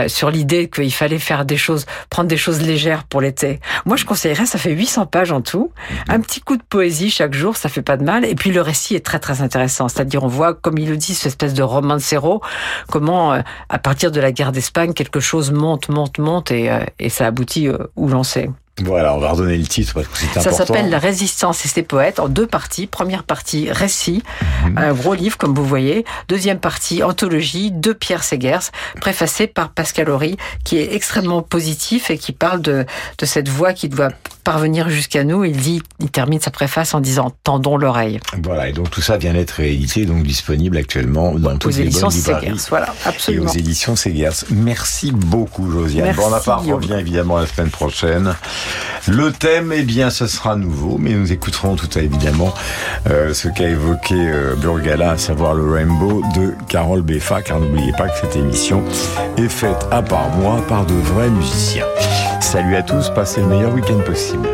sur 0.09 0.31
l'idée 0.31 0.69
qu'il 0.69 0.93
fallait 0.93 1.19
faire 1.19 1.45
des 1.45 1.57
choses, 1.57 1.87
prendre 2.11 2.29
des 2.29 2.37
choses 2.37 2.61
légères 2.61 3.05
pour 3.05 3.21
l'été. 3.21 3.61
Moi, 3.85 3.97
je 3.97 4.05
conseillerais, 4.05 4.47
ça 4.47 4.59
fait 4.59 4.73
800 4.73 5.07
pages 5.07 5.33
en 5.33 5.41
tout, 5.41 5.73
un 6.09 6.21
petit 6.21 6.41
coup 6.41 6.57
de 6.57 6.63
poésie 6.63 7.11
chaque 7.11 7.35
jour, 7.35 7.57
ça 7.57 7.69
fait 7.69 7.83
pas 7.83 7.97
de 7.97 8.05
mal. 8.05 8.25
Et 8.25 8.35
puis 8.35 8.53
le 8.53 8.61
récit 8.61 8.95
est 8.95 9.05
très 9.05 9.19
très 9.19 9.43
intéressant. 9.43 9.89
C'est-à-dire, 9.89 10.23
on 10.25 10.29
voit, 10.29 10.55
comme 10.55 10.79
il 10.79 10.89
le 10.89 10.97
dit, 10.97 11.15
cette 11.15 11.27
espèce 11.27 11.55
de 11.55 11.63
romancero, 11.63 12.43
comment 12.91 13.33
à 13.69 13.79
partir 13.79 14.11
de 14.11 14.21
la 14.21 14.33
guerre 14.33 14.53
d'Espagne, 14.53 14.93
quelque 14.93 15.21
chose 15.21 15.51
monte, 15.53 15.89
monte, 15.89 16.19
monte, 16.19 16.51
et, 16.51 16.66
euh, 16.69 16.85
et 16.99 17.09
ça 17.09 17.27
aboutit 17.27 17.69
euh, 17.69 17.79
où 17.97 18.09
l'on 18.09 18.23
sait. 18.23 18.49
Voilà, 18.83 19.15
on 19.15 19.19
va 19.19 19.31
redonner 19.31 19.57
le 19.57 19.67
titre 19.67 19.95
parce 19.95 20.07
que 20.07 20.19
c'est 20.19 20.27
Ça 20.27 20.41
important. 20.41 20.57
s'appelle 20.67 20.91
La 20.91 20.99
résistance 20.99 21.65
et 21.65 21.69
ses 21.69 21.83
poètes 21.83 22.21
en 22.21 22.29
deux 22.29 22.47
parties. 22.47 22.87
Première 22.87 23.23
partie, 23.23 23.71
récit, 23.71 24.23
un 24.77 24.93
gros 24.93 25.15
livre 25.15 25.39
comme 25.39 25.55
vous 25.55 25.65
voyez. 25.65 26.05
Deuxième 26.29 26.59
partie, 26.59 27.03
anthologie 27.03 27.71
de 27.71 27.95
Pierre 27.95 28.23
Segers, 28.23 28.71
préfacé 29.01 29.47
par 29.47 29.71
Pascal 29.71 30.11
Horry, 30.11 30.37
qui 30.65 30.77
est 30.77 30.95
extrêmement 30.95 31.41
positif 31.41 32.11
et 32.11 32.19
qui 32.19 32.33
parle 32.33 32.61
de, 32.61 32.85
de 33.19 33.27
cette 33.27 33.49
voix 33.49 33.73
qui 33.73 33.89
doit 33.89 34.11
parvenir 34.45 34.91
jusqu'à 34.91 35.25
nous. 35.25 35.45
Il 35.45 35.57
dit, 35.57 35.83
il 35.99 36.11
termine 36.11 36.41
sa 36.41 36.51
préface 36.51 36.93
en 36.95 37.01
disant 37.01 37.33
tendons 37.45 37.79
l'oreille. 37.79 38.21
Voilà, 38.43 38.69
et 38.69 38.73
donc 38.73 38.91
tout 38.91 39.01
ça 39.01 39.17
vient 39.17 39.33
d'être 39.33 39.53
réédité, 39.53 40.05
donc 40.05 40.23
disponible 40.23 40.77
actuellement 40.77 41.33
dans 41.33 41.57
toutes 41.57 41.75
les 41.77 41.83
éditions 41.83 42.09
bonnes 42.09 42.17
librairies. 42.17 42.61
Voilà, 42.69 42.95
absolument. 43.07 43.47
Et 43.47 43.49
aux 43.49 43.59
éditions 43.59 43.97
Segers. 43.97 44.45
Merci 44.51 45.13
beaucoup, 45.13 45.71
Josiane. 45.71 46.07
Merci, 46.07 46.21
Bonaparte 46.21 46.63
Guillaume. 46.63 46.81
revient 46.83 47.01
évidemment 47.01 47.39
la 47.39 47.47
semaine 47.47 47.71
prochaine. 47.71 48.35
Le 49.09 49.31
thème, 49.31 49.73
eh 49.75 49.83
bien, 49.83 50.11
ce 50.11 50.27
sera 50.27 50.57
nouveau, 50.57 50.97
mais 50.99 51.11
nous 51.11 51.33
écouterons 51.33 51.77
tout 51.77 51.89
à 51.97 52.03
évidemment 52.03 52.53
euh, 53.09 53.33
ce 53.35 53.49
qu'a 53.49 53.69
évoqué 53.69 54.15
euh, 54.17 54.55
Burgala, 54.57 55.13
à 55.13 55.19
savoir 55.19 55.55
le 55.55 55.71
Rainbow 55.71 56.23
de 56.35 56.55
Carole 56.69 57.03
Beffa, 57.03 57.43
car 57.43 57.61
n'oubliez 57.61 57.93
pas 57.93 58.09
que 58.09 58.19
cette 58.21 58.37
émission 58.37 58.83
est 59.37 59.49
faite 59.49 59.87
à 59.93 60.03
part 60.03 60.31
moi 60.31 60.61
par 60.69 60.87
de 60.87 60.95
vrais 60.95 61.31
musiciens. 61.31 61.87
Salut 62.41 62.77
à 62.77 62.83
tous, 62.83 63.11
passez 63.11 63.41
le 63.41 63.47
meilleur 63.47 63.73
week-end 63.73 64.01
possible. 64.05 64.49